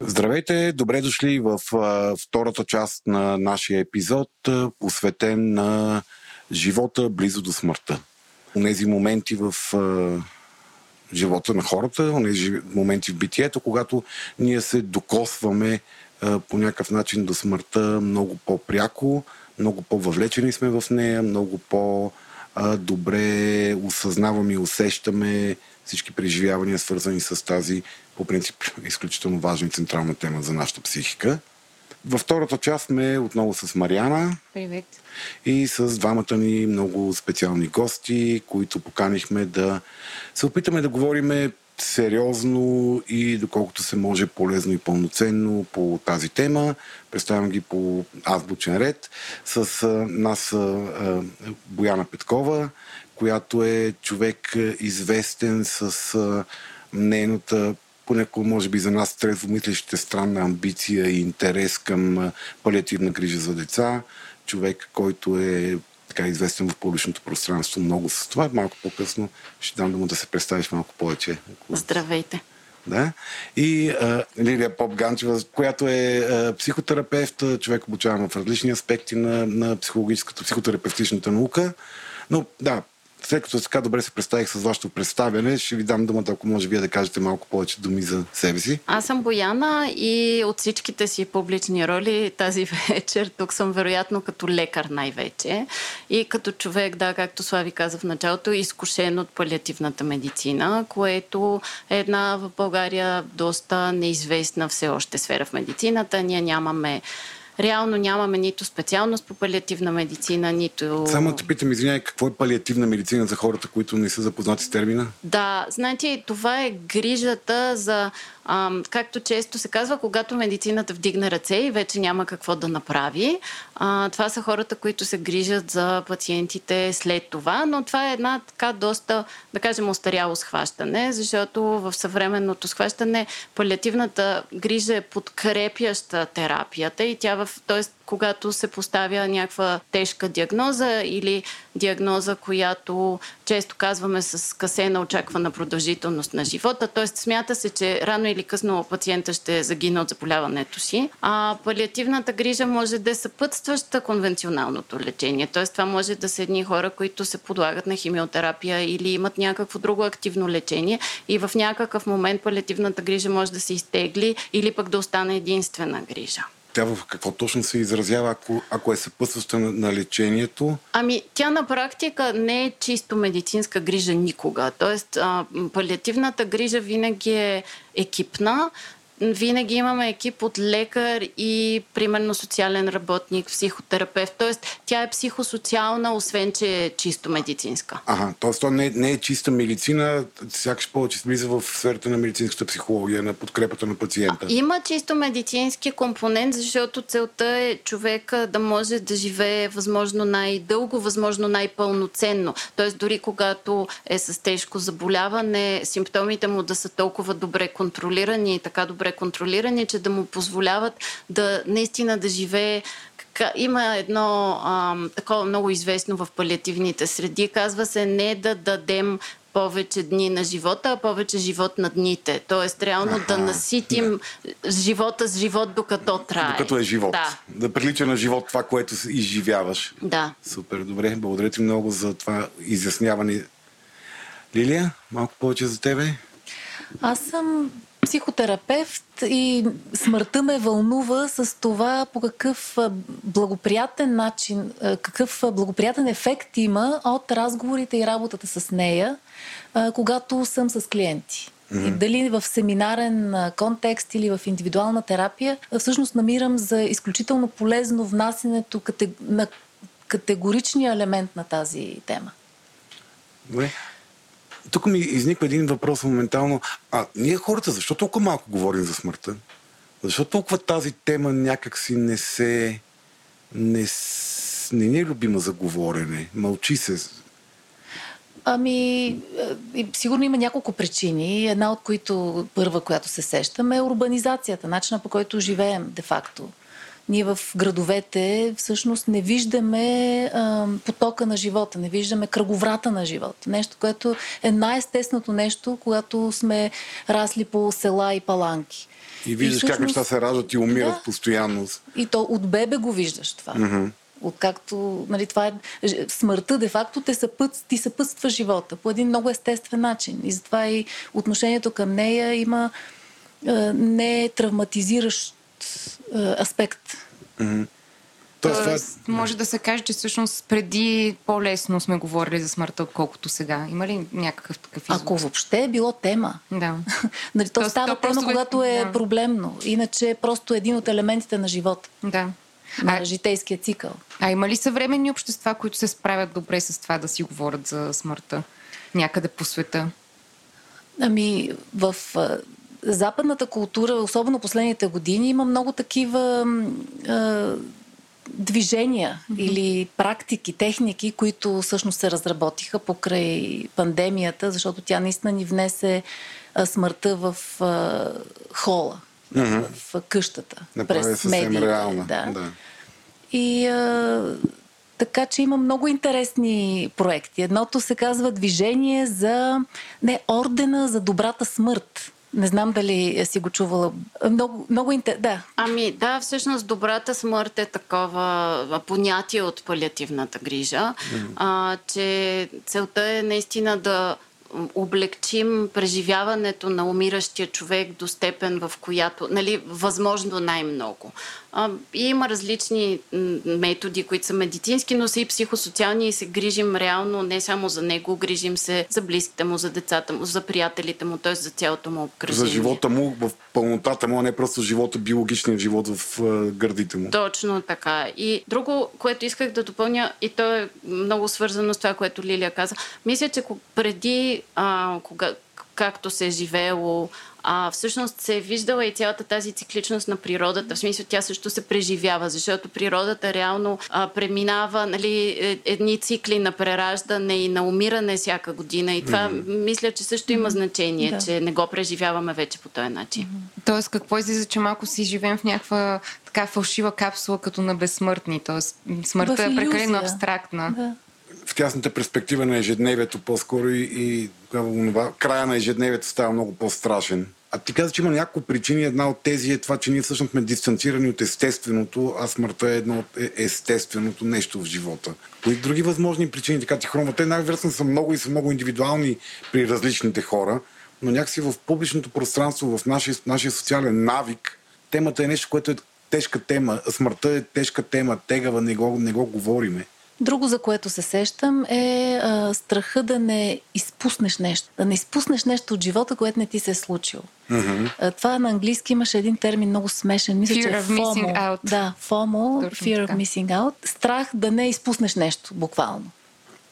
[0.00, 6.02] Здравейте, добре дошли в а, втората част на нашия епизод, а, посветен на
[6.52, 8.00] живота близо до смъртта.
[8.56, 10.16] Онези моменти в а,
[11.14, 14.02] живота на хората, онези моменти в битието, когато
[14.38, 15.80] ние се докосваме
[16.48, 19.24] по някакъв начин до смъртта много по-пряко,
[19.58, 21.58] много по-въвлечени сме в нея, много
[22.56, 27.82] по-добре осъзнаваме и усещаме всички преживявания, свързани с тази,
[28.16, 31.38] по принцип, изключително важна и централна тема за нашата психика.
[32.04, 34.84] Във втората част сме отново с Мариана Привет.
[35.46, 39.80] и с двамата ни много специални гости, които поканихме да
[40.34, 46.74] се опитаме да говориме сериозно и доколкото се може полезно и пълноценно по тази тема.
[47.10, 49.10] Представям ги по азбучен ред.
[49.44, 50.54] С нас
[51.66, 52.68] Бояна Петкова,
[53.14, 56.44] която е човек известен с
[56.92, 57.74] нейната
[58.06, 64.02] понякога, може би, за нас трезвомислещите странна амбиция и интерес към палиативна грижа за деца.
[64.46, 65.78] Човек, който е
[66.08, 68.50] така известен в публичното пространство много с това.
[68.52, 69.28] Малко по-късно
[69.60, 71.38] ще дам да му да се представиш малко повече.
[71.70, 72.40] Здравейте.
[72.86, 73.12] Да?
[73.56, 79.46] И а, Лилия Поп Ганчева, която е а, психотерапевт, човек обучаван в различни аспекти на,
[79.46, 81.72] на психологическата, психотерапевтичната наука.
[82.30, 82.82] Но да,
[83.22, 86.68] след като така добре се представих с вашето представяне, ще ви дам думата, ако може
[86.68, 88.80] вие да кажете малко повече думи за себе си.
[88.86, 94.48] Аз съм Бояна и от всичките си публични роли тази вечер тук съм вероятно като
[94.48, 95.66] лекар най-вече
[96.10, 101.60] и като човек, да, както Слави каза в началото, изкушен от палиативната медицина, което
[101.90, 106.22] е една в България доста неизвестна все още сфера в медицината.
[106.22, 107.02] Ние нямаме
[107.60, 111.04] Реално нямаме нито специалност по палиативна медицина, нито...
[111.06, 114.70] Само те питам, извиняй, какво е палиативна медицина за хората, които не са запознати с
[114.70, 115.06] термина?
[115.24, 118.10] Да, знаете, това е грижата за
[118.48, 123.38] а, както често се казва, когато медицината вдигне ръце и вече няма какво да направи,
[123.74, 128.40] а, това са хората, които се грижат за пациентите след това, но това е една
[128.46, 129.24] така доста,
[129.54, 137.34] да кажем, остаряло схващане, защото в съвременното схващане палиативната грижа е подкрепяща терапията и тя
[137.34, 141.42] в, т.е когато се поставя някаква тежка диагноза или
[141.74, 146.88] диагноза, която често казваме с касена очаквана продължителност на живота.
[146.88, 147.06] Т.е.
[147.06, 151.10] смята се, че рано или късно пациента ще загине от заболяването си.
[151.22, 155.46] А палиативната грижа може да е съпътстваща конвенционалното лечение.
[155.46, 155.66] Т.е.
[155.66, 160.04] това може да са едни хора, които се подлагат на химиотерапия или имат някакво друго
[160.04, 160.98] активно лечение
[161.28, 166.02] и в някакъв момент палиативната грижа може да се изтегли или пък да остане единствена
[166.02, 166.42] грижа
[166.76, 170.76] тя в какво точно се изразява, ако, ако е съпътстваща на, на лечението?
[170.92, 174.70] Ами, тя на практика не е чисто медицинска грижа никога.
[174.78, 177.62] Тоест, а, палиативната грижа винаги е
[177.94, 178.70] екипна,
[179.20, 184.34] винаги имаме екип от лекар и примерно социален работник, психотерапевт.
[184.38, 188.00] Тоест, тя е психосоциална, освен че е чисто медицинска.
[188.06, 188.50] Ага, т.е.
[188.50, 193.32] то не, не е чиста медицина, сякаш повече влиза в сферата на медицинската психология, на
[193.32, 194.46] подкрепата на пациента.
[194.46, 201.00] А, има чисто медицински компонент, защото целта е човека да може да живее възможно най-дълго,
[201.00, 202.54] възможно най-пълноценно.
[202.76, 208.58] Тоест, дори когато е с тежко заболяване, симптомите му да са толкова добре контролирани и
[208.58, 210.94] така добре добре контролирани, че да му позволяват
[211.30, 212.82] да наистина да живее
[213.54, 217.48] има едно а, такова много известно в палиативните среди.
[217.48, 219.18] Казва се не да дадем
[219.52, 222.40] повече дни на живота, а повече живот на дните.
[222.48, 224.20] Тоест, реално Аха, да наситим
[224.64, 224.70] да.
[224.70, 226.50] живота с живот, докато трае.
[226.50, 227.12] Докато е живот.
[227.12, 227.38] Да.
[227.48, 229.94] да прилича на живот това, което изживяваш.
[230.02, 230.34] Да.
[230.42, 231.16] Супер, добре.
[231.16, 233.44] Благодаря ти много за това изясняване.
[234.56, 236.14] Лилия, малко повече за тебе.
[237.02, 237.70] Аз съм
[238.06, 242.78] психотерапевт и смъртта ме вълнува с това по какъв
[243.24, 249.16] благоприятен начин, какъв благоприятен ефект има от разговорите и работата с нея,
[249.94, 251.50] когато съм с клиенти.
[251.72, 251.88] Mm-hmm.
[251.88, 258.80] И дали в семинарен контекст или в индивидуална терапия, всъщност намирам за изключително полезно внасянето
[259.20, 259.46] на
[260.08, 262.30] категоричния елемент на тази тема.
[263.50, 263.70] Добре
[264.70, 266.60] тук ми изниква един въпрос моментално.
[266.92, 269.34] А ние хората, защо толкова малко говорим за смъртта?
[270.02, 272.80] Защо толкова тази тема някакси не се...
[273.54, 273.86] не,
[274.72, 276.28] не ни е любима за говорене?
[276.34, 277.10] Мълчи се.
[278.44, 279.06] Ами,
[279.74, 281.48] е, сигурно има няколко причини.
[281.48, 286.48] Една от които, първа, която се сещаме, е урбанизацията, начина по който живеем де-факто
[287.08, 293.50] ние в градовете всъщност не виждаме а, потока на живота, не виждаме кръговрата на живота.
[293.50, 296.70] Нещо, което е най-естественото нещо, когато сме
[297.10, 298.88] расли по села и паланки.
[299.26, 301.68] И виждаш и всъщност, как неща се раждат и умират да, постоянно.
[301.96, 303.54] И то от бебе го виждаш това.
[303.54, 303.90] Mm-hmm.
[304.20, 305.52] Откакто, нали, това е
[306.08, 310.20] смъртта, де-факто те съпът, ти съпътства живота по един много естествен начин.
[310.24, 310.84] И затова и
[311.14, 312.70] отношението към нея има
[313.46, 315.34] е, не травматизиращ
[316.14, 316.96] аспект.
[317.40, 317.66] Mm-hmm.
[318.40, 319.14] Тоест, Тоест, това...
[319.14, 323.66] може да се каже, че всъщност преди по-лесно сме говорили за смъртта, отколкото сега.
[323.70, 325.02] Има ли някакъв такъв извод?
[325.02, 326.38] Ако въобще е било тема.
[326.50, 326.76] Да.
[327.34, 328.92] нали, то Тоест, става то тема, когато е да.
[328.92, 329.58] проблемно.
[329.64, 331.88] Иначе е просто един от елементите на живота.
[332.02, 332.28] Да.
[332.82, 333.92] На а, житейския цикъл.
[334.20, 337.94] А има ли съвременни общества, които се справят добре с това да си говорят за
[337.94, 338.42] смъртта?
[338.94, 339.90] Някъде по света?
[341.00, 341.96] Ами, в
[342.86, 346.46] западната култура, особено последните години, има много такива
[347.08, 347.54] а,
[348.28, 349.38] движения mm-hmm.
[349.38, 356.02] или практики, техники, които всъщност се разработиха покрай пандемията, защото тя наистина ни внесе
[356.54, 358.10] а, смъртта в а,
[358.54, 359.00] хола,
[359.34, 359.62] mm-hmm.
[359.62, 361.66] в, в къщата, Направи през медиите.
[361.66, 362.04] Реална.
[362.04, 362.26] Да.
[362.32, 362.50] да.
[363.32, 364.24] И а,
[364.98, 367.42] така че има много интересни проекти.
[367.42, 369.60] Едното се казва Движение за
[370.02, 373.92] не ордена за добрата смърт Не знам дали си го чувала.
[374.30, 375.16] Много, много интер...
[375.18, 375.42] Да.
[375.56, 381.26] Ами да, всъщност добрата смърт е такова понятие от палиативната грижа, mm-hmm.
[381.36, 384.16] а, че целта е наистина да
[384.74, 391.12] облегчим преживяването на умиращия човек до степен, в която, нали, възможно най-много.
[391.94, 393.00] И има различни
[393.44, 397.82] методи, които са медицински, но са и психосоциални и се грижим реално не само за
[397.82, 401.34] него, грижим се за близките му, за децата му, за приятелите му, т.е.
[401.34, 402.46] за цялото му обкръжение.
[402.46, 407.10] За живота му в пълнотата му, а не просто живота, биологичният живот в гърдите му.
[407.10, 408.08] Точно така.
[408.16, 412.50] И друго, което исках да допълня, и то е много свързано с това, което Лилия
[412.50, 412.74] каза.
[413.06, 413.42] Мисля, че
[413.74, 415.34] преди, а, кога,
[415.74, 417.08] както се е живеело
[417.48, 420.74] а, всъщност се е виждала и цялата тази цикличност на природата.
[420.74, 426.38] В смисъл тя също се преживява, защото природата реално а, преминава нали, е, едни цикли
[426.38, 428.94] на прераждане и на умиране всяка година.
[428.94, 429.64] И това mm-hmm.
[429.64, 431.18] мисля, че също има значение, да.
[431.18, 433.24] че не го преживяваме вече по този начин.
[433.24, 433.64] Mm-hmm.
[433.64, 438.40] Тоест, какво излиза, че малко си живеем в някаква така фалшива капсула, като на безсмъртни.
[438.40, 440.74] Тоест, смъртта е прекалено абстрактна.
[440.76, 440.94] Да
[441.46, 444.30] в тясната перспектива на ежедневието по-скоро и, и
[445.18, 447.26] края на ежедневието става много по-страшен.
[447.56, 448.84] А ти каза, че има няколко причини.
[448.84, 452.76] Една от тези е това, че ние всъщност сме дистанцирани от естественото, а смъртта е
[452.76, 455.14] едно от е, естественото нещо в живота.
[455.44, 457.16] Кои други възможни причини така ти хрумват?
[457.16, 459.16] Те най-вероятно са много и са много индивидуални
[459.52, 460.60] при различните хора,
[461.02, 464.58] но някакси в публичното пространство, в нашия, нашия социален навик,
[464.90, 465.76] темата е нещо, което е
[466.10, 466.80] тежка тема.
[466.90, 469.86] Смъртта е тежка тема, тегава, не го, не го говориме.
[470.20, 474.68] Друго, за което се сещам, е а, страха да не изпуснеш нещо.
[474.76, 477.22] Да не изпуснеш нещо от живота, което не ти се е случило.
[477.50, 477.90] Mm-hmm.
[477.98, 480.38] А, това на английски имаше един термин много смешен.
[480.38, 480.98] Мисля, fear че е FOMO.
[480.98, 481.58] Missing out.
[481.64, 483.12] Да, FOMO, Точно fear така.
[483.12, 483.74] of missing out.
[483.84, 486.10] Страх да не изпуснеш нещо, буквално.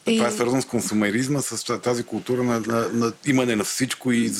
[0.07, 0.17] И...
[0.17, 4.31] Това е свързано с консумеризма, с тази култура на, на, на имане на всичко и...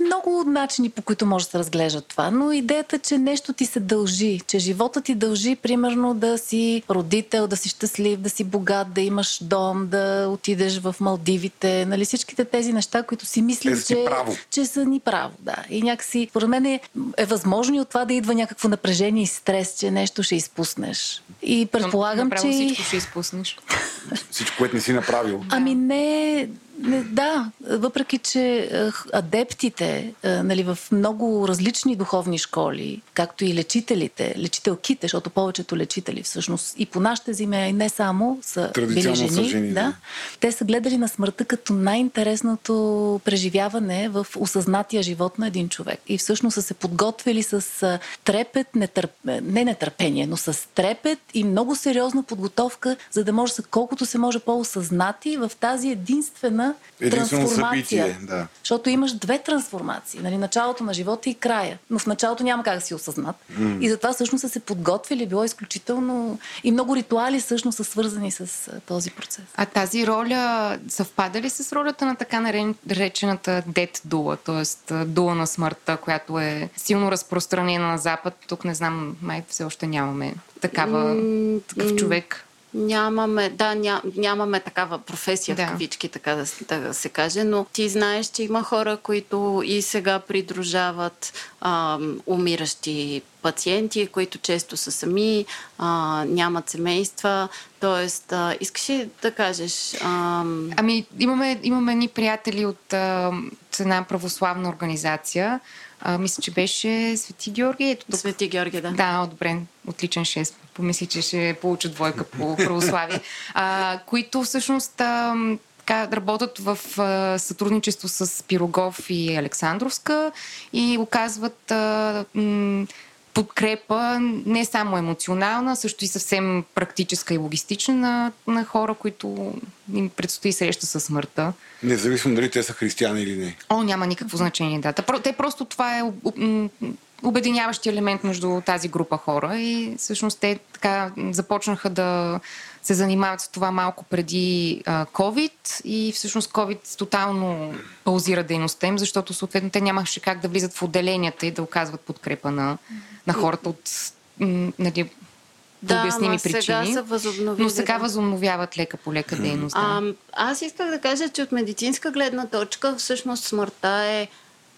[0.00, 3.80] Много начини, по които може да се разглежда това, но идеята, че нещо ти се
[3.80, 8.92] дължи, че живота ти дължи, примерно, да си родител, да си щастлив, да си богат,
[8.92, 13.82] да имаш дом, да отидеш в Малдивите, нали всичките тези неща, които си мислим, е,
[13.82, 14.06] че,
[14.50, 15.32] че са ни право.
[15.38, 15.56] Да.
[15.70, 16.80] И някакси, според мен е,
[17.16, 21.22] е възможно и от това да идва някакво напрежение и стрес, че нещо ще изпуснеш.
[21.42, 22.50] И предполагам, че...
[22.50, 23.58] всичко ще изпуснеш.
[24.30, 25.44] Всичко, което не си направил.
[25.50, 26.48] Ами не,
[26.78, 28.70] не, да, въпреки че
[29.12, 36.74] адептите нали, в много различни духовни школи, както и лечителите, лечителките, защото повечето лечители всъщност
[36.78, 39.94] и по нашите земя, и не само, са били жени, са жени да, да.
[40.40, 46.00] те са гледали на смъртта като най-интересното преживяване в осъзнатия живот на един човек.
[46.08, 49.10] И всъщност са се подготвили с трепет, нетърп...
[49.24, 54.18] не нетърпение, но с трепет и много сериозна подготовка, за да може са колкото се
[54.18, 56.67] може по-осъзнати в тази единствена
[57.10, 58.04] трансформация.
[58.04, 58.46] Събитие, да.
[58.62, 60.20] Защото имаш две трансформации.
[60.20, 61.78] Нали, началото на живота и края.
[61.90, 63.36] Но в началото няма как да си осъзнат.
[63.52, 63.80] Mm.
[63.80, 65.26] И затова всъщност са се подготвили.
[65.26, 66.38] Било изключително...
[66.64, 69.44] И много ритуали всъщност са свързани с този процес.
[69.56, 74.94] А тази роля съвпада ли с ролята на така наречената дет дула, т.е.
[75.04, 78.34] дула на смъртта, която е силно разпространена на Запад?
[78.48, 81.16] Тук не знам, май все още нямаме такава,
[81.68, 82.44] такъв човек.
[82.74, 85.66] Нямаме, да, ня, нямаме такава професия да.
[85.66, 89.82] в кавички, така да, да се каже, но ти знаеш, че има хора, които и
[89.82, 95.46] сега придружават а, умиращи пациенти, които често са сами,
[95.78, 97.48] а, нямат семейства.
[97.80, 99.94] Тоест, а, искаш ли да кажеш?
[100.00, 100.40] А...
[100.76, 103.32] Ами, имаме, имаме ни приятели от а,
[103.80, 105.60] една православна организация,
[106.00, 107.90] а, мисля, че беше Свети Георги.
[107.90, 108.20] Ето тук.
[108.20, 108.90] Свети Георги, да.
[108.90, 109.56] Да, добре.
[109.86, 110.54] Отличен 6.
[110.74, 113.20] Помисли, че ще получат двойка по православие.
[113.54, 115.34] А, които всъщност а,
[115.78, 120.32] така, работят в а, сътрудничество с Пирогов и Александровска
[120.72, 122.86] и оказват а, м-
[123.38, 129.54] подкрепа не само емоционална, също и съвсем практическа и логистична на, на хора, които
[129.94, 131.52] им предстои среща със смъртта.
[131.82, 133.56] Независимо дали те са християни или не.
[133.68, 134.92] О, няма никакво значение, да.
[134.92, 136.02] Те просто това е
[137.22, 142.40] обединяващи елемент между тази група хора и всъщност те така започнаха да
[142.88, 147.74] се занимават с това малко преди а, COVID и всъщност COVID тотално
[148.04, 152.00] паузира дейността им, защото съответно те нямаше как да влизат в отделенията и да оказват
[152.00, 152.78] подкрепа на,
[153.26, 153.90] на хората от
[154.78, 155.10] нали,
[155.82, 156.62] да, обясними причини.
[156.62, 159.74] Сега са възобновили, но сега възобновяват лека по лека дейност.
[159.74, 159.80] Да.
[159.80, 164.28] А, аз исках да кажа, че от медицинска гледна точка всъщност смъртта е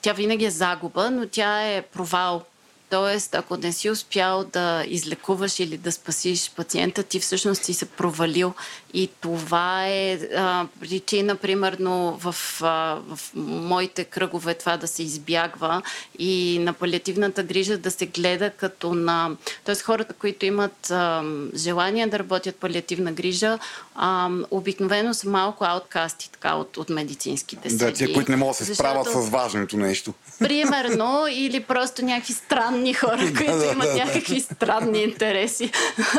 [0.03, 2.43] тя винаги е загуба, но тя е провал
[2.91, 7.87] Тоест, ако не си успял да излекуваш или да спасиш пациента, ти всъщност си се
[7.87, 8.55] провалил.
[8.95, 15.83] И това е а, причина, примерно, в, а, в моите кръгове това да се избягва
[16.19, 19.31] и на палиативната грижа да се гледа като на...
[19.65, 21.25] Тоест, хората, които имат а,
[21.55, 23.59] желание да работят палиативна грижа,
[23.95, 27.85] а, обикновено са малко ауткасти така, от, от медицинските среди.
[27.85, 30.15] Да, тия, които не могат да се справят Защото- с важното нещо.
[30.39, 35.73] Примерно, или просто някакви странни хора, които имат някакви странни интереси.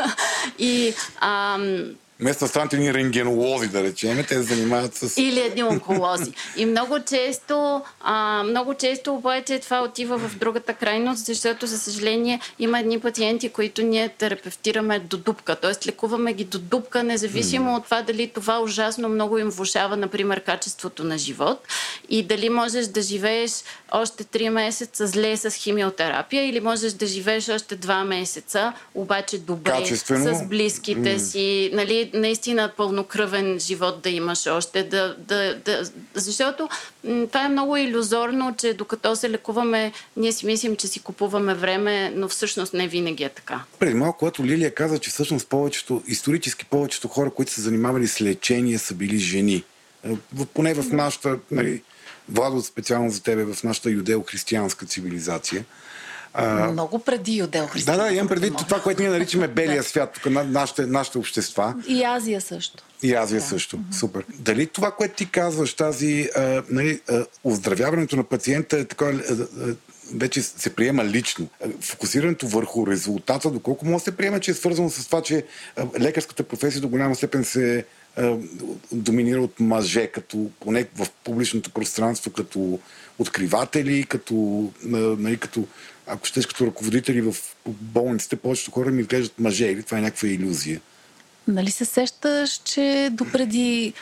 [0.58, 1.84] И ам,
[2.22, 5.20] Вместо да станат едни рентгенолози, да речем, те се занимават с...
[5.20, 6.32] или едни онколози.
[6.56, 12.40] И много често, а, много често обаче това отива в другата крайност, защото, за съжаление,
[12.58, 15.56] има едни пациенти, които ние терапевтираме до дупка.
[15.56, 20.40] Тоест, лекуваме ги до дупка, независимо от това дали това ужасно много им влушава, например,
[20.40, 21.58] качеството на живот
[22.08, 23.52] и дали можеш да живееш
[23.92, 29.70] още 3 месеца зле с химиотерапия или можеш да живееш още 2 месеца, обаче добре
[29.70, 30.38] Качествено.
[30.38, 36.68] с близките си, нали, наистина пълнокръвен живот да имаш още, да, да, да, защото
[37.28, 42.12] това е много иллюзорно, че докато се лекуваме, ние си мислим, че си купуваме време,
[42.16, 43.64] но всъщност не винаги е така.
[43.78, 48.20] Преди малко, когато Лилия каза, че всъщност повечето, исторически повечето хора, които са занимавали с
[48.20, 49.64] лечение, са били жени.
[50.04, 50.16] Е,
[50.54, 51.82] Поне в нашата, нали,
[52.28, 55.64] Владо, специално за тебе, в нашата юдео-християнска цивилизация.
[56.34, 60.86] А, Много преди юдел да, да, имам предвид това, което ние наричаме белия свят, нашите,
[60.86, 61.74] нашите общества.
[61.88, 62.84] И Азия също.
[63.02, 63.78] И Азия също.
[63.98, 64.24] Супер.
[64.38, 69.10] Дали това, което ти казваш, тази а, нали, а, оздравяването на пациента е така, а,
[69.10, 69.74] а,
[70.14, 71.48] вече се приема лично.
[71.80, 75.44] Фокусирането върху резултата, доколко може да се приема, че е свързано с това, че
[76.00, 77.84] лекарската професия до голяма степен се
[78.92, 82.78] доминира от мъже, като поне в публичното пространство, като
[83.18, 84.70] откриватели, като,
[85.18, 85.64] нали, като
[86.12, 87.34] ако щеш като ръководители в
[87.66, 90.80] болниците, повечето хора ми изглеждат мъже или това е някаква иллюзия.
[91.48, 93.92] Нали се сещаш, че допреди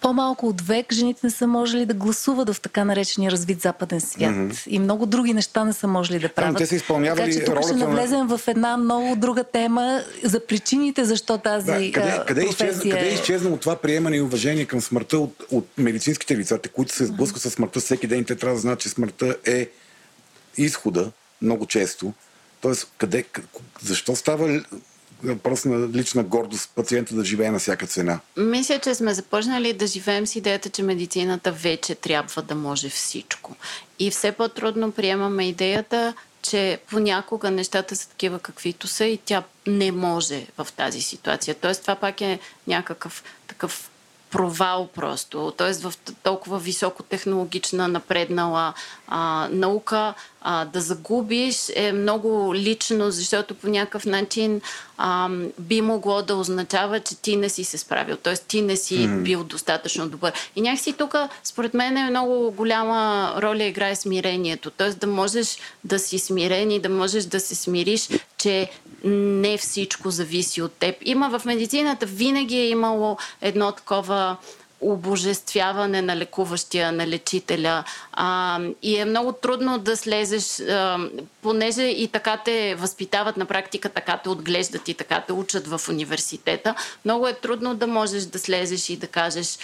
[0.00, 4.30] по-малко от век жените не са можели да гласуват в така наречения развит западен свят.
[4.30, 4.68] Mm-hmm.
[4.68, 6.56] И много други неща не са можели да правят.
[6.56, 10.00] те са изпълнявали така че тук ще ролята на- навлезем в една много друга тема
[10.24, 14.16] за причините защо тази Да, къде, къде, е професия изчезна, къде е изчезнало това приемане
[14.16, 18.24] и уважение към смъртта от, от медицинските лица, които се сблъскват с смъртта всеки ден,
[18.24, 19.68] те трябва да знаят, че смъртта е
[20.58, 21.10] изхода
[21.42, 22.12] много често.
[22.60, 23.24] Тоест, къде,
[23.82, 24.62] защо става
[25.22, 28.20] въпрос на лична гордост пациента да живее на всяка цена?
[28.36, 33.56] Мисля, че сме започнали да живеем с идеята, че медицината вече трябва да може всичко.
[33.98, 39.92] И все по-трудно приемаме идеята, че понякога нещата са такива каквито са и тя не
[39.92, 41.54] може в тази ситуация.
[41.54, 43.90] Тоест това пак е някакъв такъв
[44.30, 45.52] провал просто.
[45.56, 48.74] Тоест в толкова високотехнологична, напреднала
[49.08, 54.60] а, наука а, да загубиш е много лично, защото по някакъв начин
[54.98, 58.16] а, би могло да означава, че ти не си се справил.
[58.16, 59.22] Тоест ти не си mm-hmm.
[59.22, 60.32] бил достатъчно добър.
[60.56, 61.14] И някакси тук,
[61.44, 64.70] според мен, е много голяма роля играе смирението.
[64.70, 68.08] Тоест да можеш да си смирен и да можеш да се смириш,
[68.46, 68.70] че
[69.04, 70.96] не всичко зависи от теб.
[71.02, 74.36] Има в медицината, винаги е имало едно такова
[74.80, 77.84] обожествяване на лекуващия, на лечителя.
[78.12, 80.98] А, и е много трудно да слезеш, а,
[81.42, 85.80] понеже и така те възпитават на практика, така те отглеждат и така те учат в
[85.88, 86.74] университета.
[87.04, 89.58] Много е трудно да можеш да слезеш и да кажеш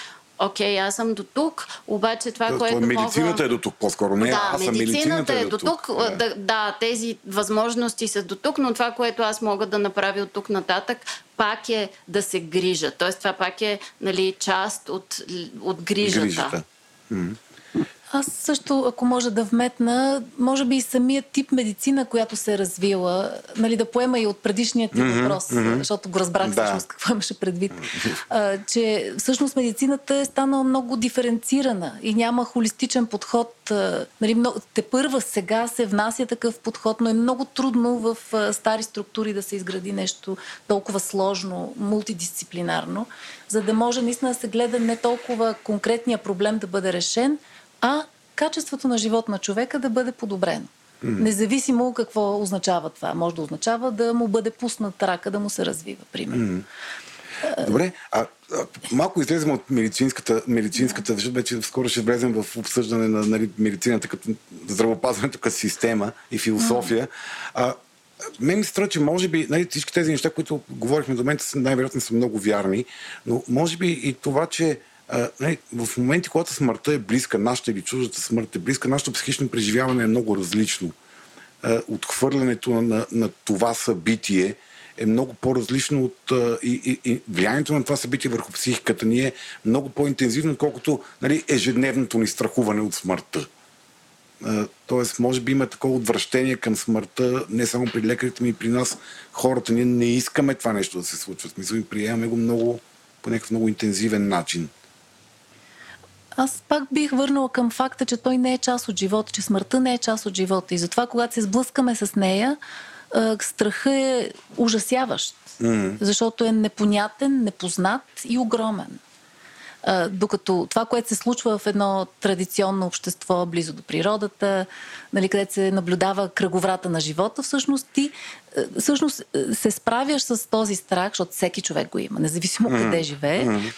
[0.45, 3.45] Окей, аз съм до тук, обаче това, Тоест, което медицината мога...
[3.45, 4.31] е до тук, по-скоро не.
[4.31, 5.87] Да, аз съм медицината е до тук.
[5.89, 6.11] Да.
[6.17, 10.33] Да, да, тези възможности са до тук, но това, което аз мога да направя от
[10.33, 10.99] тук нататък,
[11.37, 12.91] пак е да се грижа.
[12.91, 15.21] Тоест, това пак е нали, част от,
[15.61, 16.27] от грижата.
[16.27, 16.63] Грижата.
[18.15, 22.59] Аз също, ако може да вметна, може би и самият тип медицина, която се е
[22.59, 25.79] развила, нали, да поема и от предишния ти mm-hmm, въпрос, mm-hmm.
[25.79, 26.63] защото го разбрах Да.
[26.63, 27.73] всъщност какво имаше предвид,
[28.31, 33.71] а, че всъщност медицината е станала много диференцирана и няма холистичен подход.
[33.71, 38.17] А, нали, много, те първа сега се внася такъв подход, но е много трудно в
[38.33, 40.37] а, стари структури да се изгради нещо
[40.69, 43.07] толкова сложно, мултидисциплинарно,
[43.49, 47.39] за да може наистина да се гледа не толкова конкретния проблем да бъде решен,
[47.83, 48.03] а
[48.35, 50.67] качеството на живот на човека да бъде подобрено.
[51.03, 53.15] Независимо какво означава това.
[53.15, 56.63] Може да означава да му бъде пуснат рака, да му се развива, примерно.
[57.67, 63.09] Добре, а, а малко излезем от медицинската, медицинската защото вече скоро ще влезем в обсъждане
[63.09, 64.29] на нали, медицината като
[64.69, 67.09] здравопазването като система и философия.
[67.55, 67.75] А,
[68.41, 71.45] мен ми се струва, че може би нали, всички тези неща, които говорихме до момента,
[71.55, 72.85] най-вероятно са много вярни,
[73.27, 74.79] но може би и това, че
[75.13, 79.49] а, в моменти, когато смъртта е близка, нашата или чуждата смърт е близка, нашето психично
[79.49, 80.93] преживяване е много различно.
[81.89, 84.55] отхвърлянето на, на това събитие
[84.99, 86.33] е много по-различно от
[86.63, 89.33] и, и, и влиянието на това събитие върху психиката ни е
[89.65, 93.47] много по-интензивно, колкото нали, ежедневното ни страхуване от смъртта.
[94.87, 98.69] Тоест, може би има такова отвращение към смъртта, не само при лекарите ми, и при
[98.69, 98.99] нас,
[99.33, 99.73] хората.
[99.73, 101.49] Ние не искаме това нещо да се случва.
[101.49, 102.81] В смисъл, приемаме го много,
[103.23, 104.69] по някакъв много интензивен начин.
[106.37, 109.81] Аз пак бих върнала към факта, че той не е част от живота, че смъртта
[109.81, 110.75] не е част от живота.
[110.75, 112.57] И затова, когато се сблъскаме с нея,
[113.41, 115.35] страха е ужасяващ.
[115.63, 115.97] Mm-hmm.
[116.01, 118.99] Защото е непонятен, непознат и огромен.
[120.11, 124.67] докато това, което се случва в едно традиционно общество, близо до природата,
[125.13, 128.11] нали, където се наблюдава кръговрата на живота, всъщност ти
[128.79, 129.23] всъщност
[129.53, 132.85] се справяш с този страх, защото всеки човек го има, независимо mm-hmm.
[132.85, 133.47] къде живее.
[133.47, 133.73] Mm-hmm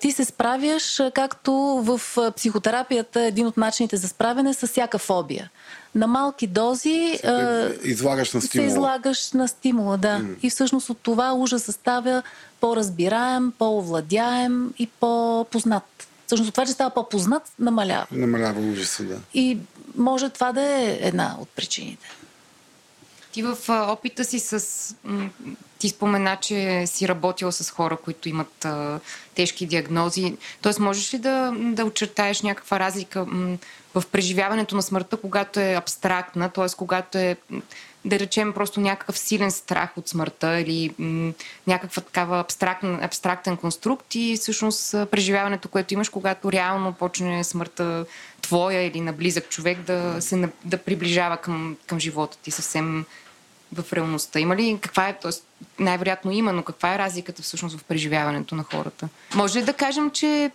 [0.00, 1.52] ти се справяш, както
[1.84, 2.00] в
[2.36, 5.50] психотерапията, един от начините за справяне с всяка фобия.
[5.94, 8.70] На малки дози се, излагаш на стимула.
[8.70, 10.18] Се излагаш на стимула, да.
[10.20, 10.36] Mm.
[10.42, 12.22] И всъщност от това ужаса става
[12.60, 16.08] по-разбираем, по-овладяем и по-познат.
[16.26, 18.06] Всъщност това, че става по-познат, намалява.
[18.12, 19.16] Намалява ужаса, да.
[19.34, 19.58] И
[19.96, 22.06] може това да е една от причините.
[23.32, 24.96] Ти в опита си с...
[25.78, 29.00] Ти спомена, че си работила с хора, които имат а,
[29.34, 30.36] тежки диагнози.
[30.62, 33.58] Тоест, можеш ли да, да очертаеш някаква разлика м,
[33.94, 36.66] в преживяването на смъртта, когато е абстрактна, т.е.
[36.76, 37.36] когато е
[38.04, 41.32] да речем просто някакъв силен страх от смъртта или м-
[41.66, 48.06] някаква такава абстрактен, абстрактен конструкт и всъщност преживяването, което имаш, когато реално почне смъртта
[48.42, 53.04] твоя или на близък човек да се да приближава към, към живота ти съвсем
[53.72, 54.40] в реалността?
[54.40, 55.32] Има ли каква е, т.е.
[55.78, 59.08] най-вероятно има, но каква е разликата всъщност в преживяването на хората?
[59.34, 60.50] Може ли да кажем, че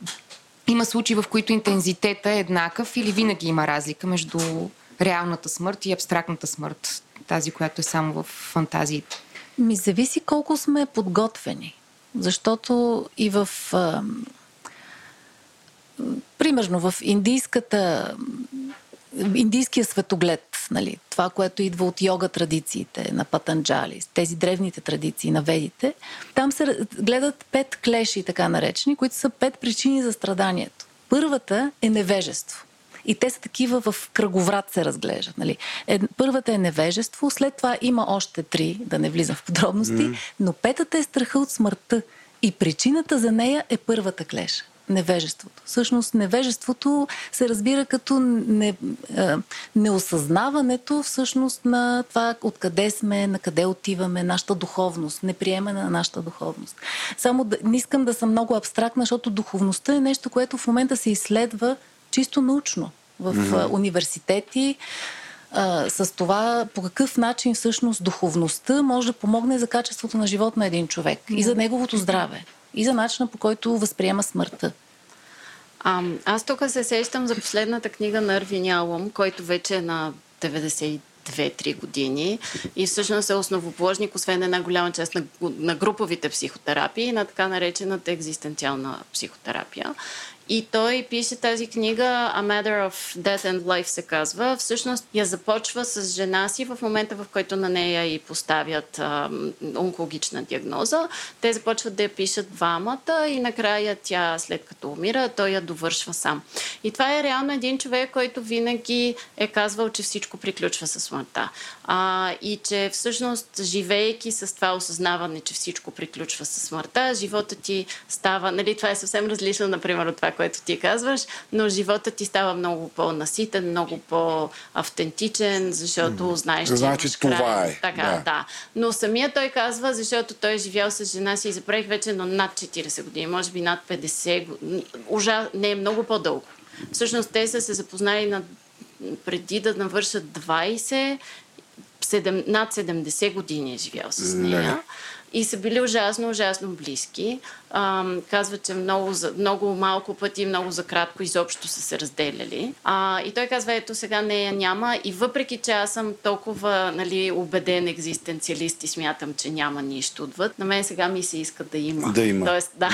[0.67, 4.39] има случаи, в които интензитета е еднакъв или винаги има разлика между
[5.01, 9.17] реалната смърт и абстрактната смърт, тази, която е само в фантазиите?
[9.57, 11.75] Ми зависи колко сме подготвени.
[12.19, 13.49] Защото и в.
[16.37, 18.15] Примерно в индийската
[19.35, 25.41] индийския светоглед, нали, това, което идва от йога традициите на Патанджали, тези древните традиции на
[25.41, 25.93] ведите,
[26.35, 30.85] там се гледат пет клеши, така наречени, които са пет причини за страданието.
[31.09, 32.65] Първата е невежество.
[33.05, 35.37] И те са такива в кръговрат се разглеждат.
[35.37, 35.57] Нали.
[35.87, 40.17] Е, първата е невежество, след това има още три, да не влизам в подробности, mm.
[40.39, 42.01] но петата е страха от смъртта.
[42.41, 45.61] И причината за нея е първата клеша невежеството.
[45.65, 48.75] Всъщност невежеството се разбира като не,
[49.75, 56.75] неосъзнаването всъщност на това откъде сме, на къде отиваме, нашата духовност, неприемане на нашата духовност.
[57.17, 60.97] Само да, не искам да съм много абстрактна, защото духовността е нещо, което в момента
[60.97, 61.75] се изследва
[62.15, 63.71] чисто научно в mm-hmm.
[63.71, 64.75] университети,
[65.51, 70.57] а, с това по какъв начин всъщност духовността може да помогне за качеството на живот
[70.57, 71.35] на един човек mm-hmm.
[71.35, 74.71] и за неговото здраве и за начина по който възприема смъртта.
[75.79, 80.13] А, аз тук се сещам за последната книга на Арвин Ялом, който вече е на
[80.41, 80.99] 92
[81.31, 82.39] 2-3 години
[82.75, 88.11] и всъщност е основоположник, освен една голяма част на, на груповите психотерапии, на така наречената
[88.11, 89.95] екзистенциална психотерапия.
[90.49, 94.55] И той пише тази книга A Matter of Death and Life се казва.
[94.59, 99.29] Всъщност я започва с жена си в момента, в който на нея и поставят а,
[99.77, 101.09] онкологична диагноза.
[101.41, 106.13] Те започват да я пишат двамата и накрая тя, след като умира, той я довършва
[106.13, 106.41] сам.
[106.83, 111.49] И това е реално един човек, който винаги е казвал, че всичко приключва с смъртта.
[111.83, 117.85] А, и че всъщност, живеейки с това осъзнаване, че всичко приключва с смъртта, живота ти
[118.09, 121.21] става, нали, това е съвсем различно, например, от това, което ти казваш,
[121.51, 126.33] но живота ти става много по-наситен, много по-автентичен, защото mm.
[126.33, 127.69] знаеш, че значи, това край.
[127.69, 127.79] е.
[127.81, 128.21] Така, да.
[128.25, 128.45] да.
[128.75, 132.25] Но самия той казва, защото той е живял с жена си и забравих вече, но
[132.25, 134.85] над 40 години, може би над 50 години.
[135.07, 135.49] Ужа...
[135.53, 136.43] Не, е много по-дълго.
[136.91, 138.41] Всъщност те са се запознали на
[139.25, 141.19] преди да навършат 20,
[142.03, 144.61] 7, над 70 години е живял с нея.
[144.61, 144.77] Не.
[145.35, 147.39] И са били ужасно, ужасно близки.
[147.69, 152.73] А, казва, че много, много малко пъти, много за кратко изобщо са се разделяли.
[152.83, 154.99] А, и той казва, ето сега нея няма.
[155.03, 160.59] И въпреки, че аз съм толкова нали, убеден екзистенциалист и смятам, че няма нищо отвъд,
[160.59, 162.11] на мен сега ми се иска да има.
[162.11, 162.45] Да има.
[162.45, 162.89] Тоест, да,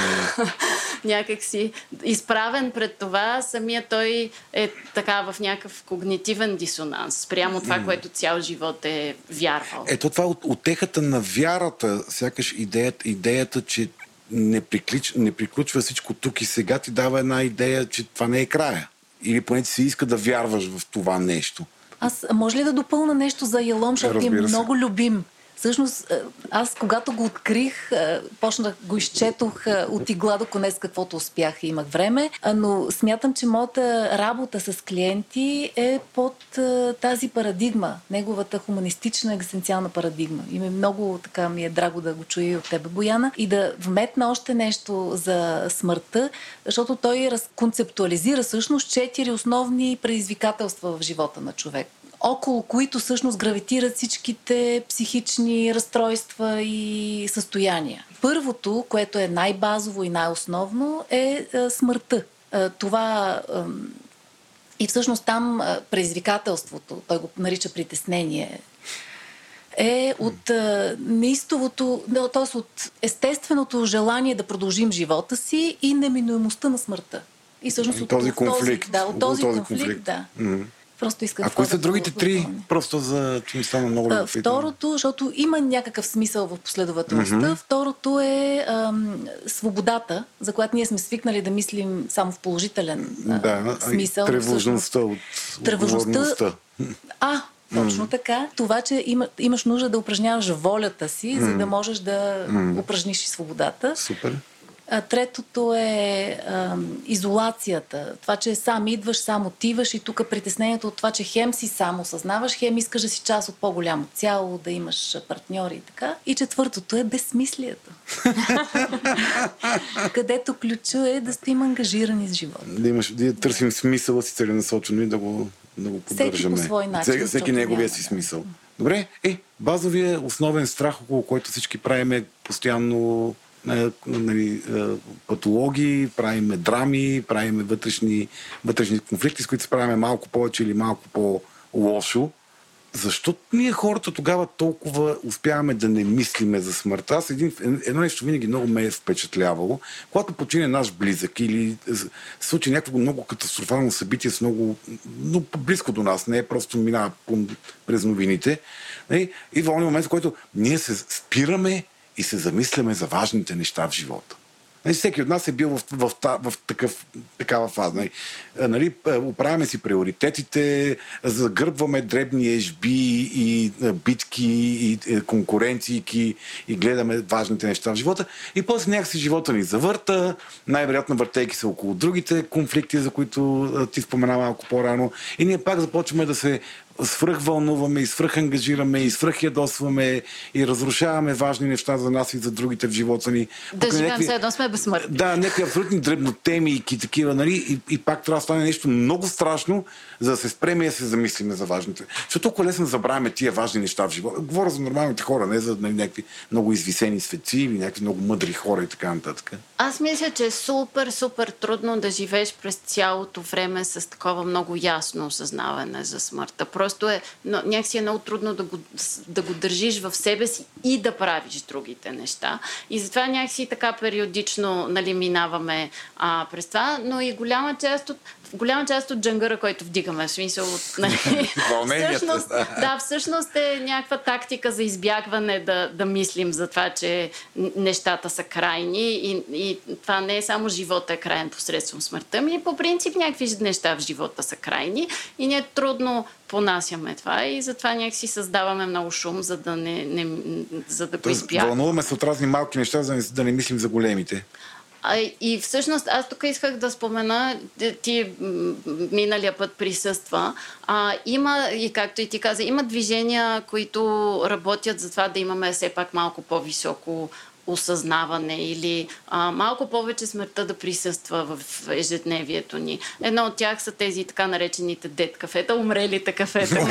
[1.03, 1.71] някак си
[2.03, 8.39] изправен пред това, самия той е така в някакъв когнитивен дисонанс спрямо това, което цял
[8.39, 9.85] живот е вярвал.
[9.87, 13.89] Ето това от отехата на вярата, сякаш идеята, идеята че
[14.31, 18.39] не, приклич, не приключва всичко тук и сега, ти дава една идея, че това не
[18.39, 18.89] е края.
[19.23, 21.65] Или поне ти се иска да вярваш в това нещо.
[21.99, 25.23] Аз може ли да допълна нещо за Ялом, защото е много любим.
[25.61, 30.79] Всъщност, е, аз когато го открих, е, почнах, го изчетох е, от игла до конец,
[30.79, 36.35] каквото успях и имах време, но смятам, че моята работа с клиенти е под
[37.01, 40.43] тази парадигма, неговата хуманистична екзистенциална парадигма.
[40.51, 43.73] И ми много така ми е драго да го чуя от тебе, Бояна, и да
[43.79, 46.29] вметна още нещо за смъртта,
[46.65, 51.87] защото той разконцептуализира всъщност четири основни предизвикателства в живота на човек
[52.23, 58.05] около които всъщност гравитират всичките психични разстройства и състояния.
[58.21, 62.23] Първото, което е най-базово и най-основно, е, е смъртта.
[62.51, 63.41] Е, Това
[64.79, 68.59] и всъщност там е, предизвикателството, той го нарича притеснение,
[69.77, 70.51] е от
[70.99, 72.03] неистовото,
[72.33, 72.57] т.е.
[72.57, 77.21] от естественото желание да продължим живота си и неминуемостта на смъртта.
[77.63, 78.91] И всъщност от Този от конфликт.
[78.91, 80.03] Да, от този, този конфликт, конфликт.
[80.03, 80.25] да.
[80.39, 80.63] Мгм.
[81.01, 82.47] Просто исках А кои са да другите три?
[82.69, 84.27] Просто за, че ми стана много А.
[84.27, 87.35] Второто, защото има някакъв смисъл в последователността.
[87.35, 87.55] Mm-hmm.
[87.55, 93.39] Второто е ам, свободата, за която ние сме свикнали да мислим само в положителен а,
[93.39, 94.25] Да, смисъл.
[94.25, 95.17] тревожността от
[95.63, 96.53] Тревожността-.
[97.19, 97.41] А,
[97.73, 98.11] точно mm.
[98.11, 98.47] така.
[98.55, 101.39] Това, че има, имаш нужда да упражняваш волята си, mm.
[101.39, 102.79] за да можеш да mm.
[102.79, 103.95] упражниш и свободата.
[103.95, 104.37] Супер.
[104.93, 106.75] А, третото е а,
[107.05, 108.13] изолацията.
[108.21, 111.99] Това, че сам идваш, сам отиваш и тук притеснението от това, че хем си сам
[111.99, 116.15] осъзнаваш, хем искаш да си част от по-голямо цяло, да имаш партньори и така.
[116.25, 117.91] И четвъртото е безсмислието.
[120.13, 122.65] Където ключа е да стоим ангажирани с живота.
[122.67, 126.57] Да, имаш, да търсим смисъла си целенасочено и да го, да го Всеки по поддържаме.
[126.57, 128.45] свой начин, Всеки, всеки неговия си смисъл.
[128.79, 133.35] Добре, е, базовия основен страх, около който всички правиме постоянно
[134.07, 134.61] нали,
[135.27, 138.27] патологии, правиме драми, правиме вътрешни,
[138.65, 142.31] вътрешни конфликти, с които се правиме малко повече или малко по-лошо.
[142.93, 147.15] Защо ние хората тогава толкова успяваме да не мислиме за смъртта?
[147.15, 147.53] Аз един,
[147.85, 149.79] едно нещо винаги много ме е впечатлявало.
[150.11, 151.77] Когато почине наш близък или
[152.39, 154.75] случи някакво много катастрофално събитие с много,
[155.23, 157.11] много близко до нас, не е просто минава
[157.85, 158.59] през новините,
[159.09, 159.31] нали?
[159.53, 161.83] и в този момент, в който ние се спираме
[162.21, 164.35] и се замисляме за важните неща в живота.
[164.85, 167.05] Нали, всеки от нас е бил в, в, в, в такъв,
[167.37, 167.95] такава фаза.
[167.95, 168.09] Нали,
[168.67, 173.71] нали, оправяме си приоритетите, загърбваме дребни ежби и
[174.05, 176.03] битки и е, конкуренции
[176.67, 178.25] и гледаме важните неща в живота.
[178.55, 180.35] И после някакси живота ни завърта,
[180.67, 185.11] най-вероятно въртейки се около другите конфликти, за които ти спомена малко по-рано.
[185.39, 186.59] И ние пак започваме да се
[187.03, 190.21] свръхвълнуваме и свръхангажираме и свръхядосваме
[190.53, 193.47] и разрушаваме важни неща за нас и за другите в живота ни.
[193.73, 195.17] Да живеем някакви- все едно сме безсмъртни.
[195.17, 197.53] да, някакви абсолютни дребнотеми и такива, нали?
[197.69, 199.85] И, и пак трябва да стане нещо много страшно,
[200.19, 202.03] за да се спреме и да се замислиме за важните.
[202.25, 204.41] Защото толкова лесно забравяме тия важни неща в живота.
[204.41, 208.53] Говоря за нормалните хора, не за нали, някакви много извисени светци или някакви много мъдри
[208.53, 209.51] хора и така нататък.
[209.77, 214.75] Аз мисля, че е супер, супер трудно да живееш през цялото време с такова много
[214.81, 216.65] ясно осъзнаване за смъртта.
[216.65, 218.79] Просто е, но, някакси е много трудно да го,
[219.27, 222.59] да го държиш в себе си и да правиш другите неща.
[222.89, 228.17] И затова някакси така периодично нали, минаваме а, през това, но и голяма част от
[228.53, 230.95] голяма част от джангъра, който вдигаме, в смисъл от...
[230.97, 231.15] Нали,
[232.11, 232.49] всъщност,
[232.79, 232.97] да.
[232.99, 237.31] всъщност е някаква тактика за избягване да, да мислим за това, че
[237.75, 242.61] нещата са крайни и, и това не е само живота е крайен посредством смъртта ми,
[242.63, 245.07] по принцип някакви неща в живота са крайни
[245.39, 250.27] и ние трудно понасяме това и затова някакси създаваме много шум, за да, не, не,
[250.87, 251.67] за да го Тоест, избягваме.
[251.67, 254.45] вълнуваме се от разни малки неща, за да не, да не мислим за големите.
[255.03, 257.59] А, и всъщност аз тук исках да спомена,
[258.01, 258.31] ти
[259.11, 260.53] миналия път присъства.
[260.87, 264.01] А, има, и както и ти каза, има движения, които
[264.45, 267.29] работят за това да имаме все пак малко по-високо
[267.71, 272.99] осъзнаване или а, малко повече смъртта да присъства в ежедневието ни.
[273.21, 276.75] Едно от тях са тези така наречените дет кафета, умрелите кафета,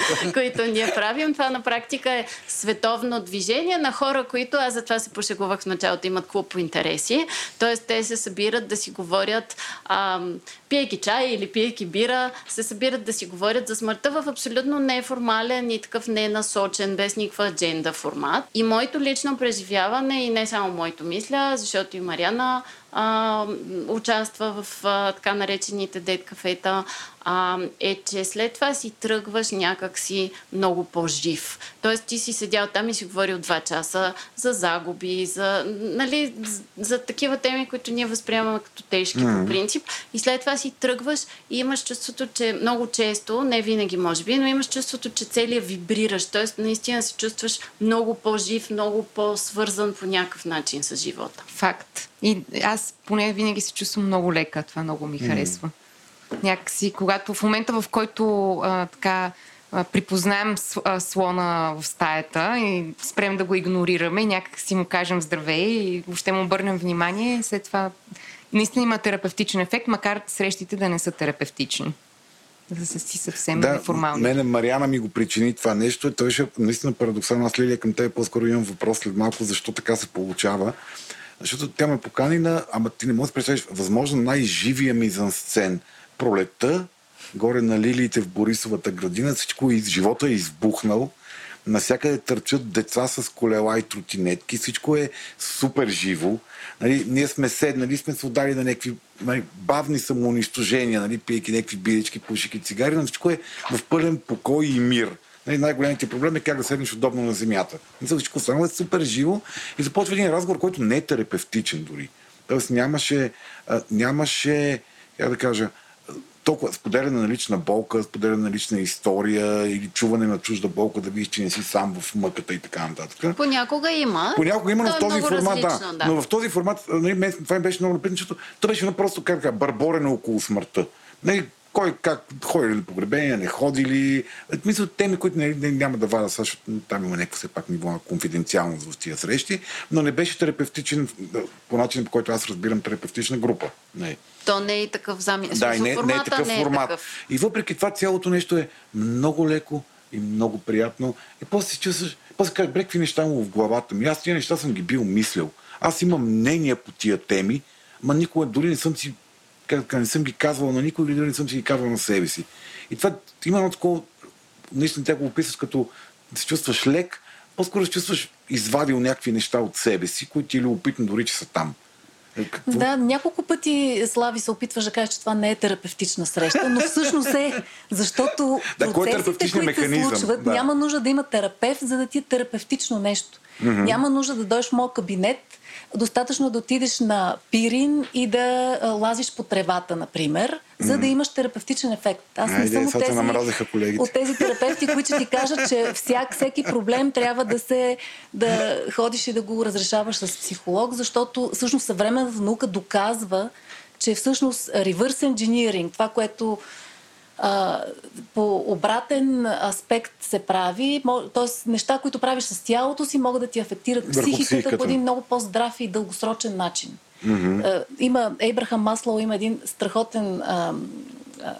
[0.32, 1.32] които, ние правим.
[1.32, 6.06] Това на практика е световно движение на хора, които, аз затова се пошегувах в началото,
[6.06, 7.26] имат клуб по интереси.
[7.58, 10.20] Тоест те се събират да си говорят, а,
[10.68, 15.70] пиейки чай или пиейки бира, се събират да си говорят за смъртта в абсолютно неформален
[15.70, 18.44] и такъв ненасочен, без никаква адженда формат.
[18.54, 22.62] И моето лично преживяване преживяване и не само моето мисля, защото и Мариана
[22.92, 23.46] а,
[23.88, 26.84] участва в а, така наречените дет кафета,
[27.24, 31.58] а, е, че след това си тръгваш някакси много по-жив.
[31.82, 36.62] Тоест ти си седял там и си говорил два часа за загуби, за, нали, за,
[36.78, 39.42] за такива теми, които ние възприемаме като тежки mm.
[39.42, 39.82] по принцип.
[40.14, 41.20] И след това си тръгваш
[41.50, 45.66] и имаш чувството, че много често, не винаги може би, но имаш чувството, че целият
[45.66, 46.24] вибрираш.
[46.24, 51.44] Тоест наистина се чувстваш много по-жив, много по-свързан по някакъв начин с живота.
[51.46, 52.11] Факт.
[52.22, 54.62] И аз поне винаги се чувствам много лека.
[54.62, 55.68] Това много ми харесва.
[55.68, 56.42] Mm.
[56.42, 59.32] Някакси, когато в момента, в който а, така
[59.92, 60.54] припознаем
[60.98, 66.00] слона в стаята и спрем да го игнорираме и някак си му кажем здравей и
[66.06, 67.90] въобще му обърнем внимание, след това
[68.52, 71.92] наистина има терапевтичен ефект, макар срещите да не са терапевтични.
[72.70, 74.22] Да са си съвсем да, неформални.
[74.22, 77.46] Мене Мариана ми го причини това нещо той ще наистина парадоксално.
[77.46, 80.72] Аз Лилия към теб по-скоро имам въпрос след малко, защо така се получава.
[81.40, 85.80] Защото тя ме покани на, ама ти не можеш да представиш, възможно най-живия мизансцен.
[86.18, 86.86] Пролета,
[87.34, 91.10] горе на лилиите в Борисовата градина, всичко из живота е избухнал.
[91.66, 94.58] Насякъде търчат деца с колела и тротинетки.
[94.58, 96.38] Всичко е супер живо.
[96.80, 101.76] Нали, ние сме седнали, сме се ударили на някакви нали, бавни самоунищожения, нали, пиейки някакви
[101.76, 103.40] билички, пушики, цигари, но всичко е
[103.72, 105.10] в пълен покой и мир.
[105.46, 107.78] Нали, най-големите проблеми е как да седнеш удобно на земята.
[108.02, 109.40] Мисля, всичко останало е супер живо
[109.78, 112.08] и започва един разговор, който не е терапевтичен дори.
[112.46, 113.32] Тоест нямаше,
[113.90, 114.82] нямаше,
[115.18, 115.70] как да кажа,
[116.44, 121.10] толкова споделяне на лична болка, споделяне на лична история или чуване на чужда болка, да
[121.10, 123.36] видиш, че не си сам в мъката и така нататък.
[123.36, 124.32] Понякога има.
[124.36, 125.98] Понякога има, но в е този формат, различно, да.
[125.98, 126.06] да.
[126.06, 129.24] Но в този формат, нали, това ми беше много напитно, защото това беше едно просто
[129.24, 130.86] как, барборене около смъртта.
[131.24, 134.24] Нали, кой как ходи ли погребения, не ходи ли.
[134.64, 137.92] Мисля, теми, които не, не, няма да вада, защото там има някакво все пак ниво
[137.92, 141.08] на конфиденциалност в тия срещи, но не беше терапевтичен
[141.68, 143.70] по начин, по който аз разбирам терапевтична група.
[143.94, 144.16] Не.
[144.44, 145.68] То не е и такъв замисъл.
[145.68, 146.88] Да, и не, не е такъв не е формат.
[146.88, 147.26] такъв.
[147.30, 151.14] И въпреки това цялото нещо е много леко и много приятно.
[151.42, 154.04] И после си чувстваш, после кажеш, бре, какви неща му в главата ми.
[154.04, 155.50] Аз тия неща съм ги бил мислил.
[155.80, 157.62] Аз имам мнения по тия теми,
[158.02, 159.14] ма никога дори не съм си
[159.66, 161.98] как, не съм ги казвал на никой или дори не съм си ги казвал на
[161.98, 162.44] себе си.
[162.90, 163.14] И това
[163.46, 164.00] има едно такова,
[164.72, 165.88] наистина тя го описваш като
[166.32, 167.20] да се чувстваш лек,
[167.56, 171.34] по-скоро се чувстваш извадил някакви неща от себе си, които ти е любопитно дори, че
[171.34, 171.74] са там.
[172.36, 172.78] Е, Какво?
[172.78, 176.80] Да, няколко пъти Слави се опитваш да кажеш, че това не е терапевтична среща, но
[176.80, 180.52] всъщност е, защото Да, е процесите, терапевтичният които се случват, Да.
[180.52, 183.40] няма нужда да има терапевт, за да ти е терапевтично нещо.
[183.62, 183.82] Mm-hmm.
[183.82, 185.38] Няма нужда да дойдеш в моят кабинет,
[185.94, 191.92] достатъчно да отидеш на пирин и да лазиш по тревата, например, за да имаш терапевтичен
[191.92, 192.38] ефект.
[192.38, 194.02] Аз не съм от тези, намразиха колегите.
[194.02, 197.96] от тези терапевти, които ти кажат, че всяк, всеки проблем трябва да се
[198.34, 203.48] да ходиш и да го разрешаваш с психолог, защото всъщност съвременната наука доказва,
[203.98, 206.58] че всъщност reverse engineering, това, което
[208.34, 211.02] по обратен аспект се прави,
[211.34, 211.70] т.е.
[211.70, 215.80] неща, които правиш с тялото си, могат да ти афектират психиката, по един много по-здрав
[215.80, 216.98] и дългосрочен начин.
[217.26, 217.84] Mm-hmm.
[217.98, 220.74] Има Ейбрахам Маслоу има един страхотен а,
[221.44, 221.54] а,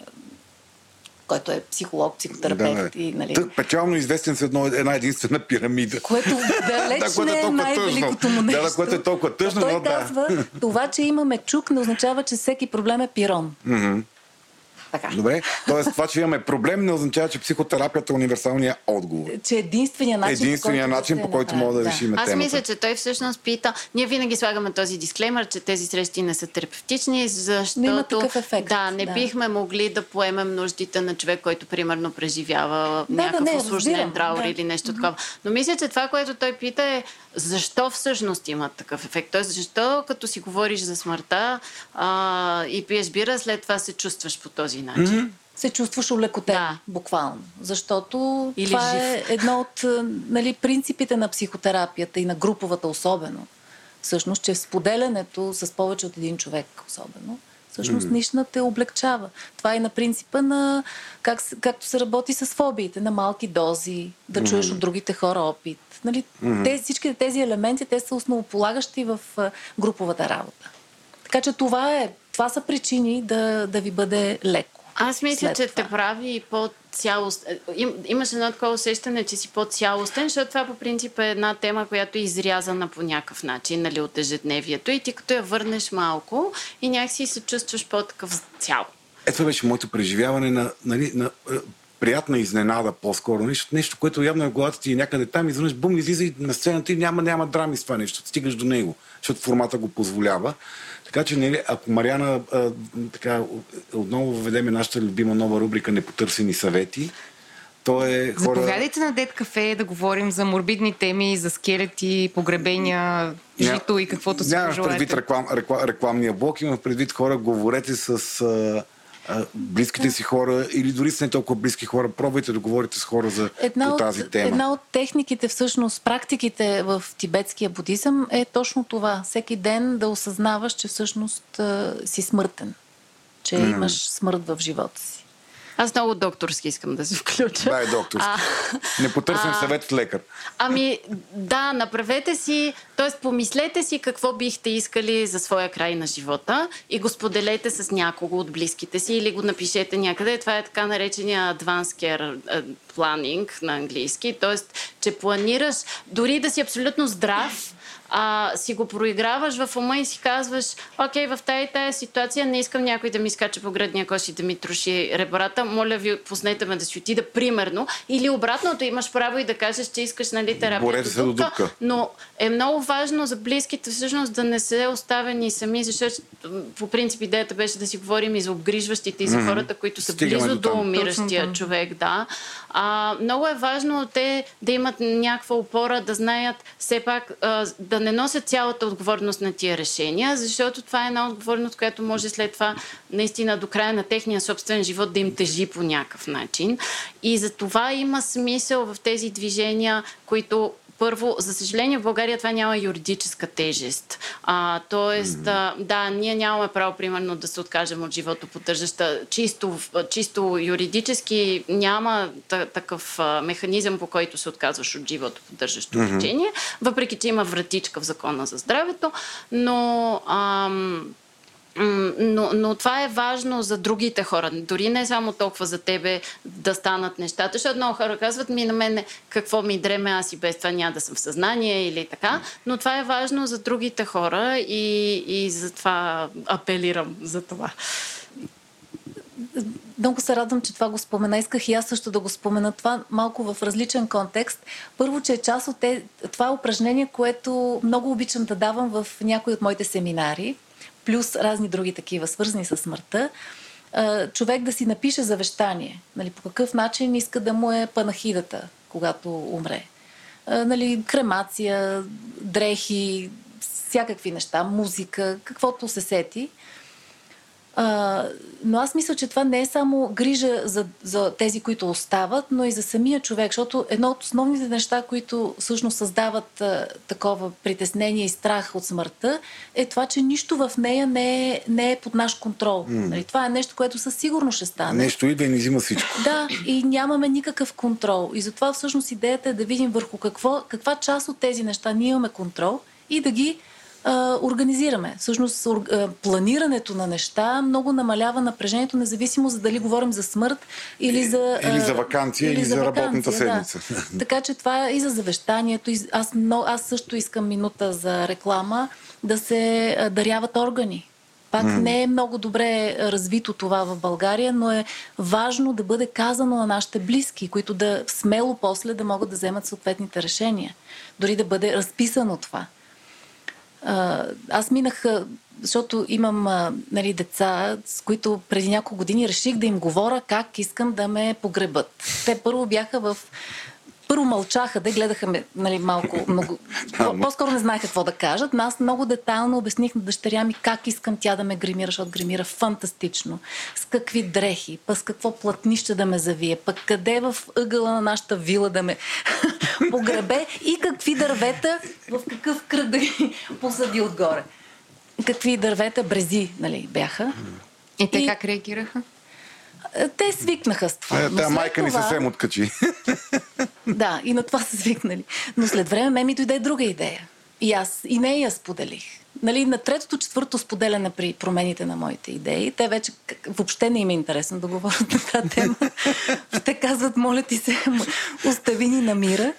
[1.27, 6.01] който е психолог, психотерапевт и нали, Тък, печално известен с едно, една единствена пирамида.
[6.01, 6.29] което
[6.69, 8.63] далеч Да, което е не е толкова най-великото му Да, нещо.
[8.63, 9.91] да, което е толкова тъжно, Но той но да.
[9.91, 13.55] казва, това, че имаме чук, не означава, че всеки проблем е пирон.
[14.93, 15.09] Така.
[15.17, 15.43] Добре?
[15.67, 19.31] Тоест, това, че имаме проблем, не означава, че психотерапията е универсалният отговор.
[19.45, 22.37] Че единствения начин, Единственият по който начин, да по който мога да решим Аз темата.
[22.37, 23.75] мисля, че той всъщност пита.
[23.95, 27.81] Ние винаги слагаме този дисклеймер, че тези срещи не са терапевтични, защото.
[27.81, 29.13] Но има такъв ефект, Да, не да.
[29.13, 34.13] бихме могли да поемем нуждите на човек, който примерно преживява Да, да, някакъв не, осложнен
[34.13, 34.49] траур да.
[34.49, 35.15] или нещо такова.
[35.45, 37.03] Но мисля, че това, което той пита е
[37.35, 39.33] защо всъщност има такъв ефект.
[39.33, 41.61] Тоест, защо като си говориш за смъртта
[41.95, 45.33] а, и пиеш бира, след това се чувстваш по този начин.
[45.57, 46.79] се чувстваш улекотен, Да.
[46.89, 47.43] буквално.
[47.61, 49.01] Защото Или това жив.
[49.03, 49.85] е едно от
[50.29, 53.47] нали, принципите на психотерапията и на груповата особено.
[54.03, 57.39] Всъщност, че споделянето с повече от един човек особено,
[57.73, 58.11] всъщност mm.
[58.11, 59.31] наистина те облегчава.
[59.57, 60.85] Това е на принципа на
[61.23, 65.79] как, както се работи с фобиите, на малки дози, да чуеш от другите хора опит.
[66.05, 66.25] Нали,
[66.65, 69.21] тези, всички тези елементи, те са основополагащи в
[69.81, 70.71] груповата работа.
[71.25, 74.81] Така че това, е, това са причини да, да ви бъде леко.
[74.95, 75.85] Аз мисля, че това.
[75.85, 77.45] те прави по-цялост.
[77.49, 81.55] е, Им, имаш едно такова усещане, че си по-цялостен, защото това по принцип е една
[81.55, 84.91] тема, която е изрязана по някакъв начин, нали, от ежедневието.
[84.91, 86.53] И ти като я върнеш малко
[86.83, 88.85] и някакси се чувстваш по-такъв цял.
[89.27, 91.55] Ето това беше моето преживяване на, нали, на е,
[92.03, 93.43] приятна изненада по-скоро.
[93.43, 96.35] Нещо, нещо което явно е в главата ти и някъде там, изведнъж бум, излиза и
[96.39, 98.23] на сцената и няма, няма драми с това нещо.
[98.25, 100.55] Стигаш до него, защото формата го позволява.
[101.05, 102.71] Така че, нали, ако Мариана а,
[103.13, 103.41] така,
[103.93, 107.11] отново въведеме нашата любима нова рубрика Непотърсени съвети,
[107.85, 108.61] то е хора...
[108.61, 114.45] Заповядайте на Дед кафе да говорим за морбидни теми, за скелети, погребения, жито и каквото
[114.45, 118.85] се Нямам предвид реклам, реклам, рекламния блок, имам предвид хора, говорете с а,
[119.55, 123.31] близките си хора или дори с не толкова близки хора, пробвайте да говорите с хора
[123.31, 124.49] за една по тази от, тема.
[124.49, 129.23] Една от техниките, всъщност, практиките в тибетския будизъм е точно това.
[129.25, 131.61] Всеки ден да осъзнаваш, че всъщност
[132.05, 132.75] си смъртен.
[133.43, 133.71] Че mm.
[133.71, 135.22] имаш смърт в живота си.
[135.77, 137.71] Аз много докторски искам да се включа.
[137.71, 138.29] Да, е докторски.
[138.29, 140.21] А, Не потърсим а, съвет от лекар.
[140.59, 140.99] Ами,
[141.33, 143.21] да, направете си, т.е.
[143.23, 148.39] помислете си какво бихте искали за своя край на живота и го споделете с някого
[148.39, 150.39] от близките си или го напишете някъде.
[150.39, 152.37] Това е така наречения advanced care
[152.97, 154.37] planning на английски.
[154.41, 154.57] Т.е.
[155.01, 155.77] че планираш
[156.07, 157.75] дори да си абсолютно здрав,
[158.15, 160.67] а, си го проиграваш в ума и си казваш,
[160.99, 164.33] окей, в тази тая ситуация не искам някой да ми скача по градния кош и
[164.33, 167.87] да ми троши ребрата, моля ви, пуснете ме да си отида, примерно.
[168.09, 171.71] Или обратното, имаш право и да кажеш, че искаш нали, терапия се до дупка.
[171.81, 176.15] Но е много важно за близките всъщност да не се оставени сами, защото
[176.79, 180.13] по принцип идеята беше да си говорим и за обгрижващите и за хората, които са
[180.13, 182.27] Стигаме близо до, до умиращия човек, да.
[182.71, 188.01] А, много е важно те да имат някаква опора, да знаят все пак а, да
[188.03, 192.53] не носят цялата отговорност на тия решения, защото това е една отговорност, която може след
[192.53, 192.77] това
[193.11, 196.79] наистина до края на техния собствен живот да им тежи по някакъв начин.
[197.23, 200.73] И за това има смисъл в тези движения, които
[201.03, 204.19] първо, за съжаление в България това няма юридическа тежест.
[204.43, 205.77] А, тоест, mm-hmm.
[205.77, 209.21] да, ние нямаме право, примерно, да се откажем от живото поддържаща.
[209.31, 209.79] Чисто,
[210.11, 216.17] чисто юридически няма такъв механизъм, по който се отказваш от живото поддържащо mm-hmm.
[216.17, 216.53] лечение,
[216.83, 219.13] въпреки че има вратичка в закона за здравето,
[219.53, 221.15] но ам,
[221.77, 224.51] но, но това е важно за другите хора.
[224.53, 228.73] Дори не само толкова за тебе да станат нещата, защото много хора казват ми на
[228.73, 232.41] мен какво ми дреме, аз и без това няма да съм в съзнание или така.
[232.67, 237.71] Но това е важно за другите хора и, и затова апелирам за това.
[239.99, 241.39] Много се радвам, че това го спомена.
[241.39, 244.67] Исках и аз също да го спомена това малко в различен контекст.
[244.99, 249.07] Първо, че е част от те, това е упражнение, което много обичам да давам в
[249.21, 250.57] някои от моите семинари
[251.05, 253.29] плюс разни други такива, свързани с смъртта,
[254.33, 256.01] човек да си напише завещание.
[256.17, 259.85] Нали, по какъв начин иска да му е панахидата, когато умре.
[260.49, 262.05] Нали, кремация,
[262.41, 263.31] дрехи,
[263.61, 266.51] всякакви неща, музика, каквото се сети–
[267.77, 268.25] а,
[268.65, 272.65] но аз мисля, че това не е само грижа за, за тези, които остават, но
[272.65, 278.25] и за самия човек, защото едно от основните неща, които всъщност създават а, такова притеснение
[278.25, 279.41] и страх от смъртта,
[279.75, 282.87] е това, че нищо в нея не е, не е под наш контрол.
[282.89, 283.09] Mm.
[283.09, 285.05] Нали, това е нещо, което със сигурност ще стане.
[285.05, 286.09] Нещо и не взима всичко.
[286.25, 288.31] Да, и нямаме никакъв контрол.
[288.35, 292.09] И затова всъщност идеята е да видим върху какво, каква част от тези неща ние
[292.09, 292.81] имаме контрол
[293.11, 293.59] и да ги
[294.05, 295.17] а, организираме.
[295.19, 300.59] Всъщност а, планирането на неща много намалява напрежението, независимо за дали говорим за смърт
[301.01, 301.59] или за...
[301.63, 303.81] Или за вакансия, или, или за, за работната седмица.
[303.91, 304.19] Да.
[304.19, 305.91] така че това е и за завещанието.
[305.91, 308.89] И аз, но, аз също искам минута за реклама
[309.23, 311.09] да се даряват органи.
[311.51, 311.79] Пак mm.
[311.79, 314.85] не е много добре развито това в България, но е
[315.19, 319.67] важно да бъде казано на нашите близки, които да смело после да могат да вземат
[319.67, 320.75] съответните решения.
[321.21, 322.67] Дори да бъде разписано това
[324.51, 325.05] аз минах,
[325.63, 326.49] защото имам
[326.93, 331.35] нали, деца, с които преди няколко години реших да им говоря как искам да ме
[331.43, 331.91] погребат.
[332.25, 333.17] Те първо бяха в
[334.13, 336.59] първо мълчаха, да гледаха ме нали, малко, много,
[337.23, 340.87] по-скоро не знаех какво да кажат, но аз много детайлно обясних на дъщеря ми как
[340.87, 343.39] искам тя да ме гримира, защото гримира фантастично.
[343.75, 348.01] С какви дрехи, пък с какво плътнище да ме завие, пък къде в ъгъла на
[348.01, 348.97] нашата вила да ме
[349.91, 351.79] погребе и какви дървета,
[352.11, 354.45] в какъв кръг да ги посади отгоре.
[355.27, 357.33] Какви дървета, брези, нали, бяха.
[357.99, 358.27] И те и...
[358.27, 359.03] как реагираха?
[360.17, 361.31] Те свикнаха с това.
[361.37, 361.85] Та майка това...
[361.85, 362.71] ни съвсем откачи.
[363.87, 365.25] да, и на това са свикнали.
[365.57, 367.29] Но след време ме ми дойде друга идея.
[367.61, 369.05] И аз и не я споделих.
[369.43, 373.13] Нали, на третото, четвърто споделяне при промените на моите идеи, те вече
[373.49, 375.75] въобще не им е интересно да говорят на тази тема.
[376.65, 377.77] Те казват, моля ти се,
[378.47, 379.53] остави ни на мира.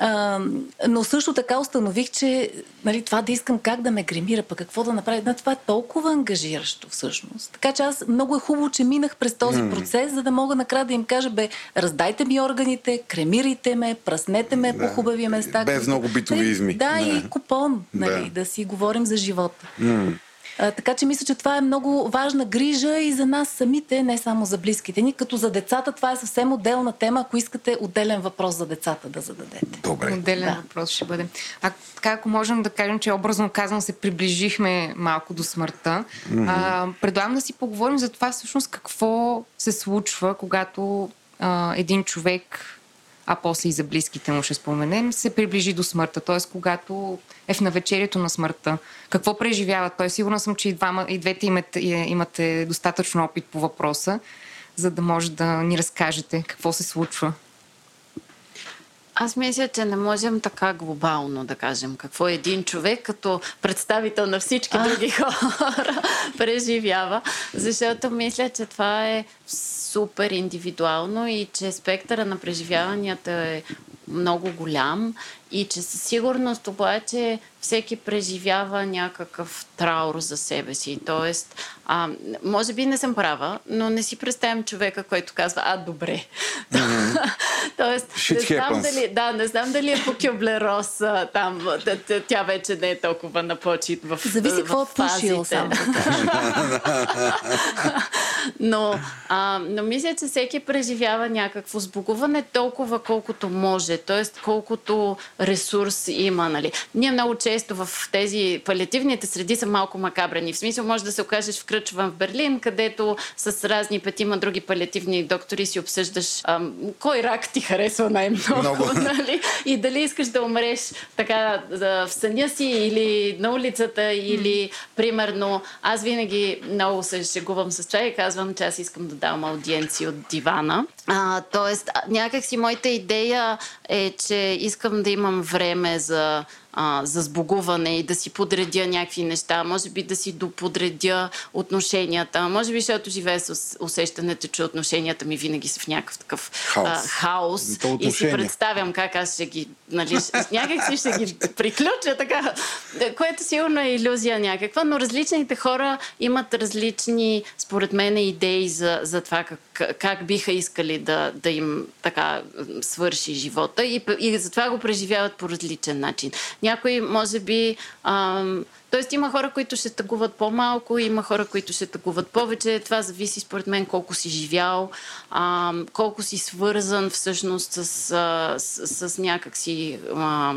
[0.00, 0.40] А,
[0.88, 2.50] но също така установих, че
[2.84, 5.56] нали, това да искам как да ме гримира, пък какво да направя, да, това е
[5.66, 7.50] толкова ангажиращо всъщност.
[7.52, 9.74] Така че аз много е хубаво, че минах през този mm.
[9.74, 14.56] процес, за да мога накрая да им кажа, бе, раздайте ми органите, кремирайте ме, праснете
[14.56, 14.78] ме да.
[14.78, 15.64] по хубави места.
[15.64, 16.74] Без много битовизми.
[16.74, 18.40] Да, да, и купон, нали, да.
[18.40, 19.66] да си говорим за живота.
[19.80, 20.12] Mm.
[20.58, 24.18] А, така че мисля, че това е много важна грижа и за нас самите, не
[24.18, 25.12] само за близките ни.
[25.12, 29.20] Като за децата това е съвсем отделна тема, ако искате отделен въпрос за децата да
[29.20, 29.66] зададете.
[29.82, 30.12] Добре.
[30.12, 30.60] Отделен да.
[30.62, 31.26] въпрос ще бъде.
[31.62, 36.44] А така, ако можем да кажем, че образно казано се приближихме малко до смъртта, mm-hmm.
[36.48, 42.77] а, предлагам да си поговорим за това всъщност какво се случва, когато а, един човек
[43.30, 46.20] а после и за близките му ще споменем, се приближи до смъртта.
[46.20, 46.36] Т.е.
[46.52, 47.18] когато
[47.48, 48.78] е в навечерието на смъртта.
[49.10, 50.10] Какво преживява той?
[50.10, 54.20] Сигурна съм, че и, двама, и двете имате, имате достатъчно опит по въпроса,
[54.76, 57.32] за да може да ни разкажете какво се случва.
[59.20, 64.40] Аз мисля, че не можем така глобално да кажем какво един човек като представител на
[64.40, 64.88] всички а?
[64.88, 66.02] други хора
[66.38, 67.20] преживява,
[67.54, 73.62] защото мисля, че това е супер индивидуално и че спектъра на преживяванията е
[74.08, 75.14] много голям
[75.50, 80.98] и че със сигурност обаче всеки преживява някакъв траур за себе си.
[81.06, 81.54] Тоест,
[81.86, 82.08] а,
[82.44, 86.24] може би не съм права, но не си представям човека, който казва, а, добре.
[86.72, 87.32] Mm-hmm.
[87.76, 91.02] Тоест, не знам, дали, да, не знам дали е по Кюблерос
[91.32, 91.68] там,
[92.28, 95.70] тя вече не е толкова на почет в Зависи какво е пушил сам.
[98.60, 98.98] но,
[99.28, 104.22] а, но мисля, че всеки преживява някакво сбогуване толкова колкото може, т.е.
[104.44, 106.48] колкото ресурс има.
[106.48, 106.72] Нали.
[106.94, 110.52] Ние много често в тези палиативните среди са малко макабрени.
[110.52, 114.60] В смисъл може да се окажеш в Кръчван в Берлин, където с разни петима други
[114.60, 118.60] палиативни доктори си обсъждаш ам, кой рак ти харесва най-много.
[118.60, 118.84] Много.
[119.08, 119.40] Нали?
[119.64, 120.80] И дали искаш да умреш
[121.16, 127.86] така в съня си или на улицата, или примерно аз винаги много се шегувам с
[127.86, 130.86] това и казвам, че аз искам да давам аудиенции от дивана.
[131.06, 133.58] А, тоест, някакси моята идея
[133.88, 136.44] е, че искам да имам време за
[136.80, 142.48] а, за сбогуване и да си подредя някакви неща, може би да си доподредя отношенията,
[142.48, 146.88] може би защото живея с усещането, че отношенията ми винаги са в някакъв такъв хаос,
[146.88, 150.18] а, хаос и си представям как аз ще ги, нали,
[150.52, 152.54] някак си ще ги приключа така,
[153.16, 159.20] което сигурно е иллюзия някаква, но различните хора имат различни, според мен, идеи за, за
[159.20, 162.42] това как, как биха искали да, да им така
[162.80, 163.84] свърши живота.
[163.84, 166.30] И, и затова го преживяват по различен начин.
[166.68, 171.86] Някои, може би, ам, Тоест има хора, които ще тъгуват по-малко, има хора, които ще
[171.86, 172.80] тъгуват повече.
[172.84, 174.90] Това зависи според мен колко си живял,
[175.30, 177.84] а, колко си свързан всъщност с,
[178.58, 179.98] с, с някакси...
[180.16, 180.54] А,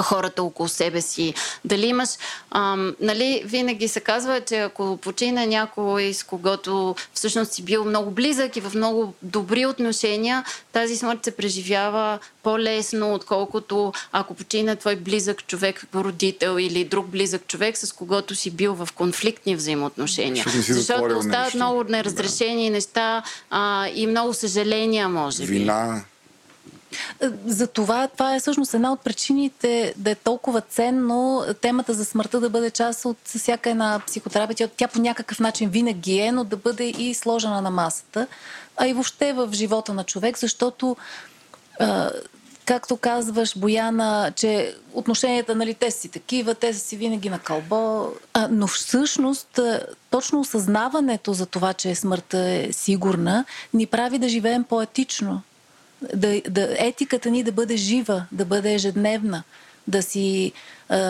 [0.00, 1.34] хората около себе си.
[1.64, 2.08] Дали имаш...
[2.50, 8.10] Ам, нали, винаги се казва, че ако почине някой, с когото всъщност си бил много
[8.10, 14.96] близък и в много добри отношения, тази смърт се преживява по-лесно, отколкото ако почине твой
[14.96, 20.44] близък човек, родител или друг близък човек, с когото си бил в конфликтни взаимоотношения.
[20.68, 21.56] Защото остават нещо.
[21.56, 22.72] много неразрешени да.
[22.72, 25.46] неща а, и много съжаления, може би.
[25.46, 26.04] Вина.
[27.46, 32.40] За това, това е всъщност една от причините да е толкова ценно темата за смъртта
[32.40, 34.68] да бъде част от всяка една психотерапия.
[34.76, 38.26] Тя по някакъв начин винаги е, но да бъде и сложена на масата,
[38.76, 40.96] а и въобще в живота на човек, защото
[42.64, 48.08] както казваш, Бояна, че отношенията, нали, те си такива, те са си винаги на кълбо.
[48.34, 49.60] А, но всъщност,
[50.10, 53.44] точно осъзнаването за това, че смъртта е сигурна,
[53.74, 55.42] ни прави да живеем по-етично
[56.14, 59.42] да, да, етиката ни да бъде жива, да бъде ежедневна,
[59.86, 60.52] да си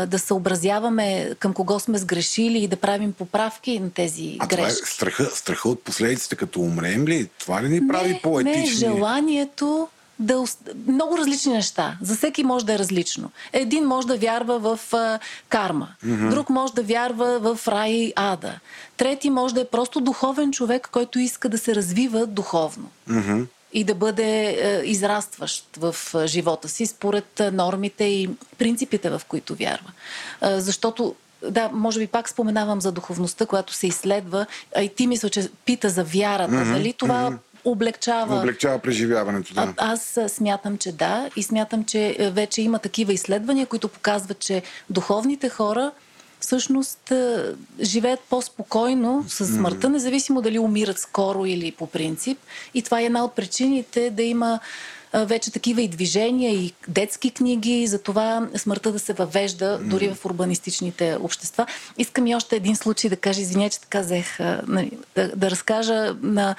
[0.06, 4.56] да съобразяваме към кого сме сгрешили и да правим поправки на тези а грешки.
[4.56, 7.28] Това е страха, страха от последиците, като умрем ли?
[7.38, 8.60] Това ли ни прави по-етични?
[8.60, 9.88] Не, желанието
[10.18, 10.44] да...
[10.86, 11.98] Много различни неща.
[12.02, 13.30] За всеки може да е различно.
[13.52, 15.88] Един може да вярва в а, карма.
[16.06, 16.30] Mm-hmm.
[16.30, 18.60] Друг може да вярва в рай и ада.
[18.96, 22.90] Трети може да е просто духовен човек, който иска да се развива духовно.
[23.10, 29.10] Mm-hmm и да бъде е, израстващ в е, живота си според е, нормите и принципите,
[29.10, 29.92] в които вярва.
[30.42, 31.14] Защото
[31.50, 34.46] да, може би пак споменавам за духовността, която се изследва,
[34.76, 36.52] а и ти мисля, че пита за вярата.
[36.52, 36.70] Mm-hmm.
[36.70, 36.92] Нали?
[36.92, 37.38] Това mm-hmm.
[37.64, 38.38] облегчава.
[38.38, 39.74] Облегчава преживяването, да.
[39.76, 41.30] А, аз смятам, че да.
[41.36, 45.92] И смятам, че вече има такива изследвания, които показват, че духовните хора
[46.42, 47.12] всъщност
[47.80, 52.38] живеят по-спокойно с смъртта, независимо дали умират скоро или по принцип.
[52.74, 54.60] И това е една от причините да има
[55.14, 60.24] вече такива и движения, и детски книги, за това смъртта да се въвежда дори в
[60.24, 61.66] урбанистичните общества.
[61.98, 66.16] Искам и още един случай да кажа, извиня, че така взех, нали, да, да разкажа.
[66.22, 66.54] На,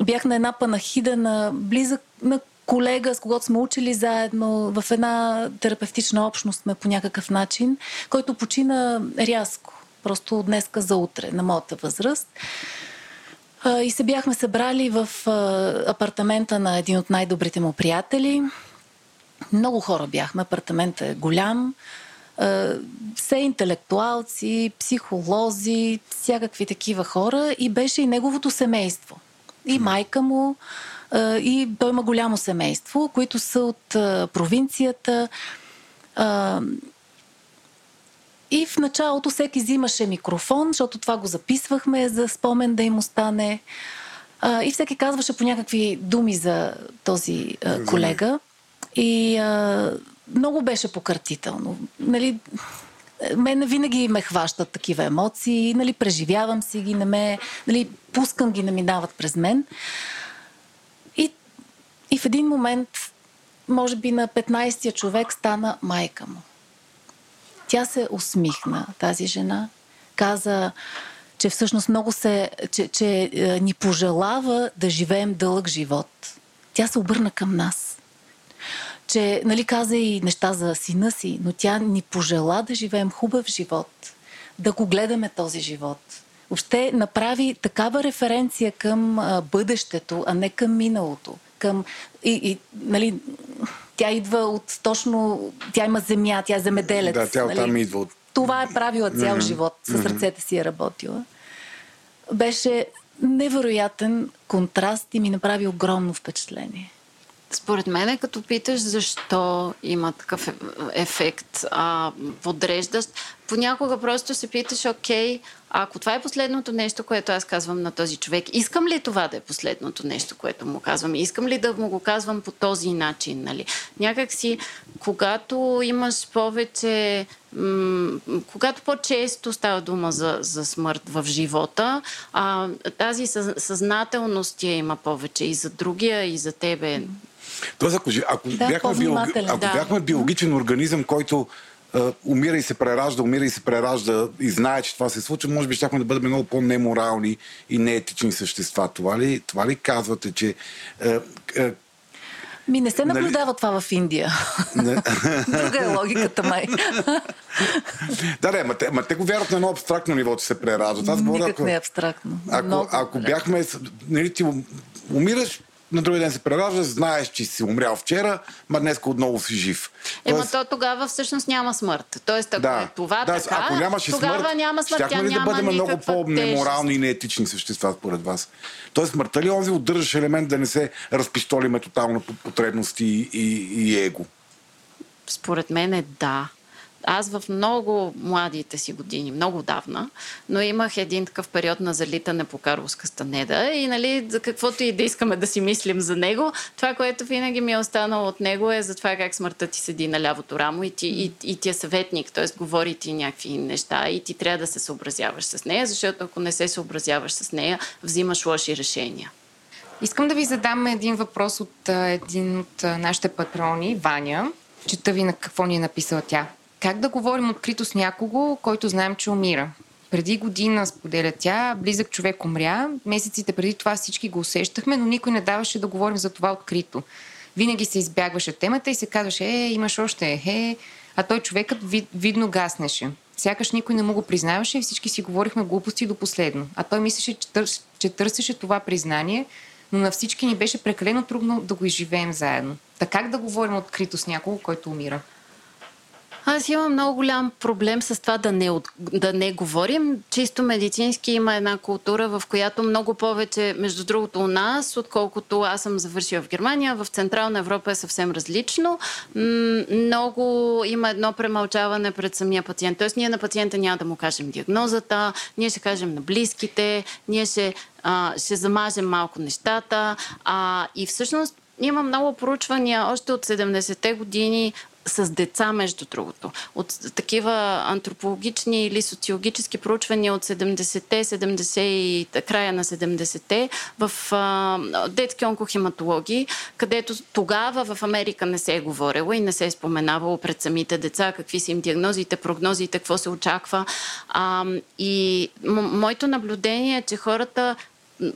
[0.00, 5.48] бях на една панахида на близък на колега, с когото сме учили заедно, в една
[5.60, 7.76] терапевтична общност сме по някакъв начин,
[8.10, 12.28] който почина рязко, просто от днеска за утре, на моята възраст.
[13.82, 15.08] И се бяхме събрали в
[15.86, 18.42] апартамента на един от най-добрите му приятели.
[19.52, 21.74] Много хора бяхме, апартаментът е голям.
[23.16, 29.16] Все интелектуалци, психолози, всякакви такива хора и беше и неговото семейство.
[29.66, 30.56] И майка му,
[31.16, 33.86] и той има голямо семейство, които са от
[34.32, 35.28] провинцията.
[38.50, 43.60] И в началото всеки взимаше микрофон, защото това го записвахме за спомен да им остане.
[44.64, 46.74] И всеки казваше по някакви думи за
[47.04, 47.56] този
[47.86, 48.38] колега.
[48.96, 49.40] И
[50.34, 51.78] много беше покъртително.
[52.00, 52.38] Нали,
[53.36, 58.62] мене винаги ме хващат такива емоции, нали, преживявам си ги, не ме, нали, пускам ги,
[58.62, 59.64] не минават през мен.
[62.10, 62.88] И, в един момент,
[63.68, 66.42] може би на 15-я човек стана майка му.
[67.68, 69.68] Тя се усмихна, тази жена.
[70.16, 70.72] Каза,
[71.38, 76.34] че всъщност много се, че, че е, ни пожелава да живеем дълъг живот.
[76.74, 77.98] Тя се обърна към нас.
[79.06, 83.46] Че, нали, каза и неща за сина си, но тя ни пожела да живеем хубав
[83.46, 84.12] живот,
[84.58, 86.00] да го гледаме този живот.
[86.50, 91.34] Въобще направи такава референция към а, бъдещето, а не към миналото.
[91.58, 91.84] Към,
[92.24, 93.14] и, и, нали,
[93.96, 95.52] тя идва от точно...
[95.72, 97.14] Тя има земя, тя е земеделец.
[97.14, 97.60] Да, тя нали?
[97.60, 98.00] оттам идва.
[98.00, 98.08] От...
[98.34, 99.40] Това е правила цял mm-hmm.
[99.40, 99.76] живот.
[99.84, 101.24] С ръцете си е работила.
[102.32, 102.86] Беше
[103.22, 106.92] невероятен контраст и ми направи огромно впечатление.
[107.50, 110.48] Според мен, като питаш защо има такъв
[110.92, 112.12] ефект а,
[112.42, 113.10] подреждащ,
[113.48, 118.16] понякога просто се питаш, окей, ако това е последното нещо, което аз казвам на този
[118.16, 121.14] човек, искам ли това да е последното нещо, което му казвам?
[121.14, 123.42] Искам ли да му го казвам по този начин?
[123.44, 123.66] Нали?
[124.00, 124.58] Някак си,
[124.98, 128.18] когато имаш повече, м-
[128.52, 132.02] когато по-често става дума за, за смърт в живота,
[132.32, 132.68] а,
[132.98, 133.26] тази
[133.56, 137.02] съзнателност ти има повече и за другия, и за тебе.
[137.78, 139.28] Тоест, ако, ако, да, бяхме, биолог...
[139.36, 139.72] ако да.
[139.72, 141.46] бяхме биологичен организъм, който
[142.24, 145.68] умира и се преражда, умира и се преражда и знае, че това се случва, може
[145.68, 147.36] би щяхме да бъдем много по-неморални
[147.70, 148.88] и неетични същества.
[148.88, 150.54] Това ли, това ли казвате, че
[151.02, 151.74] uh, uh,
[152.68, 153.56] ми не се нали- наблюдава нали...
[153.56, 154.32] това в Индия.
[155.48, 156.66] Друга е логиката май.
[158.42, 161.08] да, да, ма те, ма те го вярват на едно абстрактно ниво, че се прераждат.
[161.08, 162.38] Аз Никак ако, не е абстракно.
[162.50, 163.64] Ако, ако бяхме...
[164.08, 164.44] Нали, ти
[165.14, 165.60] умираш,
[165.92, 168.38] на другия ден се прераждаш, знаеш, че си умрял вчера,
[168.68, 169.90] ма днес отново си жив.
[170.24, 170.52] Ема Тоест...
[170.52, 172.22] то тогава всъщност няма смърт.
[172.26, 175.28] Тоест, ако да, е това да, така, ако нямаше тогава смърт, няма смърт, тя ли
[175.28, 178.48] няма да бъдем много по-неморални и неетични същества според вас?
[178.92, 183.82] Тоест, смъртта ли онзи удържаш елемент да не се разпистолиме тотално под потребности и, и,
[183.82, 184.26] и его?
[185.26, 186.48] Според мен е да
[187.08, 190.10] аз в много младите си години, много давна,
[190.48, 194.92] но имах един такъв период на залитане по Карловска станеда и нали, за каквото и
[194.92, 198.72] да искаме да си мислим за него, това, което винаги ми е останало от него
[198.72, 201.68] е за това как смъртта ти седи на лявото рамо и ти, и, и ти
[201.68, 202.46] е съветник, т.е.
[202.58, 206.52] говори ти някакви неща и ти трябва да се съобразяваш с нея, защото ако не
[206.52, 209.30] се съобразяваш с нея, взимаш лоши решения.
[210.02, 214.52] Искам да ви задам един въпрос от един от нашите патрони, Ваня.
[214.86, 216.46] Чета ви на какво ни е написала тя.
[216.80, 219.70] Как да говорим открито с някого, който знаем, че умира?
[220.10, 222.88] Преди година, споделя тя, близък човек умря.
[223.06, 227.02] Месеците преди това всички го усещахме, но никой не даваше да говорим за това открито.
[227.56, 230.76] Винаги се избягваше темата и се казваше, е, имаш още, е,
[231.16, 233.10] а той човекът вид, видно гаснеше.
[233.36, 236.68] Сякаш никой не му го признаваше и всички си говорихме глупости до последно.
[236.74, 239.46] А той мислеше, че, търс, че търсеше това признание,
[239.92, 242.76] но на всички ни беше прекалено трудно да го изживеем заедно.
[242.98, 245.20] Така как да говорим открито с някого, който умира?
[246.50, 250.22] Аз имам много голям проблем с това да не, да не говорим.
[250.30, 255.82] Чисто медицински има една култура, в която много повече, между другото, у нас, отколкото аз
[255.82, 258.98] съм завършила в Германия, в Централна Европа е съвсем различно.
[259.90, 262.98] Много има едно премълчаване пред самия пациент.
[262.98, 267.46] Тоест, ние на пациента няма да му кажем диагнозата, ние ще кажем на близките, ние
[267.46, 270.16] ще, а, ще замажем малко нещата.
[270.44, 274.72] А, и всъщност има много проучвания още от 70-те години
[275.08, 276.50] с деца, между другото.
[276.74, 283.68] От такива антропологични или социологически проучвания от 70-те, 70 и края на 70-те
[283.98, 284.78] в а,
[285.08, 290.38] детски онкохематологии, където тогава в Америка не се е говорило и не се е споменавало
[290.38, 293.84] пред самите деца какви са им диагнозите, прогнозите, какво се очаква.
[294.28, 294.64] А,
[294.98, 297.76] и м- моето наблюдение е, че хората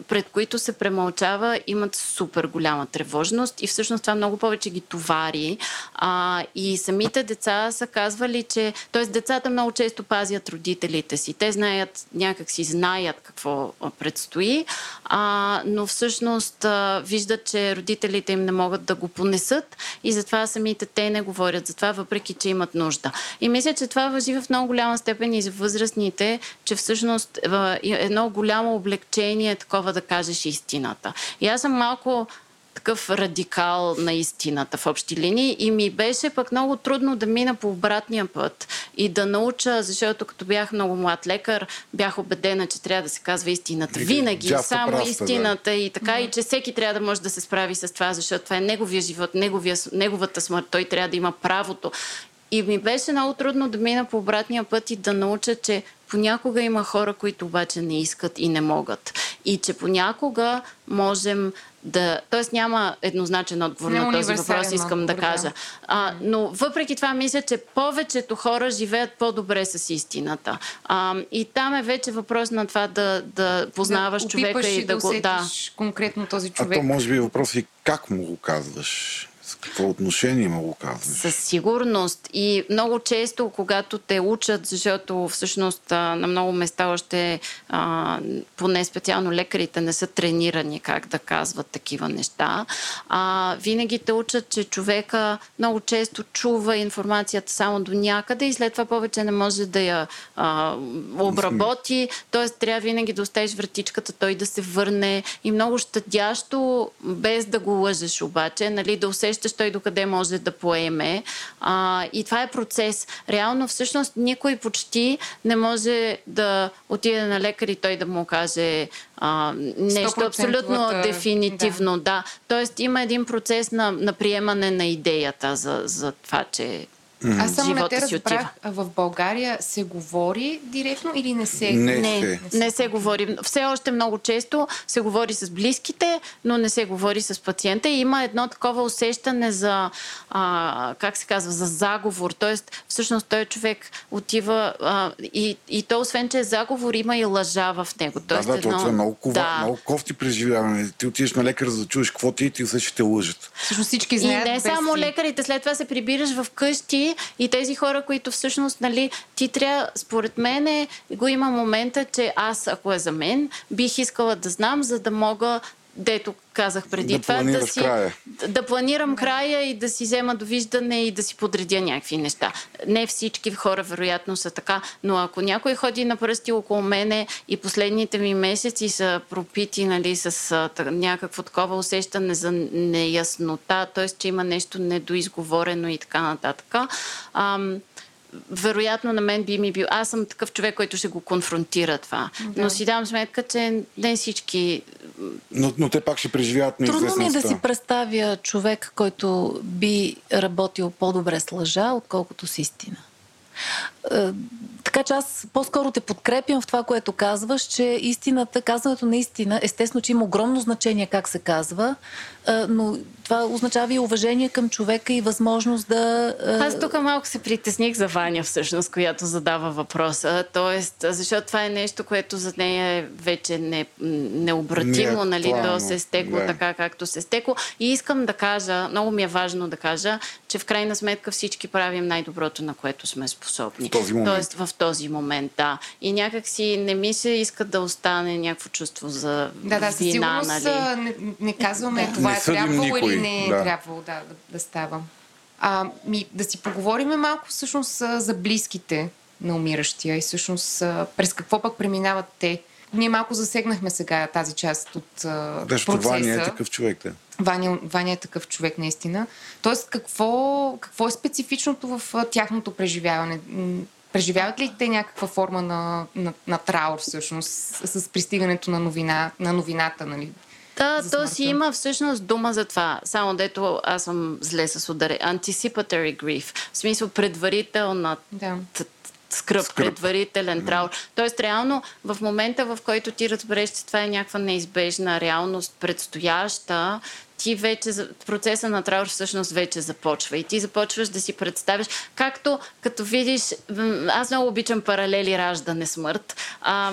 [0.08, 5.58] пред които се премълчава, имат супер голяма тревожност и всъщност това много повече ги товари.
[5.94, 8.72] А, и самите деца са казвали, че...
[8.92, 9.06] т.е.
[9.06, 11.34] децата много често пазят родителите си.
[11.34, 14.64] Те знаят, някак си знаят какво предстои,
[15.04, 20.46] а, но всъщност а, виждат, че родителите им не могат да го понесат и затова
[20.46, 23.12] самите те не говорят за това, въпреки че имат нужда.
[23.40, 27.38] И мисля, че това въжи в много голяма степен и за възрастните, че всъщност
[27.82, 31.12] едно голямо облегчение такова да кажеш истината.
[31.40, 32.26] И аз съм малко
[32.74, 37.54] такъв радикал на истината в общи линии и ми беше пък много трудно да мина
[37.54, 42.82] по обратния път и да науча, защото като бях много млад лекар, бях убедена, че
[42.82, 44.00] трябва да се казва истината.
[44.00, 45.76] Винаги, Джафа само праста, истината да.
[45.76, 46.28] и така, mm-hmm.
[46.28, 49.02] и че всеки трябва да може да се справи с това, защото това е неговия
[49.02, 50.66] живот, неговия, неговата смърт.
[50.70, 51.92] Той трябва да има правото.
[52.50, 55.82] И ми беше много трудно да мина по обратния път и да науча, че
[56.12, 59.14] понякога има хора, които обаче не искат и не могат.
[59.44, 61.52] И че понякога можем
[61.82, 62.20] да.
[62.30, 65.52] Тоест няма еднозначен отговор не на този въпрос, искам да кажа.
[65.86, 70.58] А, но въпреки това мисля, че повечето хора живеят по-добре с истината.
[70.84, 74.96] А, и там е вече въпрос на това да, да познаваш да, човека и да,
[74.96, 75.14] да го.
[75.22, 75.44] Да.
[75.76, 76.78] конкретно този човек.
[76.78, 79.28] А то може би въпрос и как му го казваш
[79.60, 81.18] какво отношение има го казваш?
[81.18, 82.28] Със сигурност.
[82.32, 87.40] И много често, когато те учат, защото всъщност на много места още
[88.56, 92.66] поне специално лекарите не са тренирани как да казват такива неща,
[93.08, 98.72] а, винаги те учат, че човека много често чува информацията само до някъде и след
[98.72, 100.06] това повече не може да я
[100.36, 100.76] а,
[101.18, 102.08] обработи.
[102.30, 107.58] Тоест трябва винаги да оставиш вратичката, той да се върне и много щадящо, без да
[107.58, 111.22] го лъжеш обаче, нали, да усещаш той докъде може да поеме.
[111.60, 113.06] А, и това е процес.
[113.28, 118.88] Реално, всъщност, никой почти не може да отиде на лекар и той да му каже
[119.16, 121.96] а, нещо абсолютно дефинитивно.
[121.96, 122.02] Да.
[122.02, 122.24] да.
[122.48, 126.86] Тоест, има един процес на, на приемане на идеята за, за това, че.
[127.38, 131.72] Аз само не те разбрах, в България се говори директно или не се?
[131.72, 132.58] Не, не, не, се.
[132.58, 133.36] не се говори.
[133.42, 137.88] Все още много често се говори с близките, но не се говори с пациента.
[137.88, 139.90] И има едно такова усещане за,
[140.30, 142.30] а, как се казва, за заговор.
[142.30, 147.24] Тоест, всъщност той човек отива а, и, и то, освен че е заговор, има и
[147.24, 148.20] лъжа в него.
[148.28, 148.78] Тоест, да, да, едно...
[148.78, 149.58] това е много, кова, да.
[149.58, 150.90] много кофти преживяване.
[150.98, 153.50] Ти отиваш на лекар, за да чуеш какво ти и ти усещаш, че те лъжат.
[153.54, 154.48] Всъщност всички знаят.
[154.48, 158.80] И не само лекарите, след това се прибираш в къщи и тези хора, които всъщност,
[158.80, 163.98] нали, ти трябва, според мен, го има момента, че аз, ако е за мен, бих
[163.98, 165.60] искала да знам, за да мога
[165.96, 168.14] дето казах преди да това, да, си, края.
[168.48, 172.52] да планирам края и да си взема довиждане и да си подредя някакви неща.
[172.86, 177.56] Не всички хора вероятно са така, но ако някой ходи на пръсти около мене и
[177.56, 184.08] последните ми месеци са пропити нали, с някакво такова усещане за неяснота, т.е.
[184.08, 186.74] че има нещо недоизговорено и така нататък,
[187.34, 187.80] ам,
[188.50, 189.86] вероятно на мен би ми бил.
[189.90, 192.30] Аз съм такъв човек, който ще го конфронтира това.
[192.40, 192.62] Да.
[192.62, 194.82] Но си давам сметка, че не всички.
[195.50, 200.16] Но, но те пак ще преживяват Трудно ми е да си представя човек, който би
[200.32, 202.96] работил по-добре с лъжа, отколкото с истина.
[204.10, 204.32] Е,
[204.84, 209.60] така че аз по-скоро те подкрепям в това, което казваш, че истината, казването на истина,
[209.62, 211.96] естествено, че има огромно значение как се казва,
[212.68, 216.34] но това означава и уважение към човека и възможност да...
[216.60, 220.44] Аз тук малко се притесних за Ваня всъщност, която задава въпроса.
[220.52, 225.80] Тоест, защото това е нещо, което за нея е вече не, необратимо, не, нали, то
[225.80, 226.46] се е стекло да.
[226.46, 227.54] така, както се е стекло.
[227.80, 230.18] И искам да кажа, много ми е важно да кажа,
[230.48, 233.90] че в крайна сметка всички правим най-доброто, на което сме способни.
[233.92, 234.34] В този момент.
[234.34, 235.78] Тоест, в този момент, да.
[236.00, 240.42] И някак си не ми се иска да остане някакво чувство за да, да, вина,
[240.46, 241.02] нали?
[241.02, 242.12] Не, не казваме да.
[242.12, 243.00] това не е трябвало никой.
[243.00, 243.62] или не е да.
[243.62, 245.02] трябвало да, да, да става.
[245.60, 249.10] А, ми, да си поговорим малко всъщност за близките
[249.40, 250.78] на умиращия и всъщност
[251.16, 252.62] през какво пък преминават те.
[252.94, 256.08] Ние малко засегнахме сега тази част от да, процеса.
[256.08, 257.12] Ваня е такъв човек, да.
[257.42, 259.26] Ваня, Ваня е такъв човек, наистина.
[259.62, 263.40] Тоест, какво, какво е специфичното в тяхното преживяване?
[264.12, 269.30] Преживяват ли те някаква форма на, на, на траур всъщност с, с пристигането на, новина,
[269.40, 270.06] на новината?
[270.06, 270.32] Нали?
[270.76, 273.00] Да, то си има всъщност дума за това.
[273.04, 275.18] Само дето аз съм зле с ударе.
[275.22, 276.56] Anticipatory grief.
[276.72, 278.56] В смисъл предварителна Да.
[279.30, 279.86] скръп, Скръп.
[279.86, 280.90] предварителен траур.
[281.14, 287.00] Тоест, реално, в момента, в който ти разбереш, че това е някаква неизбежна реалност, предстояща,
[287.42, 287.90] ти вече,
[288.26, 290.36] процеса на траур всъщност вече започва.
[290.36, 293.42] И ти започваш да си представиш, както като видиш,
[294.08, 296.92] аз много обичам паралели раждане-смърт, а,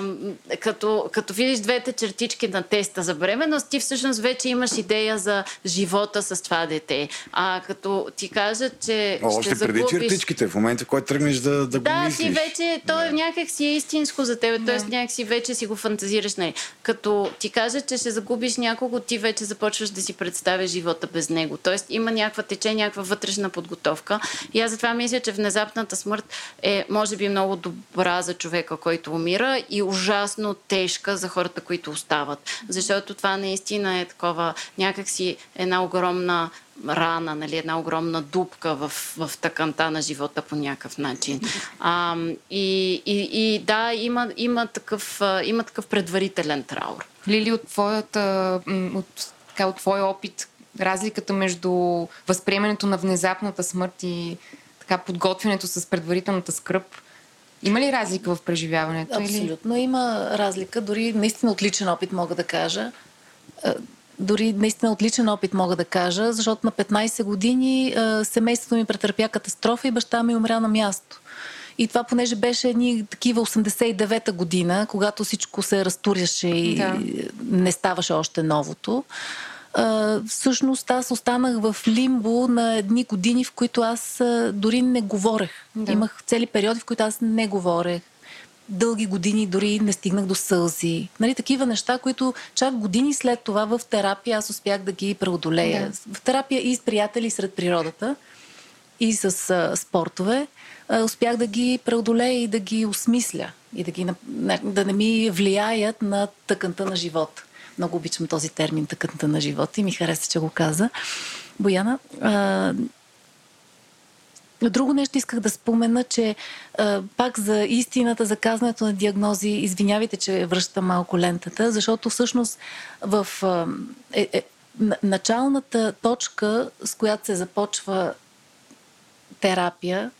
[0.60, 5.44] като, като видиш двете чертички на теста за бременност, ти всъщност вече имаш идея за
[5.66, 7.08] живота с това дете.
[7.32, 10.00] А като ти кажат, че О, ще Още преди загубиш...
[10.00, 12.26] чертичките, в момента, в който тръгнеш да, да го Да, мислиш.
[12.26, 14.78] ти вече, то е някак си е истинско за теб, т.е.
[14.88, 16.34] някак си вече си го фантазираш.
[16.34, 16.54] Нали.
[16.82, 21.30] Като ти кажат, че ще загубиш някого, ти вече започваш да си представяш живота без
[21.30, 21.56] него.
[21.56, 24.20] Тоест има някаква тече, някаква вътрешна подготовка.
[24.52, 26.24] И аз затова мисля, че внезапната смърт
[26.62, 31.90] е, може би, много добра за човека, който умира и ужасно тежка за хората, които
[31.90, 32.38] остават.
[32.68, 36.50] Защото това наистина е такова някакси една огромна
[36.88, 41.40] рана, нали, една огромна дупка в, в тъканта на живота по някакъв начин.
[41.80, 42.16] А,
[42.50, 47.06] и, и, и да, има, има, такъв, има такъв предварителен траур.
[47.28, 48.60] Лили, от, твоята,
[48.94, 50.48] от, така, от твоя опит,
[50.80, 51.70] разликата между
[52.28, 54.36] възприемането на внезапната смърт и
[54.80, 56.84] така, подготвянето с предварителната скръп,
[57.62, 59.20] има ли разлика в преживяването?
[59.20, 59.24] Или?
[59.24, 60.80] Абсолютно има разлика.
[60.80, 62.92] Дори наистина отличен опит мога да кажа.
[63.64, 63.74] Е,
[64.18, 69.28] Дори наистина отличен опит мога да кажа, защото на 15 години е, семейството ми претърпя
[69.28, 71.20] катастрофа и баща ми умря на място.
[71.80, 76.98] И това, понеже беше едни такива 89-та година, когато всичко се разтуряше и Да.
[77.44, 79.04] не ставаше още новото.
[79.74, 85.50] А, всъщност аз останах в лимбо на едни години, в които аз дори не говорех.
[85.76, 85.92] Да.
[85.92, 88.02] Имах цели периоди, в които аз не говорех.
[88.68, 91.08] Дълги години дори не стигнах до сълзи.
[91.20, 95.92] Нали, такива неща, които чак години след това в терапия аз успях да ги преодолея.
[96.12, 98.16] В терапия и с приятели и сред природата
[99.00, 100.46] и с а, спортове,
[101.04, 104.06] успях да ги преодолея и да ги осмисля и да, ги,
[104.62, 107.44] да не ми влияят на тъканта на живота.
[107.78, 110.90] Много обичам този термин тъканта на живота и ми хареса, че го каза.
[111.58, 112.74] Бояна, а,
[114.62, 116.36] Друго нещо исках да спомена, че
[116.78, 122.58] а, пак за истината, за казването на диагнози, извинявайте, че връщам малко лентата, защото всъщност
[123.00, 123.66] в а,
[124.12, 124.42] е, е,
[125.02, 128.14] началната точка, с която се започва
[129.40, 130.10] терапия,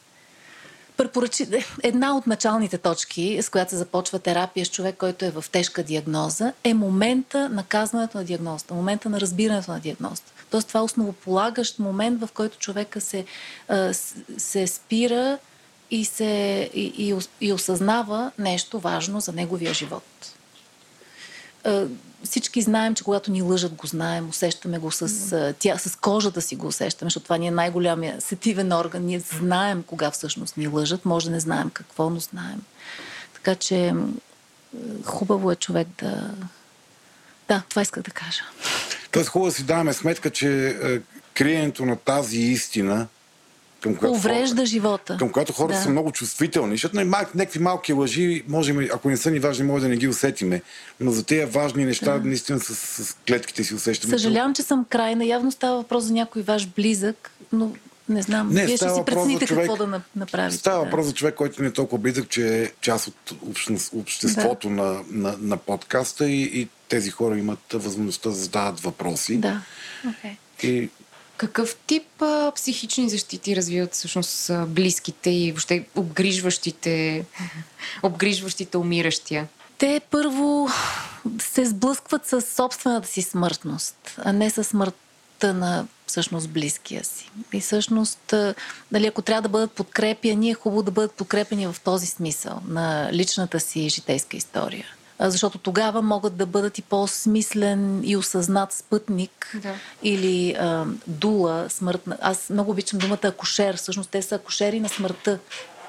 [1.01, 1.47] препоръчи...
[1.82, 5.82] една от началните точки, с която се започва терапия с човек, който е в тежка
[5.82, 10.32] диагноза, е момента на казването на диагнозата, момента на разбирането на диагнозата.
[10.51, 13.24] Тоест това е основополагащ момент, в който човека се,
[14.39, 15.39] се спира
[15.90, 20.35] и, се, и, и, и осъзнава нещо важно за неговия живот.
[22.24, 26.56] Всички знаем, че когато ни лъжат, го знаем, усещаме го с, тя, с кожата си
[26.56, 29.05] го усещаме, защото това ни е най-голямия сетивен орган.
[29.05, 32.62] Ние знаем кога всъщност ни лъжат, може да не знаем какво, но знаем.
[33.34, 33.94] Така че
[35.05, 36.30] хубаво е човек да...
[37.48, 38.42] Да, това исках да кажа.
[39.10, 41.01] Тоест хубаво да си даваме сметка, че е,
[41.34, 43.06] криенето на тази истина,
[43.82, 45.16] към която, Уврежда живота.
[45.16, 45.82] към която хората Да.
[45.82, 49.65] са много чувствителни, защото нали, мал, някакви малки лъжи, можем, ако не са ни важни,
[49.65, 50.62] може да не ги усетиме.
[51.01, 52.74] Но за тези важни неща, наистина с,
[53.05, 54.11] с клетките си усещаме.
[54.11, 55.24] Съжалявам, че съм крайна.
[55.24, 57.73] Явно става въпрос за някой ваш близък, но
[58.09, 58.48] не знам.
[58.48, 60.57] Не, Вие ще си прецените човек- какво да на- направите.
[60.57, 60.85] Става да.
[60.85, 65.01] въпрос за човек, който не е толкова близък, че е част от общност, обществото на,
[65.11, 69.36] на, на подкаста и, и тези хора имат възможността да задават въпроси.
[69.36, 69.62] Да.
[70.07, 70.36] Okay.
[70.62, 70.89] И
[71.40, 77.24] Какъв тип а, психични защити развиват всъщност близките и въобще обгрижващите,
[78.02, 79.48] обгрижващите умиращия?
[79.78, 80.68] Те първо
[81.38, 87.30] се сблъскват с собствената си смъртност, а не с смъртта на всъщност близкия си.
[87.52, 88.54] И всъщност, а,
[88.92, 93.10] нали, ако трябва да бъдат подкрепяни, е хубаво да бъдат подкрепени в този смисъл на
[93.12, 94.86] личната си житейска история.
[95.20, 99.74] Защото тогава могат да бъдат и по-смислен и осъзнат спътник Да.
[100.02, 102.18] или а, дула смъртна.
[102.20, 103.76] Аз много обичам думата акушер.
[103.76, 105.38] Всъщност те са акушери на смъртта.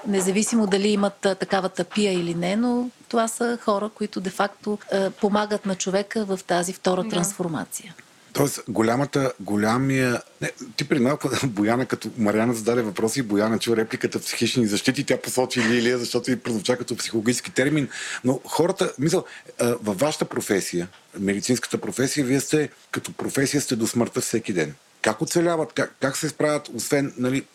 [0.07, 4.77] Независимо дали имат а, такава тапия или не, но това са хора, които де-факто
[5.21, 7.09] помагат на човека в тази втора Да.
[7.09, 7.95] трансформация.
[8.33, 10.21] Тоест, голямата, голямия...
[10.41, 15.03] Не, ти преди малко, Бояна, като Мариана зададе въпроси, и Бояна чу репликата психични защити,
[15.03, 17.89] тя посочи Лилия, защото и прозвуча като психологически термин.
[18.23, 19.25] Но хората, мисъл,
[19.59, 20.87] във вашата професия,
[21.19, 24.73] медицинската професия, вие сте, като професия сте до смъртта всеки ден.
[25.01, 27.45] Как оцеляват, как, как се справят, освен, нали,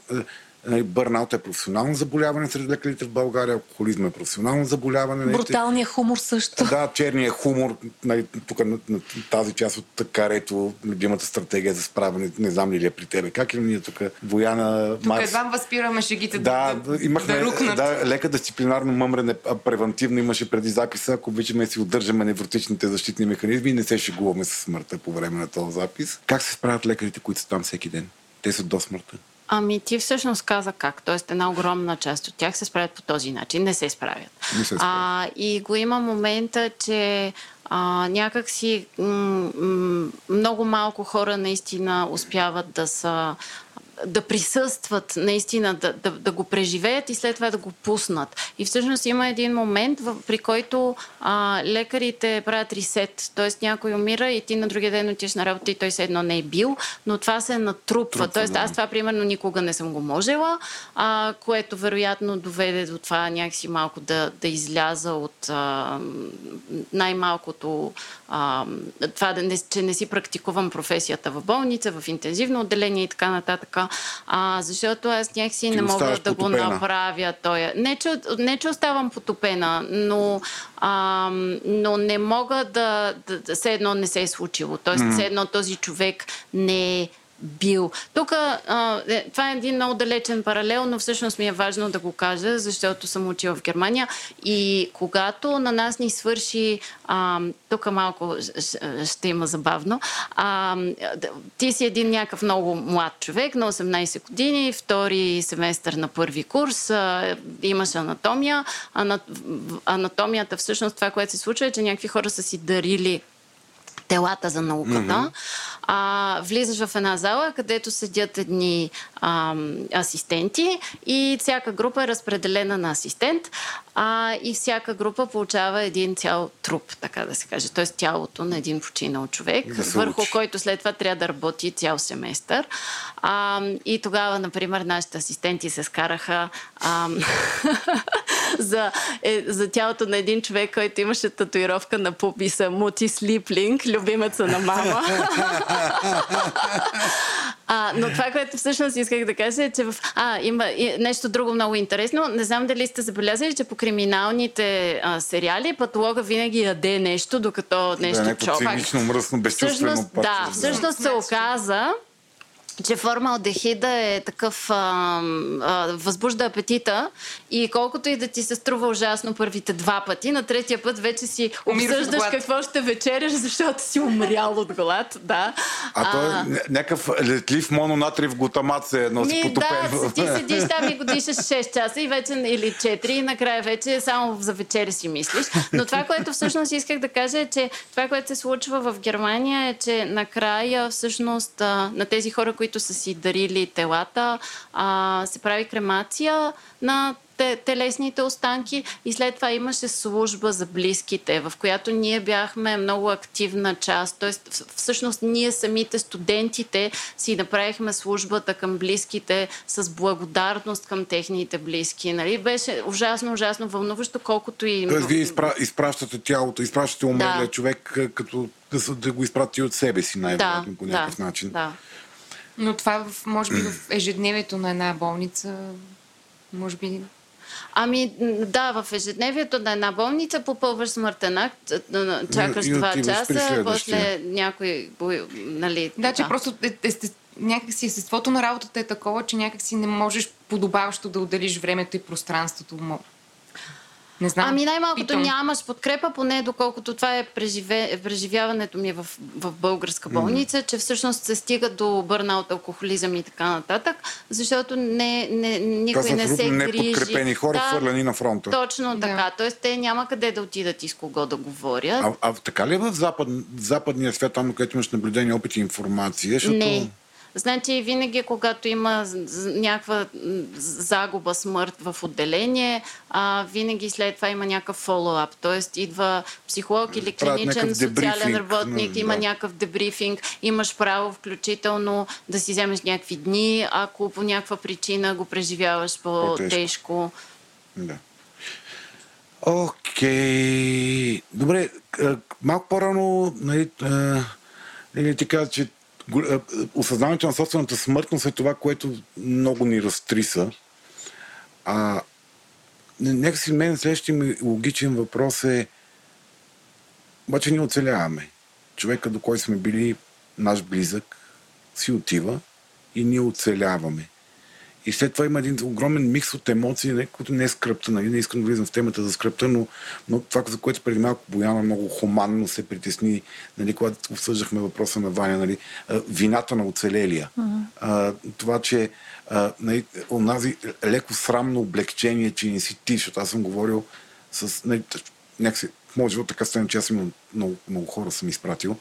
[0.67, 5.25] Нали, Бърнаут е професионално заболяване сред лекарите в България, алкохолизм е професионално заболяване.
[5.25, 6.65] нали, Бруталният хумор също.
[6.65, 12.31] Да, черния хумор, нали, тук на, на, тази част от карето, любимата стратегия за справяне,
[12.39, 13.31] не знам ли ли е при тебе.
[13.31, 17.77] Как е ние тук, Бояна, Тук едва възпираме шегите да, да, да, имахме да рукнат.
[17.77, 23.27] да, лека дисциплинарно мъмрене, а превентивно имаше преди записа, ако обичаме си удържаме невротичните защитни
[23.27, 26.21] механизми и не се шегуваме с смъртта по време на този запис.
[26.27, 28.09] Как се справят лекарите, които са там всеки ден?
[28.43, 29.17] Те са до смъртта.
[29.49, 31.03] Ами ти всъщност каза как.
[31.03, 33.63] Тоест една огромна част от тях се справят по този начин.
[33.63, 34.31] Не се справят.
[34.59, 34.83] Не се справят.
[34.83, 37.33] А, и го има момента, че
[37.65, 43.37] а, някак си м- м- много малко хора наистина успяват да са
[44.07, 48.37] да присъстват, наистина да, да, да го преживеят и след това да го пуснат.
[48.59, 53.49] И всъщност има един момент, в, при който а, лекарите правят ресет, т.е.
[53.63, 56.39] някой умира и ти на другия ден отиш на работа и той се едно не
[56.39, 58.29] е бил, но това се натрупва.
[58.29, 60.59] Тоест аз това примерно никога не съм го можела,
[60.95, 65.99] а, което вероятно доведе до това някакси малко да, да изляза от а,
[66.93, 67.93] най-малкото
[68.29, 68.65] а,
[69.15, 73.31] това, да не, че не си практикувам професията в болница, в интензивно отделение и така
[73.31, 73.77] нататък.
[74.27, 76.69] А, защото аз някакси Ти не мога да го потопена.
[76.69, 77.35] направя.
[77.43, 77.73] Той.
[77.77, 80.41] Не, че, не, че оставам потопена, но,
[80.77, 81.31] а,
[81.65, 83.55] но не мога да, да, да.
[83.55, 84.77] Все едно не се е случило.
[84.77, 85.13] Тоест, mm.
[85.13, 87.09] все едно този човек не е
[87.43, 87.91] бил.
[88.15, 88.33] Тук
[89.09, 92.59] е, това е един много далечен паралел, но всъщност ми е важно да го кажа,
[92.59, 94.09] защото съм учила в Германия
[94.45, 96.81] и когато на нас ни свърши,
[97.69, 98.37] тук малко
[99.05, 100.01] ще има забавно,
[100.37, 100.77] а,
[101.59, 106.91] ти си един някакъв много млад човек на 18 години, втори семестър на първи курс,
[106.91, 108.65] а, имаш анатомия.
[109.87, 113.21] Анатомията всъщност това, което се случва е, че някакви хора са си дарили
[114.09, 114.99] телата за науката.
[114.99, 115.31] Mm-hmm.
[115.83, 122.79] А, влизаш в една зала, където седят едни ам, асистенти и всяка група е разпределена
[122.79, 123.51] на асистент
[123.95, 127.69] а, и всяка група получава един цял труп, така да се каже.
[127.69, 130.31] Тоест тялото на един починал човек, Да върху учи.
[130.31, 132.67] който след това трябва да работи цял семестър.
[133.17, 136.49] А, и тогава, например, нашите асистенти се скараха
[136.81, 137.19] ам,
[138.59, 138.93] за,
[139.23, 144.59] е, за тялото на един човек, който имаше татуировка на пуписа Мути Слиплинг, любимеца на
[144.59, 145.03] мама.
[147.69, 149.95] А, но това, което всъщност исках да кажа е, че в...
[150.15, 152.29] А, има и нещо друго много интересно.
[152.29, 157.97] Не знам дали сте забелязали, че по криминалните а, сериали патолога винаги яде нещо, докато
[158.01, 158.71] нещо да, е някакво чопа.
[158.71, 161.95] цинично, мръсно, безчувствено Всъщност, да, всъщност се оказа,
[162.85, 165.21] че формалдехида е такъв, а,
[165.63, 167.11] а, възбужда апетита
[167.51, 171.27] и колкото и да ти се струва ужасно първите два пъти, на третия път вече
[171.27, 175.53] си обсъждаш какво ще вечеряш, защото си умрял от глад, да.
[175.95, 179.91] А той е ня- някакъв летлив мононатриев глутамат се едно си потопен.
[179.91, 183.63] да, ти седиш там и го дишаш 6 часа и вече, или 4 и накрая
[183.63, 185.47] вече само за вечеря си мислиш.
[185.73, 189.69] Но това, което всъщност исках да кажа е, че това, което се случва в Германия
[189.69, 194.39] е, че накрая всъщност а, на тези хора, които са си дарили телата,
[194.73, 196.53] а, се прави кремация
[196.83, 202.77] на те, телесните останки и след това имаше служба за близките, в която ние бяхме
[202.77, 204.17] много активна част.
[204.19, 212.13] Тоест, всъщност ние самите студентите си направихме службата към близките с благодарност към техните близки.
[212.13, 212.39] Нали?
[212.39, 214.89] Беше ужасно, ужасно вълнуващо, колкото и...
[214.89, 215.55] Тоест, вие изпра...
[215.61, 217.51] изпращате тялото, изпращате умрелия Да.
[217.51, 221.51] човек, като да, да го изпрати от себе си, Да, най-вероятно, по някакъв да, начин.
[221.51, 221.73] да.
[222.59, 225.55] Но това, в, може би, в ежедневието на една болница,
[226.53, 227.01] може би...
[227.75, 228.13] Ами
[228.47, 231.73] да, в ежедневието на една болница попълваш смъртен акт,
[232.35, 234.91] чакаш два часа, после някой,
[235.35, 235.93] нали...
[235.99, 236.93] Да, че просто е, е, е,
[237.37, 242.01] някакси естеството на работата е такова, че някакси не можеш подобаващо да отделиш времето и
[242.01, 242.99] пространството.
[244.21, 244.47] Не знам.
[244.49, 245.23] Ами най-малкото питам.
[245.23, 249.07] нямаш подкрепа, поне доколкото това е преживе, преживяването ми в,
[249.37, 253.97] в българска болница, че всъщност се стига до бърнаут, алкохолизъм и така нататък,
[254.31, 256.53] защото не, не, Това никой са не се грижи.
[256.89, 258.51] неподкрепени хора, хвърляни на фронта.
[258.51, 259.01] Точно Да.
[259.01, 259.31] така.
[259.39, 262.05] Тоест те няма къде да отидат и с кого да говорят.
[262.05, 263.29] А, а така ли е в запад,
[263.59, 266.33] западния свят, там, където имаш наблюдение, опит и информация?
[266.33, 266.57] Защото...
[266.57, 266.91] Не.
[267.37, 269.07] Значи винаги, когато има
[269.47, 270.07] някаква
[270.57, 275.31] загуба, смърт в отделение, а, винаги след това има някакъв фоллоуап.
[275.41, 279.21] Тоест идва психолог или клиничен социален работник, м, има да.
[279.21, 285.25] някакъв дебрифинг, имаш право включително да си вземеш някакви дни, ако по някаква причина го
[285.25, 287.11] преживяваш по-тежко.
[287.77, 287.97] Да.
[289.43, 291.23] Окей.
[291.33, 291.69] Добре,
[292.43, 293.71] малко по-рано нали,
[294.95, 295.69] нали, ти каза, че
[296.75, 300.51] осъзнаването на собствената смъртност е това, което много ни разтриса.
[301.65, 302.01] А
[303.01, 305.67] нека си мен следващия ми логичен въпрос е
[307.29, 308.31] обаче ние оцеляваме.
[308.77, 309.97] Човека, до който сме били
[310.39, 311.17] наш близък,
[311.75, 312.41] си отива
[312.95, 314.09] и ние оцеляваме.
[314.87, 317.91] И след това има един огромен микс от емоции, не, които не е скръпта.
[317.91, 318.11] Нали?
[318.11, 319.67] Не искам да влизам в темата за скръпта, но,
[320.09, 323.23] но това, за което преди малко Бояна много хуманно се притесни,
[323.59, 325.59] нали, когато обсъждахме въпроса на Ваня, нали,
[326.09, 327.31] вината на оцелелия.
[327.39, 327.61] Uh-huh.
[327.81, 328.91] А, това, че
[329.31, 333.85] а, нали, онази леко срамно облегчение, че не си ти, защото аз съм говорил
[334.33, 334.65] с...
[334.65, 334.83] Нали,
[335.41, 335.69] някакси,
[336.09, 338.77] живот така стане, че аз имам много, много хора съм изпратил.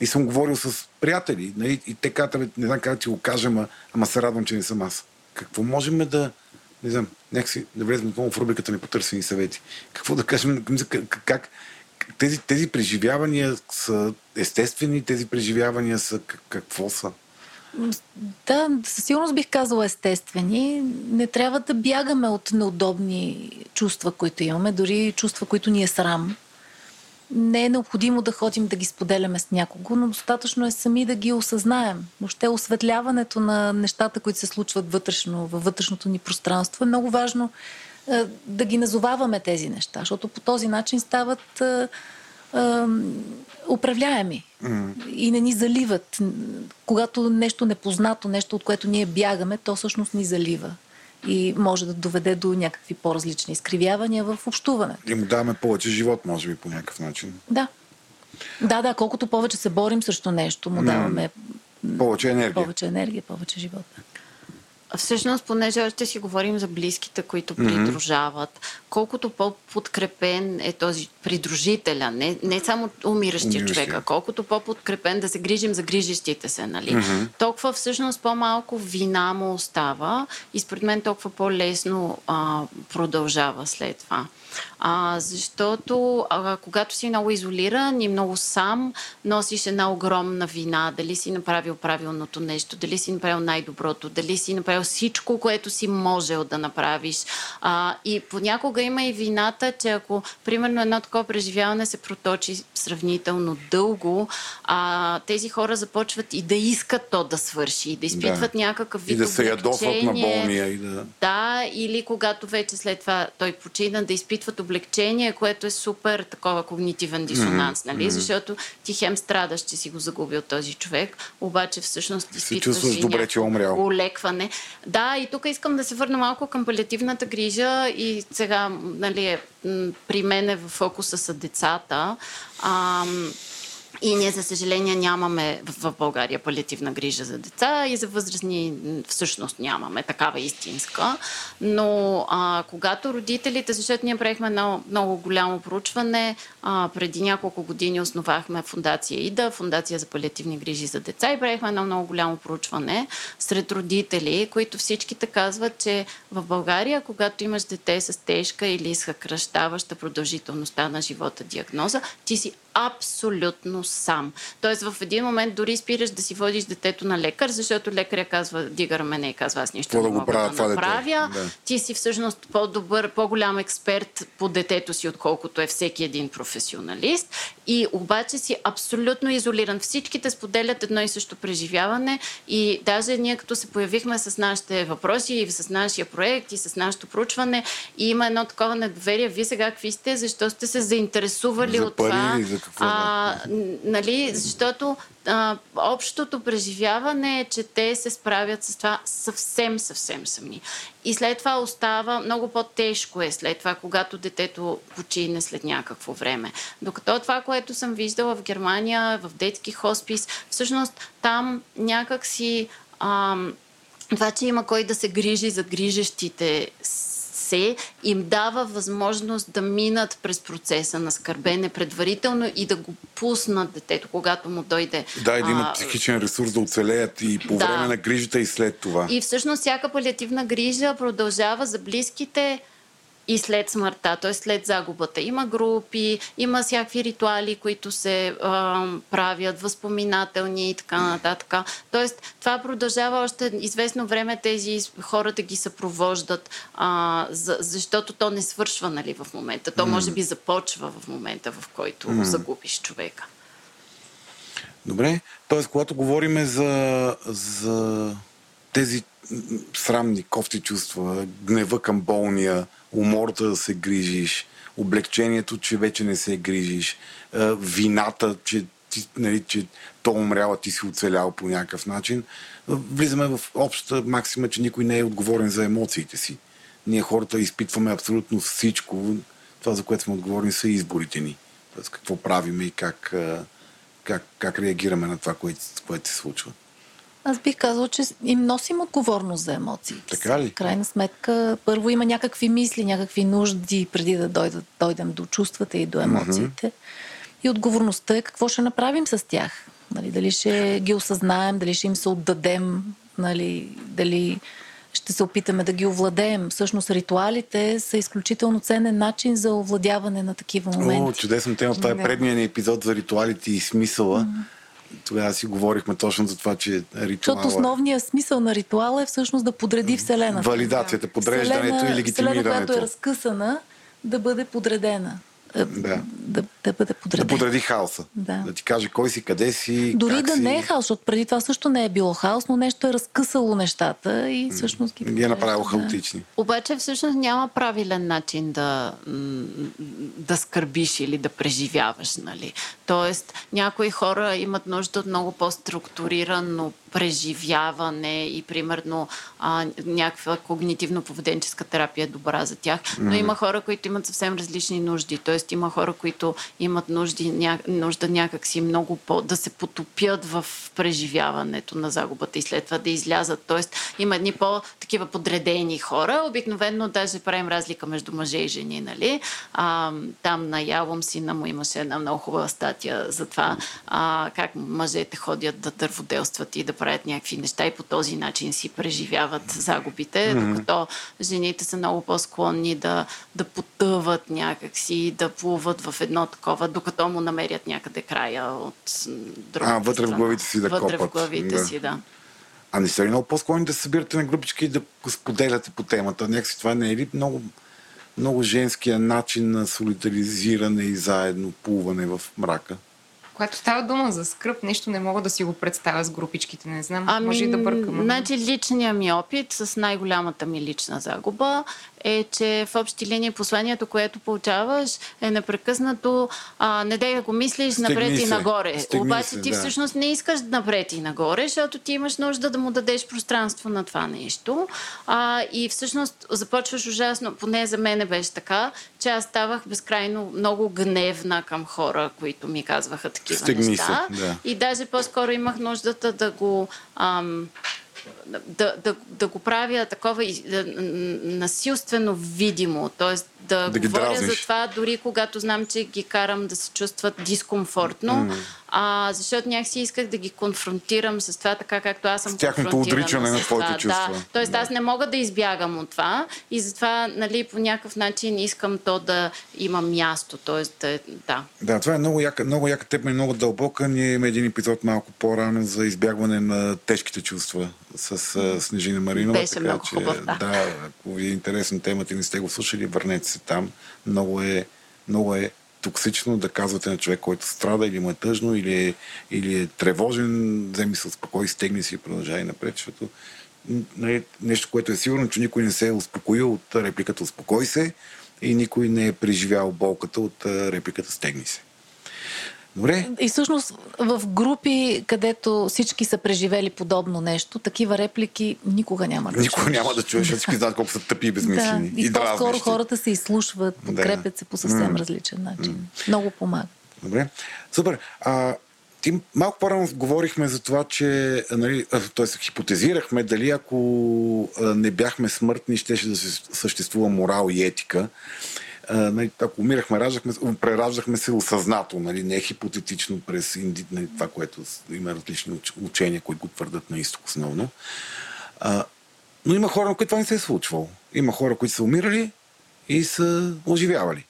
[0.00, 1.52] И съм говорил с приятели.
[1.56, 4.54] Нали, и те казват, не знам как ти го кажа, ама, ама се радвам, че
[4.54, 5.04] не съм аз
[5.36, 6.30] какво можем да,
[6.82, 9.60] не знам, някакси да влезем отново в рубриката ми потърсени съвети.
[9.92, 10.64] Какво да кажем,
[10.98, 11.50] как, как
[12.18, 17.12] тези, тези преживявания са естествени, тези преживявания са какво са?
[18.46, 20.80] Да, със сигурност бих казала естествени.
[21.10, 26.36] Не трябва да бягаме от неудобни чувства, които имаме, дори чувства, които ни е срам
[27.30, 31.14] не е необходимо да ходим да ги споделяме с някого, но достатъчно е сами да
[31.14, 32.06] ги осъзнаем.
[32.20, 37.50] Въобще осветляването на нещата, които се случват вътрешно, във вътрешното ни пространство е много важно
[38.08, 41.88] е, да ги назоваваме тези неща, защото по този начин стават е, е,
[43.68, 45.08] управляеми mm.
[45.08, 46.18] и не ни заливат.
[46.86, 50.70] Когато нещо непознато, нещо от което ние бягаме, то всъщност ни залива
[51.26, 55.02] и може да доведе до някакви по-различни изкривявания в общуването.
[55.06, 57.34] И му даваме повече живот, може би, по някакъв начин.
[57.50, 57.68] Да.
[58.60, 61.30] Да, да, колкото повече се борим срещу нещо, му даваме
[61.98, 62.54] повече енергия.
[62.54, 63.84] Повече енергия, повече живот.
[64.96, 67.84] Всъщност, понеже още си говорим за близките, които mm-hmm.
[67.84, 68.60] придружават,
[68.90, 75.38] колкото по-подкрепен е този придружителя, не, не само умиращия човек, а колкото по-подкрепен да се
[75.38, 76.90] грижим за грижещите се, нали?
[76.90, 77.28] Mm-hmm.
[77.38, 84.26] Толкова всъщност по-малко вина му остава и според мен толкова по-лесно а, продължава след това.
[84.78, 88.92] А, защото а, когато си много изолиран и много сам,
[89.24, 90.92] носиш една огромна вина.
[90.96, 95.88] Дали си направил правилното нещо, дали си направил най-доброто, дали си направил всичко, което си
[95.88, 97.24] можел да направиш.
[97.60, 103.56] А, и понякога има и вината, че ако, примерно, едно такова преживяване се проточи сравнително
[103.70, 104.28] дълго,
[104.64, 108.58] а, тези хора започват и да искат то да свърши, и да изпитват да.
[108.58, 110.66] някакъв вид И да се ядосват на болния.
[110.66, 111.04] И да...
[111.20, 114.12] да, или когато вече след това той почина, да
[114.46, 117.92] изпитват облегчение, което е супер такова когнитивен дисонанс, mm-hmm.
[117.92, 118.10] нали?
[118.10, 123.26] Защото ти хем страдаш, че си го загубил този човек, обаче всъщност изпитваш и добре,
[123.26, 123.84] че е умрял.
[123.84, 124.50] Олекване.
[124.86, 129.38] Да, и тук искам да се върна малко към палиативната грижа и сега, нали,
[130.08, 132.16] при мен е в фокуса са децата.
[132.62, 133.32] Ам,
[134.02, 138.74] и ние, за съжаление, нямаме в България палиативна грижа за деца и за възрастни
[139.08, 141.16] всъщност нямаме такава истинска.
[141.60, 148.00] Но а, когато родителите, защото ние правихме едно много голямо проучване, а, преди няколко години
[148.00, 153.06] основахме фундация ИДА, фундация за палиативни грижи за деца и правихме едно много голямо проучване
[153.38, 159.94] сред родители, които всичките казват, че в България, когато имаш дете с тежка или изхъкръщаваща
[159.94, 164.32] продължителността на живота диагноза, ти си абсолютно сам.
[164.60, 168.62] Тоест в един момент дори спираш да си водиш детето на лекар, защото лекаря казва,
[168.64, 171.30] дига рамене и казва, аз нищо не мога да, да направя.
[171.34, 171.50] Да.
[171.64, 177.34] Ти си всъщност по-добър, по-голям експерт по детето си, отколкото е всеки един професионалист.
[177.66, 179.78] И обаче си абсолютно изолиран.
[179.78, 185.34] Всичките споделят едно и също преживяване и даже ние като се появихме с нашите въпроси
[185.34, 187.64] и с нашия проект и с нашето проучване
[187.98, 189.28] и има едно такова недоверие.
[189.28, 190.16] Вие сега какви сте?
[190.16, 192.38] Защо сте се заинтересували за от това?
[192.40, 193.38] За какво, а,
[193.84, 200.60] нали, защото а, общото преживяване е, че те се справят с това съвсем, съвсем сами.
[201.04, 206.52] И след това остава, много по-тежко е след това, когато детето почине след някакво време.
[206.82, 212.68] Докато това, което съм виждала в Германия, в детски хоспис, всъщност там някак си...
[213.00, 213.36] А,
[214.10, 216.70] това, че има кой да се грижи за грижещите
[217.46, 223.72] се им дава възможност да минат през процеса на скърбене предварително и да го пуснат
[223.72, 225.04] детето, когато му дойде.
[225.24, 227.66] Да, и да имат психичен ресурс да оцелеят и по да.
[227.66, 229.06] време на грижата и след това.
[229.10, 232.60] И всъщност всяка палиативна грижа продължава за близките
[233.28, 234.34] и след смъртта, т.е.
[234.34, 235.20] след загубата.
[235.20, 241.54] Има групи, има всякакви ритуали, които се а, правят, възпоминателни и така нататък.
[241.90, 248.30] Тоест, това продължава още известно време тези хора да ги съпровождат, а, за, защото то
[248.30, 249.70] не свършва нали, в момента.
[249.70, 252.22] То може би започва в момента, в който mm.
[252.22, 253.26] загубиш човека.
[254.86, 255.20] Добре.
[255.48, 258.16] Тоест, когато говорим за, за
[258.72, 259.04] тези
[259.74, 262.66] срамни, кофти чувства, гнева към болния,
[262.96, 264.46] умората да се грижиш,
[264.76, 266.96] облегчението, че вече не се грижиш,
[267.58, 268.64] вината, че,
[269.16, 269.66] нали, че
[270.02, 272.24] то умрява, ти си оцелял по някакъв начин,
[272.68, 276.38] влизаме в общата максима, че никой не е отговорен за емоциите си.
[276.86, 279.16] Ние хората изпитваме абсолютно всичко.
[279.60, 281.36] Това, за което сме отговорни, са изборите ни.
[281.74, 283.14] Тоест, какво правиме и как,
[284.04, 286.52] как, как реагираме на това, което, което се случва.
[287.28, 289.96] Аз бих казала, че им носим отговорност за емоции.
[290.10, 290.48] Така ли?
[290.48, 295.78] В крайна сметка, първо има някакви мисли, някакви нужди, преди да дойдат, дойдем до чувствата
[295.78, 296.66] и до емоциите.
[296.66, 297.44] Mm-hmm.
[297.44, 299.52] И отговорността е какво ще направим с тях.
[299.94, 304.40] Нали, дали ще ги осъзнаем, дали ще им се отдадем, нали, дали
[304.92, 306.50] ще се опитаме да ги овладеем.
[306.50, 311.02] Всъщност ритуалите са изключително ценен начин за овладяване на такива моменти.
[311.02, 311.74] О, чудесна тема.
[311.74, 314.20] Това е предния ни епизод за ритуалите и смисъла.
[314.20, 314.55] Mm-hmm.
[315.04, 317.42] Тогава си говорихме точно за това, че ритуала...
[317.42, 320.50] Защото основният смисъл на ритуала е всъщност да подреди Вселената.
[320.50, 322.40] Валидацията, подреждането Вселена, и легитимирането.
[322.40, 323.58] Вселена, която е разкъсана,
[324.04, 325.18] да бъде подредена.
[325.56, 326.00] Е, да.
[326.06, 327.26] Да, да бъде подреден.
[327.26, 328.04] Да подреди хаоса.
[328.14, 328.36] Да.
[328.46, 329.94] да ти каже кой си, къде си.
[329.96, 330.40] Дори да си...
[330.40, 333.54] не е хаос, защото преди това също не е било хаос, но нещо е разкъсало
[333.54, 335.68] нещата и всъщност ги, ги е направило да.
[335.68, 336.22] хаотични.
[336.36, 338.92] Обаче всъщност няма правилен начин да,
[340.16, 342.16] да скърбиш или да преживяваш.
[342.16, 342.52] Нали?
[342.86, 349.08] Тоест, някои хора имат нужда от много по-структурирано преживяване и примерно
[349.38, 352.80] а, някаква когнитивно-поведенческа терапия е добра за тях.
[352.98, 355.18] Но има хора, които имат съвсем различни нужди.
[355.18, 359.22] Тоест има хора, които имат нужди, ня, нужда някакси много по...
[359.22, 360.46] да се потопят в
[360.76, 363.42] преживяването на загубата и след това да излязат.
[363.46, 366.22] Тоест има едни по-такива подредени хора.
[366.28, 369.20] Обикновено даже правим разлика между мъже и жени, нали?
[369.52, 369.92] А,
[370.22, 373.56] там на Ялом сина му имаше една много хубава статия за това
[373.86, 378.52] а, как мъжете ходят да дърводелстват и да правят някакви неща и по този начин
[378.52, 380.48] си преживяват загубите, mm-hmm.
[380.48, 380.86] докато
[381.20, 387.20] жените са много по-склонни да, да потъват някакси, да плуват в едно такова, докато му
[387.20, 389.06] намерят някъде края от
[389.36, 390.16] другата А, вътре страна.
[390.16, 391.10] в главите си да вътре копат.
[391.10, 391.64] в главите да.
[391.64, 391.98] си, да.
[392.72, 395.82] А не са ли много по-склонни да се събирате на групички и да споделяте по
[395.82, 396.28] темата?
[396.28, 397.42] Някакси това не е ли много,
[398.18, 402.76] много женския начин на солидаризиране и заедно плуване в мрака?
[403.36, 406.82] Когато става дума за скръп, нещо не мога да си го представя с групичките, не
[406.82, 407.04] знам.
[407.08, 408.02] Ами, може и да бъркам.
[408.02, 411.64] Значи личният ми опит с най-голямата ми лична загуба
[412.06, 416.28] е, че в общи линии посланието, което получаваш е непрекъснато
[416.58, 418.22] а, не дай да го мислиш Стигни напред се.
[418.22, 418.78] и нагоре.
[418.78, 419.58] Стигни Обаче се, ти да.
[419.58, 423.84] всъщност не искаш напред и нагоре, защото ти имаш нужда да му дадеш пространство на
[423.84, 424.68] това нещо.
[425.06, 430.68] А, и всъщност започваш ужасно, поне за мен беше така, че аз ставах безкрайно много
[430.68, 434.06] гневна към хора, които ми казваха такива Стигни неща.
[434.10, 434.36] Се, да.
[434.44, 436.68] И даже по-скоро имах нуждата да го...
[436.96, 437.48] Ам,
[438.46, 440.64] да, да, да го правя такова да,
[441.22, 443.14] насилствено видимо, т.е.
[443.40, 448.16] да, Да говоря за това, дори когато знам, че ги карам да се чувстват дискомфортно,
[448.16, 448.34] Мгм.
[448.78, 452.80] А, защото някакси исках да ги конфронтирам с това, така както аз съм С тяхното
[452.80, 454.12] отричане на твоите чувства.
[454.12, 454.24] Да.
[454.32, 458.78] Тоест аз не мога да избягам от това и затова нали, по някакъв начин искам
[458.78, 460.62] то да има място, т.е.
[460.86, 461.44] да, да.
[461.62, 463.88] Да, това е много яка, много яка тема и много дълбока.
[463.88, 469.38] Ние имаме един епизод малко по-рано за избягване на тежките чувства с а, Снежина Маринова.
[469.38, 470.34] Беше така, много че, хубав, да.
[470.34, 470.74] да.
[470.86, 473.70] ако ви е интересна темата и не сте го слушали, върнете се там.
[474.06, 474.66] Много е,
[475.08, 475.50] много е
[475.86, 478.94] токсично да казвате на човек, който страда или му е тъжно, или е,
[479.30, 483.08] или е тревожен, вземи се успокой, стегни си и продължай напред, защото
[483.96, 487.94] нали, нещо, което е сигурно, че никой не се е успокоил от репликата успокой се
[488.42, 491.62] и никой не е преживял болката от репликата стегни се.
[492.76, 493.08] Добре?
[493.20, 499.44] И всъщност в групи, където всички са преживели подобно нещо, такива реплики никога няма да
[499.44, 499.66] чуеш.
[499.70, 501.88] няма да чуеш, защото всички знаят колко са тъпи и безмислени.
[501.88, 502.60] Да, и, по-скоро дразнещи.
[502.60, 504.98] хората се изслушват, подкрепят се по съвсем М.
[504.98, 505.86] различен начин.
[506.08, 506.66] Много помага.
[507.02, 507.28] Добре.
[507.72, 507.98] Супер.
[508.20, 508.54] А,
[509.00, 512.26] ти малко по-рано говорихме за това, че, нали, т.е.
[512.26, 513.76] хипотезирахме дали ако
[514.60, 518.08] не бяхме смъртни, щеше да се съществува морал и етика.
[518.90, 524.60] Нали, ако умирахме, раждахме, прераждахме се осъзнато, нали, не хипотетично през инди, нали, това, което
[524.90, 527.68] има различни уч- учения, които го твърдат на изток основно.
[528.60, 528.84] А,
[529.46, 530.88] но има хора, на които това не се е случвало.
[531.14, 532.30] Има хора, които са умирали
[532.88, 534.24] и са оживявали.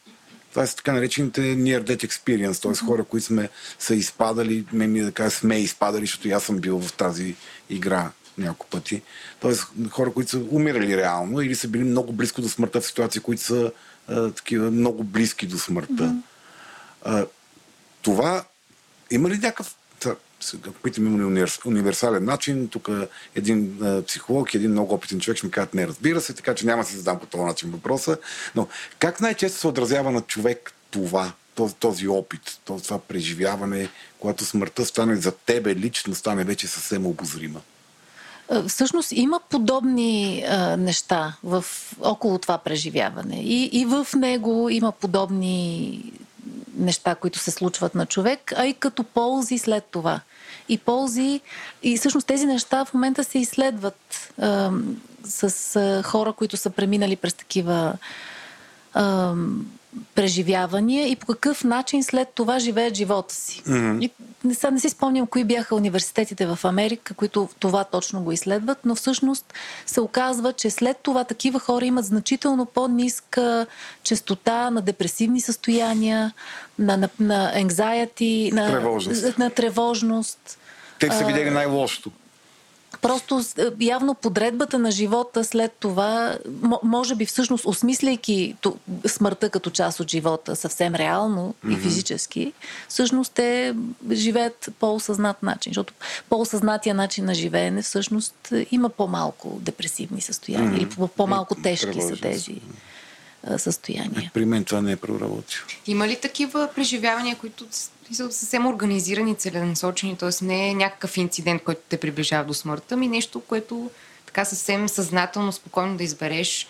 [0.50, 2.86] Това са така наречените near death experience, т.е.
[2.86, 6.58] хора, които сме са изпадали, мен ми е да кажа, сме изпадали, защото аз съм
[6.58, 7.34] бил в тази
[7.70, 9.02] игра няколко пъти.
[9.40, 13.20] Тоест хора, които са умирали реално или са били много близко до смъртта в ситуации,
[13.20, 13.72] които са
[14.08, 16.16] а, такива много близки до смъртта.
[17.04, 17.26] А,
[18.02, 18.44] това
[19.10, 19.74] има ли някакъв...
[20.00, 20.14] та,
[20.82, 22.88] питаме универ- универсален начин, тук
[23.34, 26.66] един а, психолог, един много опитен човек ще ми кажат не, разбира се, така че
[26.66, 28.18] няма да си задам по този начин въпроса.
[28.54, 28.68] Но
[28.98, 33.88] как най-често се отразява на човек това, този, този опит, това преживяване,
[34.18, 37.60] когато смъртта стане за тебе лично, стане вече съвсем обозрима?
[38.50, 41.64] Е, всъщност има подобни а, неща в,
[42.00, 43.36] около това преживяване.
[43.36, 46.12] И, и в него има подобни
[46.76, 50.20] неща, които се случват на човек, а и като ползи след това.
[50.68, 51.40] И ползи,
[51.82, 54.70] и всъщност тези неща в момента се изследват а,
[55.24, 57.92] с а, хора, които са преминали през такива
[58.94, 59.34] а,
[60.14, 63.62] преживявания и по какъв начин след това живеят живота си.
[63.62, 64.04] Mm-hmm.
[64.04, 64.10] И
[64.44, 68.78] не, сега не си спомням кои бяха университетите в Америка, които това точно го изследват,
[68.84, 69.54] но всъщност
[69.86, 73.66] се оказва, че след това такива хора имат значително по-ниска
[74.02, 76.32] частота на депресивни състояния,
[76.78, 79.38] на, на, на anxiety, на тревожност.
[79.38, 80.58] На тревожност.
[80.98, 82.10] Те са видели най-лошото.
[83.02, 86.38] Просто е, явно подредбата на живота след това,
[86.82, 88.56] може би всъщност осмисляйки
[89.06, 91.74] смъртта като част от живота съвсем реално mm-hmm.
[91.74, 92.52] и физически,
[92.88, 93.74] всъщност те
[94.12, 95.70] живеят по-осъзнат начин.
[95.70, 95.94] Защото
[96.28, 101.02] по-осъзнатия начин на живеене всъщност има по-малко депресивни състояния mm-hmm.
[101.02, 102.60] или по-малко тежки са тези
[103.56, 104.30] състояния.
[104.34, 105.64] При мен това не е проработило.
[105.86, 107.64] Има ли такива преживявания, които
[108.14, 110.44] са съвсем организирани, целенасочени, т.е.
[110.44, 113.90] не е някакъв инцидент, който те приближава до смъртта, ми нещо, което
[114.26, 116.68] така съвсем съзнателно, спокойно да избереш.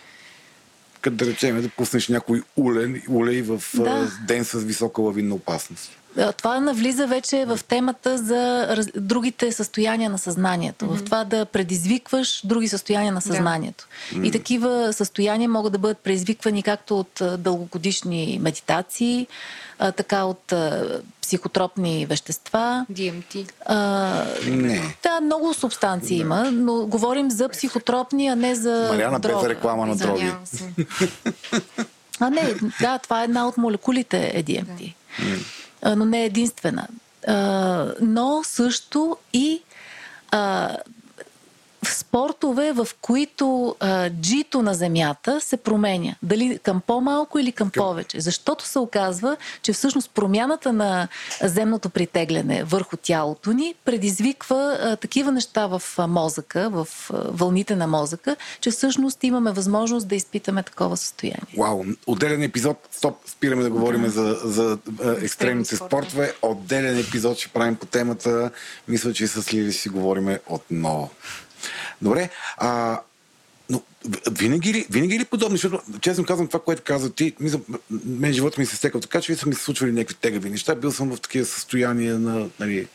[1.01, 4.11] Като да речем да пуснеш някой улен, улей в да.
[4.27, 5.91] ден с висока лавинна опасност.
[6.37, 8.87] Това навлиза вече в темата за раз...
[8.97, 10.85] другите състояния на съзнанието.
[10.85, 10.97] Mm-hmm.
[10.97, 13.89] В това да предизвикваш други състояния на съзнанието.
[14.13, 14.19] Да.
[14.19, 14.29] Mm-hmm.
[14.29, 19.27] И такива състояния могат да бъдат предизвиквани както от дългогодишни медитации,
[19.79, 22.87] а, така от а, психотропни вещества.
[22.93, 23.53] DMT.
[23.67, 24.97] А, не.
[25.03, 26.23] Да, много субстанции да.
[26.23, 30.33] има, но говорим за психотропни, а не за Мариана без реклама на дроги.
[32.21, 34.95] а не, да, това е една от молекулите е DMT.
[35.19, 35.37] Да.
[35.97, 36.89] Но не е единствена.
[38.01, 39.63] Но също и
[41.93, 46.15] спортове, в които а, джито на земята се променя.
[46.23, 48.21] Дали към по-малко или към повече.
[48.21, 51.09] Защото се оказва, че всъщност промяната на
[51.43, 57.77] земното притегляне върху тялото ни предизвиква а, такива неща в а, мозъка, в а, вълните
[57.77, 61.57] на мозъка, че всъщност имаме възможност да изпитаме такова състояние.
[61.59, 61.85] Вау!
[62.07, 64.11] Отделен епизод, стоп, спираме да говорим да.
[64.11, 66.35] за, за а, екстремните спортове.
[66.43, 68.51] Отделен епизод ще правим по темата.
[68.89, 71.11] Мисля, че с Лили си говориме отново.
[72.03, 73.01] Добре, а,
[73.71, 73.83] но
[74.31, 77.61] винаги ли, винаги ли подобно, защото честно казвам това, което каза ти, мисля,
[78.07, 80.93] мен живота ми се стекал така, че са ми се случвали някакви тегави неща, бил
[80.93, 82.87] съм в такива състояния на, нали,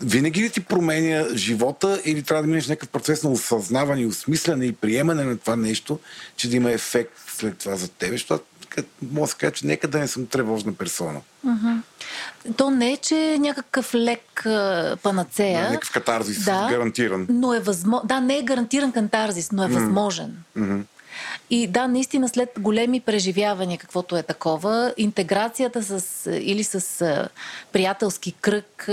[0.00, 4.72] винаги ли ти променя живота или трябва да минеш някакъв процес на осъзнаване, осмислене и
[4.72, 5.98] приемане на това нещо,
[6.36, 8.44] че да има ефект след това за тебе, защото
[9.02, 11.20] мога да се кажа, че нека да не съм тревожна персона.
[11.46, 11.80] Uh-huh.
[12.56, 15.62] То не е, че е някакъв лек а, панацея.
[15.62, 17.26] Да, някакъв катарзис, да, гарантиран.
[17.30, 18.08] Но е възможно.
[18.08, 19.72] Да, не е гарантиран катарзис, но е mm.
[19.72, 20.36] възможен.
[20.58, 20.82] Mm-hmm.
[21.50, 27.28] И да, наистина след големи преживявания, каквото е такова, интеграцията с, или с
[27.72, 28.84] приятелски кръг,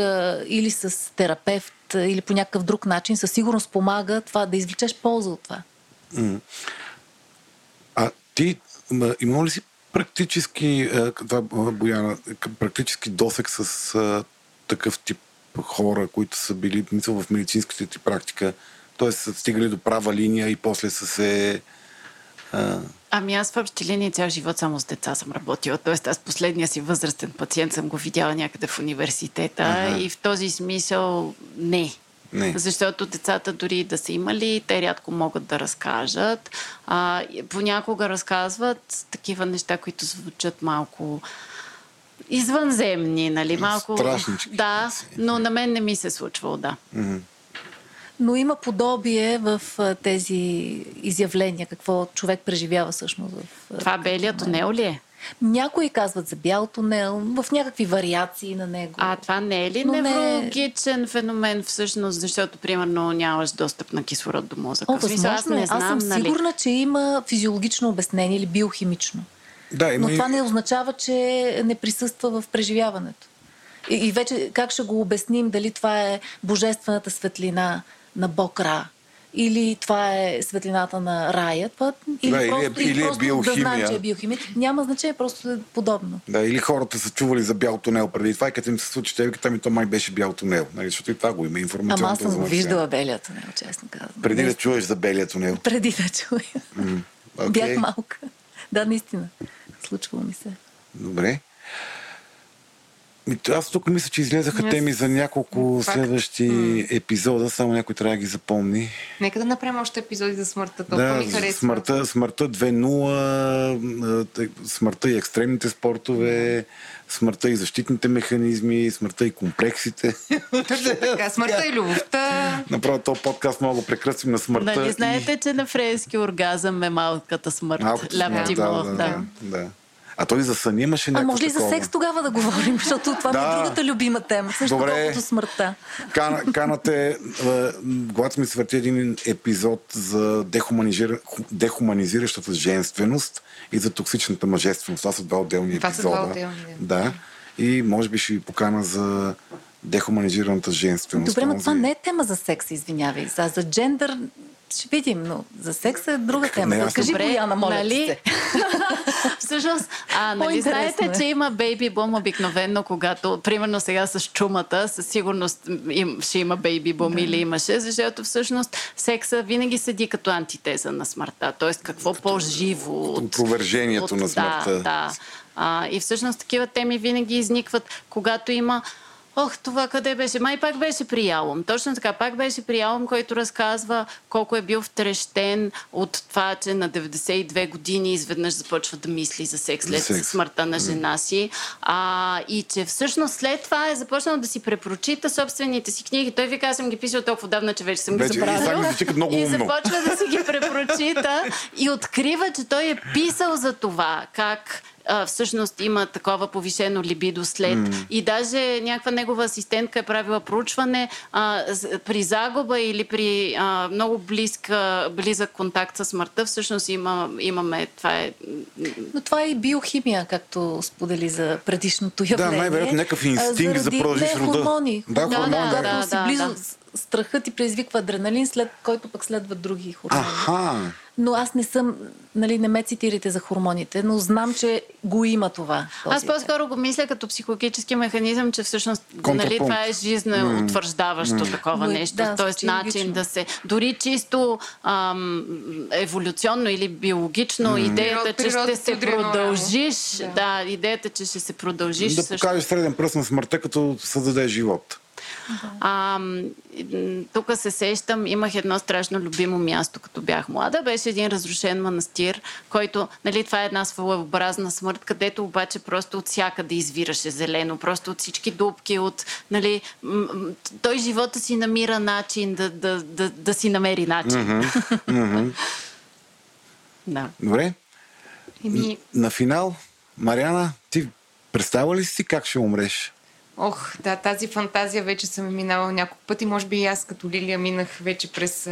[0.48, 5.30] или с терапевт, или по някакъв друг начин, със сигурност помага това да извлечеш полза
[5.30, 5.62] от това.
[7.96, 8.58] А ти
[9.20, 9.62] има ли си
[9.94, 11.42] практически, това
[11.72, 12.18] Бояна,
[12.60, 14.24] практически досек с
[14.68, 15.18] такъв тип
[15.62, 18.54] хора, които са били мисъл, в медицинската ти практика,
[18.98, 19.12] т.е.
[19.12, 21.62] са стигали до права линия и после са се...
[22.52, 22.80] А...
[23.12, 25.78] Ами аз в общи линии цял живот само с деца съм работила.
[25.78, 30.00] Тоест аз последния си възрастен пациент съм го видяла някъде в университета ага.
[30.00, 31.92] и в този смисъл не.
[32.34, 32.54] Не.
[32.58, 36.50] Защото децата дори да са имали, те рядко могат да разкажат.
[36.88, 41.22] А, понякога разказват такива неща, които звучат малко
[42.30, 43.58] извънземни, нали?
[43.58, 43.98] Малко.
[43.98, 44.50] Страшнички.
[44.50, 46.76] Да, но на мен не ми се случвало, да.
[46.96, 47.20] Mm-hmm.
[48.20, 49.62] Но има подобие в
[50.04, 50.36] тези
[51.04, 53.34] изявления, какво човек преживява всъщност.
[53.36, 55.02] В, Това белия тунел ли е?
[55.42, 58.94] Някои казват за бял тунел, в някакви вариации на него.
[58.98, 61.08] А това не е ли Но неврологичен не...
[61.08, 64.94] феномен всъщност, защото примерно нямаш достъп на кислород до мозъка?
[64.94, 66.24] О, възможно аз не знам, Аз съм нали?
[66.24, 69.24] сигурна, че има физиологично обяснение или биохимично.
[69.72, 71.14] Да, има Но това не означава, че
[71.66, 73.28] не присъства в преживяването.
[73.90, 77.82] И, и вече как ще го обясним, дали това е божествената светлина
[78.16, 78.88] на Бог Ра,
[79.38, 83.20] или това е светлината на рая, това, или, Да, или е- просто, или е просто
[83.20, 83.56] биохимия.
[83.56, 84.40] да знаем, че е биохимия.
[84.56, 86.20] Няма значение, просто е подобно.
[86.28, 89.16] Да, или хората са чували за бял тунел преди това и като им се случи,
[89.16, 90.68] те викат, ами то май беше бял тунел.
[90.76, 93.88] Нали, защото и това го има информационното Ама аз съм го виждала белия тунел, честно
[93.92, 94.22] казвам.
[94.22, 95.56] Преди да чуеш за белия тунел.
[95.56, 96.64] Преди да чуя.
[97.38, 97.50] Окей.
[97.50, 98.18] Бях малка.
[98.72, 99.28] Да, наистина.
[99.88, 100.50] Случвало ми се.
[100.96, 101.40] Добре.
[103.28, 105.96] Ми, Аз тук мисля, че излезаха Аз- теми за няколко Факт.
[105.96, 106.48] следващи
[106.92, 108.90] епизода, само някой трябва да ги запомни.
[109.22, 110.78] Нека да направим още епизоди за смъртта.
[110.80, 111.60] Толкова Да, ми харесва.
[111.60, 116.66] смъртта, смъртта 2.0, а, тъй- смъртта и екстремните спортове,
[117.10, 120.14] смъртта и защитните механизми, смъртта и комплексите.
[120.68, 121.30] Точно така.
[121.30, 122.64] Смъртта и любовта.
[122.70, 124.76] Направо този подкаст мога да прекръстим на смъртта.
[124.76, 127.84] Нали и- знаете, че на френски оргазъм е малката смърт?
[127.84, 128.94] Малкото Ля смърт, да, да, да.
[128.94, 129.68] да, да.
[130.18, 133.16] А той за сън имаше А някакво може ли за секс тогава да говорим, защото
[133.16, 133.52] това ми Да.
[133.52, 134.52] е другата любима тема.
[134.52, 134.92] Също Добре.
[134.94, 135.74] колкото смъртта.
[136.12, 137.72] Кана, канате, а,
[138.08, 143.42] когато ми свърти един епизод за дехуманизира, ху- дехуманизиращата женственост
[143.72, 145.02] и за токсичната мъжественост.
[145.02, 146.16] Това са два отделни Това са епизода.
[146.16, 147.14] два отделни, Да.
[147.58, 149.34] И може би ще ви покана за
[149.84, 151.36] дехуманизираната женственост.
[151.36, 153.28] Добре, но това не е тема за секс, извинявай.
[153.28, 154.18] За, за джендър
[154.70, 156.76] ще видим, но за секс е друга тема.
[156.76, 158.08] Не, Кажи, Добре, Бояна, моля нали?
[158.08, 158.20] се.
[159.40, 161.18] Всъщност, а, нали знаете, е.
[161.18, 166.58] че има бейби бум обикновено, когато, примерно сега с чумата, със сигурност им, ще има
[166.58, 171.54] бейби бум или имаше, защото всъщност секса винаги седи като антитеза на смъртта.
[171.60, 173.24] Тоест, какво по-живо от...
[173.24, 174.72] опровержението на смъртта.
[174.72, 175.12] Да, да.
[175.56, 178.82] А, и всъщност такива теми винаги изникват, когато има
[179.38, 180.40] Ох, това къде беше?
[180.40, 181.64] Май пак беше при Ялом.
[181.64, 186.74] Точно така, пак беше при Ялом, който разказва колко е бил втрещен от това, че
[186.74, 190.28] на 92 години изведнъж започва да мисли за секс след секс.
[190.28, 191.50] смъртта на жена си.
[191.82, 191.98] А,
[192.48, 196.32] и че всъщност след това е започнал да си препрочита собствените си книги.
[196.32, 198.84] Той ви казвам, съм ги писал толкова давна, че вече съм Вече- ги и забравил.
[199.00, 199.50] като много и умно.
[199.50, 201.44] започва да си ги препрочита
[201.78, 207.46] и открива, че той е писал за това, как а, всъщност има такова повишено либидо
[207.46, 207.78] след.
[208.10, 211.64] И даже някаква негова асистентка е правила проучване а,
[212.00, 214.78] при загуба или при а, много близка,
[215.12, 218.32] близък контакт с смъртта, всъщност има, имаме, това е
[219.14, 222.52] Но това е и биохимия, както сподели за предишното явление.
[222.52, 224.52] Да, най-вероятно някакъв инстинкт за продължиш рода.
[224.54, 225.04] хормони.
[225.10, 226.04] Да, Хормони, хормони, Когато да.
[226.04, 226.56] си Да, близо, да.
[226.56, 230.22] с- страхът ти предизвиква адреналин, след който пък следват други хормони.
[230.22, 230.92] Аха.
[231.20, 231.96] Но аз не съм,
[232.36, 235.88] нали, не ме цитирайте за хормоните, но знам, че го има това.
[236.04, 241.46] този Аз по-скоро го мисля като психологически механизъм, че всъщност нали, това е жизненно утвърждаващо
[241.52, 242.16] такова Но и- нещо.
[242.16, 243.14] да, Тоест начин логично.
[243.14, 243.46] да се...
[243.66, 245.46] Дори чисто ам,
[245.92, 249.96] еволюционно или биологично, идеята, че ще се продължиш,
[250.36, 250.64] да.
[250.68, 254.98] идеята, че ще се продължиш Да също покажеш среден пръст на смъртта, като създаде живот.
[255.80, 256.20] А,
[257.34, 260.82] тук се сещам, имах едно страшно любимо място, като бях млада.
[260.82, 266.28] Беше един разрушен манастир, който, нали, това е една своеобразна смърт, където обаче просто от
[266.28, 269.82] всякъде извираше зелено, просто от всички дупки, от, нали,
[270.82, 274.64] той живота си намира начин да, да, да, да си намери начин.
[277.08, 277.30] да.
[277.40, 277.74] Добре?
[278.66, 279.76] Еми, На финал,
[280.18, 281.08] Мариана, ти
[281.52, 283.14] представя ли си как ще умреш?
[283.58, 286.46] Ох, да, тази фантазия вече съм минала няколко пъти.
[286.46, 288.70] Може би и аз като Лилия минах вече през...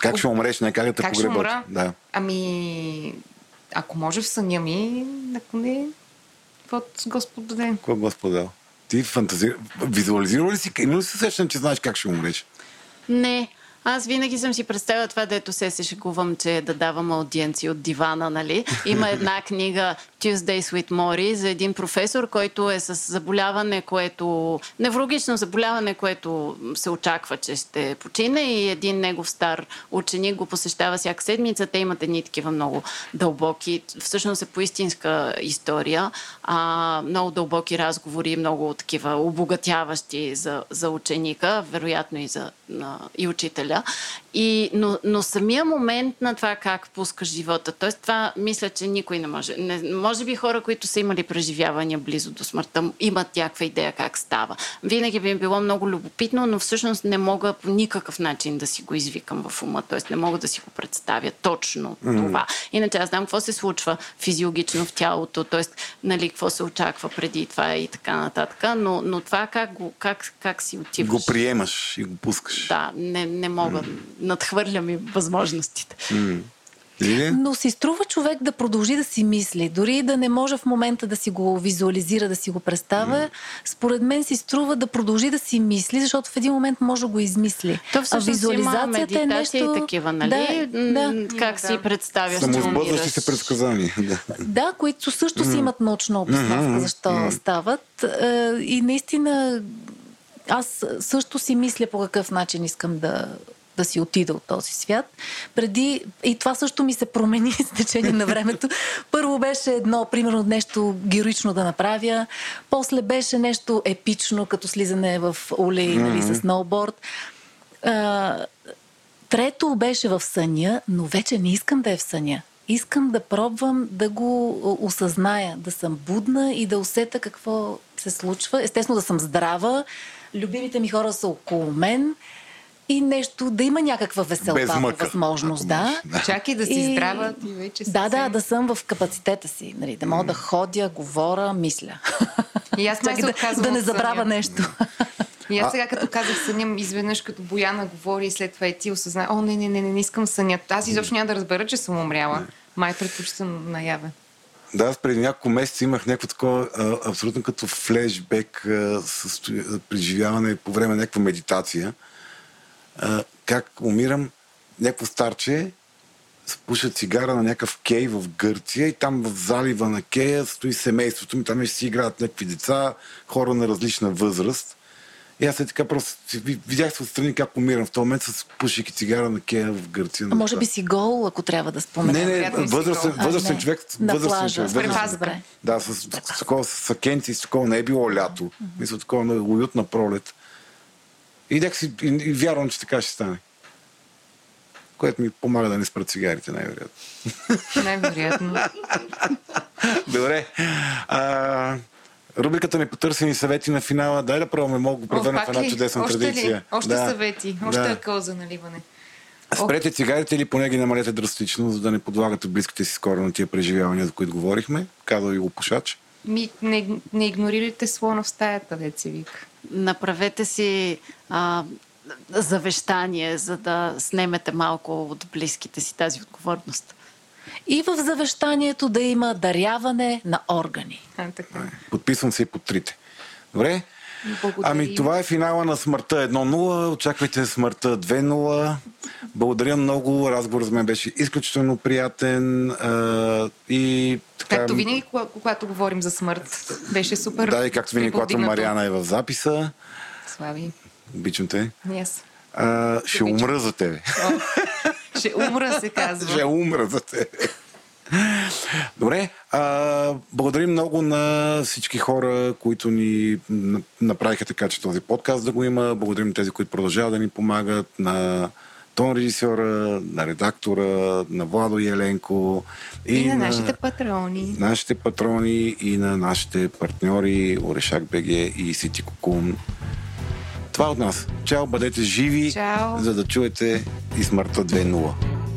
[0.00, 1.62] Как ще умреш, не как да те Как ще умра?
[1.68, 1.92] Да.
[2.12, 3.14] Ами,
[3.74, 5.86] ако може в съня ми, ако не,
[6.62, 7.74] каквото Господ даде.
[7.82, 8.50] Кой го сподел?
[8.88, 9.56] Ти фантазира...
[9.80, 10.72] Визуализира ли си?
[10.78, 12.46] Има ли се сещам, че знаеш как ще умреш?
[13.08, 13.48] Не.
[13.90, 17.82] Аз винаги съм си представила това, дето се се шегувам, че да давам аудиенции от
[17.82, 18.64] дивана, нали?
[18.86, 24.60] Има една книга Tuesdays with Mori за един професор, който е с заболяване, което...
[24.78, 30.96] Неврологично заболяване, което се очаква, че ще почине и един негов стар ученик го посещава
[30.96, 31.66] всяка седмица.
[31.66, 32.82] Те имат едни такива много
[33.14, 36.10] дълбоки, всъщност е по истинска история,
[36.42, 43.28] а, много дълбоки разговори, много такива обогатяващи за, за ученика, вероятно и за на, и
[43.28, 43.77] учителя.
[44.34, 47.92] И, но, но самия момент на това как пускаш живота, т.е.
[47.92, 49.56] това мисля, че никой не може.
[49.58, 54.18] Не, може би хора, които са имали преживявания близо до смъртта, имат някаква идея как
[54.18, 54.56] става.
[54.82, 58.82] Винаги би им било много любопитно, но всъщност не мога по никакъв начин да си
[58.82, 59.98] го извикам в ума, т.е.
[60.10, 62.26] не мога да си го представя точно mm.
[62.26, 62.46] това.
[62.72, 65.62] Иначе аз знам какво се случва физиологично в тялото, т.е.
[66.04, 70.34] нали, какво се очаква преди това и така нататък, но, но това как, го, как,
[70.40, 71.10] как си отиваш.
[71.10, 72.68] Го приемаш и го пускаш.
[72.68, 73.67] Да, не, не мога.
[73.76, 73.86] Mm.
[74.20, 75.96] Надхвърля ми възможностите.
[77.02, 77.32] Лилия?
[77.32, 79.68] Но си струва човек да продължи да си мисли.
[79.68, 83.30] Дори да не може в момента да си го визуализира, да си го представя,
[83.64, 87.06] според мен си струва да продължи да си мисли, защото в един момент може да
[87.06, 87.80] го измисли.
[87.92, 90.66] То всъщност има медитация и такива, нали?
[90.72, 91.28] Да, да.
[91.38, 91.66] Как Да.
[91.66, 93.00] си представяш, че умираш.
[93.00, 93.94] се предсказания.
[93.98, 94.18] Да.
[94.38, 98.04] Да, които също си имат научна обосновка, защо стават.
[98.20, 99.62] Е, И наистина
[100.48, 103.28] аз също си мисля по какъв начин искам да,
[103.78, 105.06] да си отида от този свят.
[105.54, 108.68] Преди, и това също ми се промени с течение на времето.
[109.10, 112.26] Първо беше едно, примерно, нещо героично да направя.
[112.70, 117.00] После беше нещо епично, като слизане в улей, нали, с сноуборд.
[117.82, 118.46] А,
[119.28, 122.42] Трето беше в съня, но вече не искам да е в съня.
[122.68, 128.62] Искам да пробвам да го осъзная, да съм будна и да усета какво се случва.
[128.62, 129.84] Естествено да съм здрава,
[130.34, 132.14] любимите ми хора са около мен
[132.88, 136.00] и нещо, да има някаква Без веселба, възможност, да.
[136.04, 136.22] да.
[136.22, 139.74] Чакай да си И- здрава, ти вече Да, да, съвсем- да съм в капацитета си,
[139.78, 141.98] нали, да мога да ходя, говоря, мисля.
[142.78, 144.70] И аз Чакай се да, да не забравя нещо.
[145.50, 148.90] И аз сега като казах съня, изведнъж като Бояна говори и след това и ти
[148.90, 150.58] осъзна, о, не, не, не, не, не искам съня.
[150.68, 152.46] Аз изобщо няма да разбера, че съм умряла.
[152.76, 154.10] Май предпочитам наяве.
[154.74, 159.64] Да, аз преди няколко месеца имах някакво такова а, абсолютно като флешбек а, състоя...
[159.88, 161.94] преживяване по време на някаква медитация.
[162.98, 164.30] А, как умирам,
[164.80, 165.70] някакво старче
[166.66, 171.36] пуша цигара на някакъв кей в Гърция и там в залива на кея стои семейството
[171.36, 172.94] ми, там ще си играят някакви деца,
[173.26, 174.74] хора на различна възраст.
[175.40, 178.92] И аз е така просто видях се отстрани как умирам в този момент с пушейки
[178.92, 180.28] цигара на кея в Гърция.
[180.32, 182.18] А може би си гол, ако трябва да спомена.
[182.18, 183.60] Не, не, възрастен, възрастен А, не.
[183.60, 183.80] човек.
[184.00, 184.54] На възрастен плажа.
[184.54, 184.70] човек.
[184.70, 185.12] С възрастен- препаска.
[185.16, 185.42] Добре.
[185.64, 188.50] Да, с, с, с, такова с сакенци, с такова не е било лято.
[188.78, 190.34] Мисля, такова на уютна пролет.
[191.50, 193.38] И, някакси, и, и вярвам, че така ще стане.
[194.98, 196.90] Което ми помага да не спра цигарите, най-вероятно.
[197.84, 198.54] Най-вероятно.
[200.08, 200.46] Добре.
[201.08, 201.76] А,
[202.38, 204.22] рубриката ни потърсени съвети на финала.
[204.22, 206.56] Дай да пробваме, мога да го О, превърнем в една чудесна Още традиция.
[206.56, 206.62] Ли?
[206.70, 207.08] Още да.
[207.08, 207.92] съвети, още Да.
[207.92, 208.80] акъл за наливане.
[209.54, 213.32] Спрете цигарите или поне ги намалете драстично, за да не подлагате близките си скоро на
[213.32, 214.86] тия преживявания, за които говорихме.
[215.04, 215.98] Казва и го пушач.
[216.24, 219.46] Ми, не, не игнорирайте слона в стаята, деца вика.
[219.70, 220.98] Направете си
[221.30, 221.64] а,
[222.28, 226.94] завещание, за да снемете малко от близките си тази отговорност.
[227.66, 231.00] И в завещанието да има даряване на органи.
[231.16, 231.70] А, така.
[231.90, 232.98] Подписвам се и под трите.
[233.54, 233.82] Добре?
[234.42, 234.64] Благодарим.
[234.64, 236.52] Ами това е финала на смъртта 1-0.
[236.88, 238.74] Очаквайте смъртта 2-0.
[239.34, 240.30] Благодаря много.
[240.30, 242.70] Разговор за мен беше изключително приятен.
[242.70, 247.48] А, и така, Както винаги, кога- когато говорим за смърт, беше супер.
[247.48, 248.38] Да, и както винаги, когато.
[248.38, 249.70] Мариана е в записа.
[250.28, 250.70] Слави.
[251.14, 251.70] Обичам те.
[251.88, 252.10] Yes.
[252.54, 253.40] А, ще Обичам.
[253.40, 254.00] умра за тебе.
[255.18, 256.32] Ще умра, се казва.
[256.32, 257.26] Ще умра за тебе.
[258.96, 263.38] Добре, а, благодарим много на всички хора, които ни
[264.00, 265.94] направиха така, че този подкаст да го има.
[265.94, 268.48] Благодарим на тези, които продължават да ни помагат, на
[268.94, 272.64] тон режисьора, на редактора, на Владо и Еленко.
[273.06, 274.56] И, на нашите патрони.
[274.58, 278.26] нашите патрони и на нашите партньори Орешак БГ
[278.56, 279.56] и Сити Кокун.
[280.72, 281.26] Това е от нас.
[281.44, 282.98] Чао, бъдете живи, Чао.
[282.98, 283.84] за да чуете
[284.18, 285.47] и смъртта 2.0.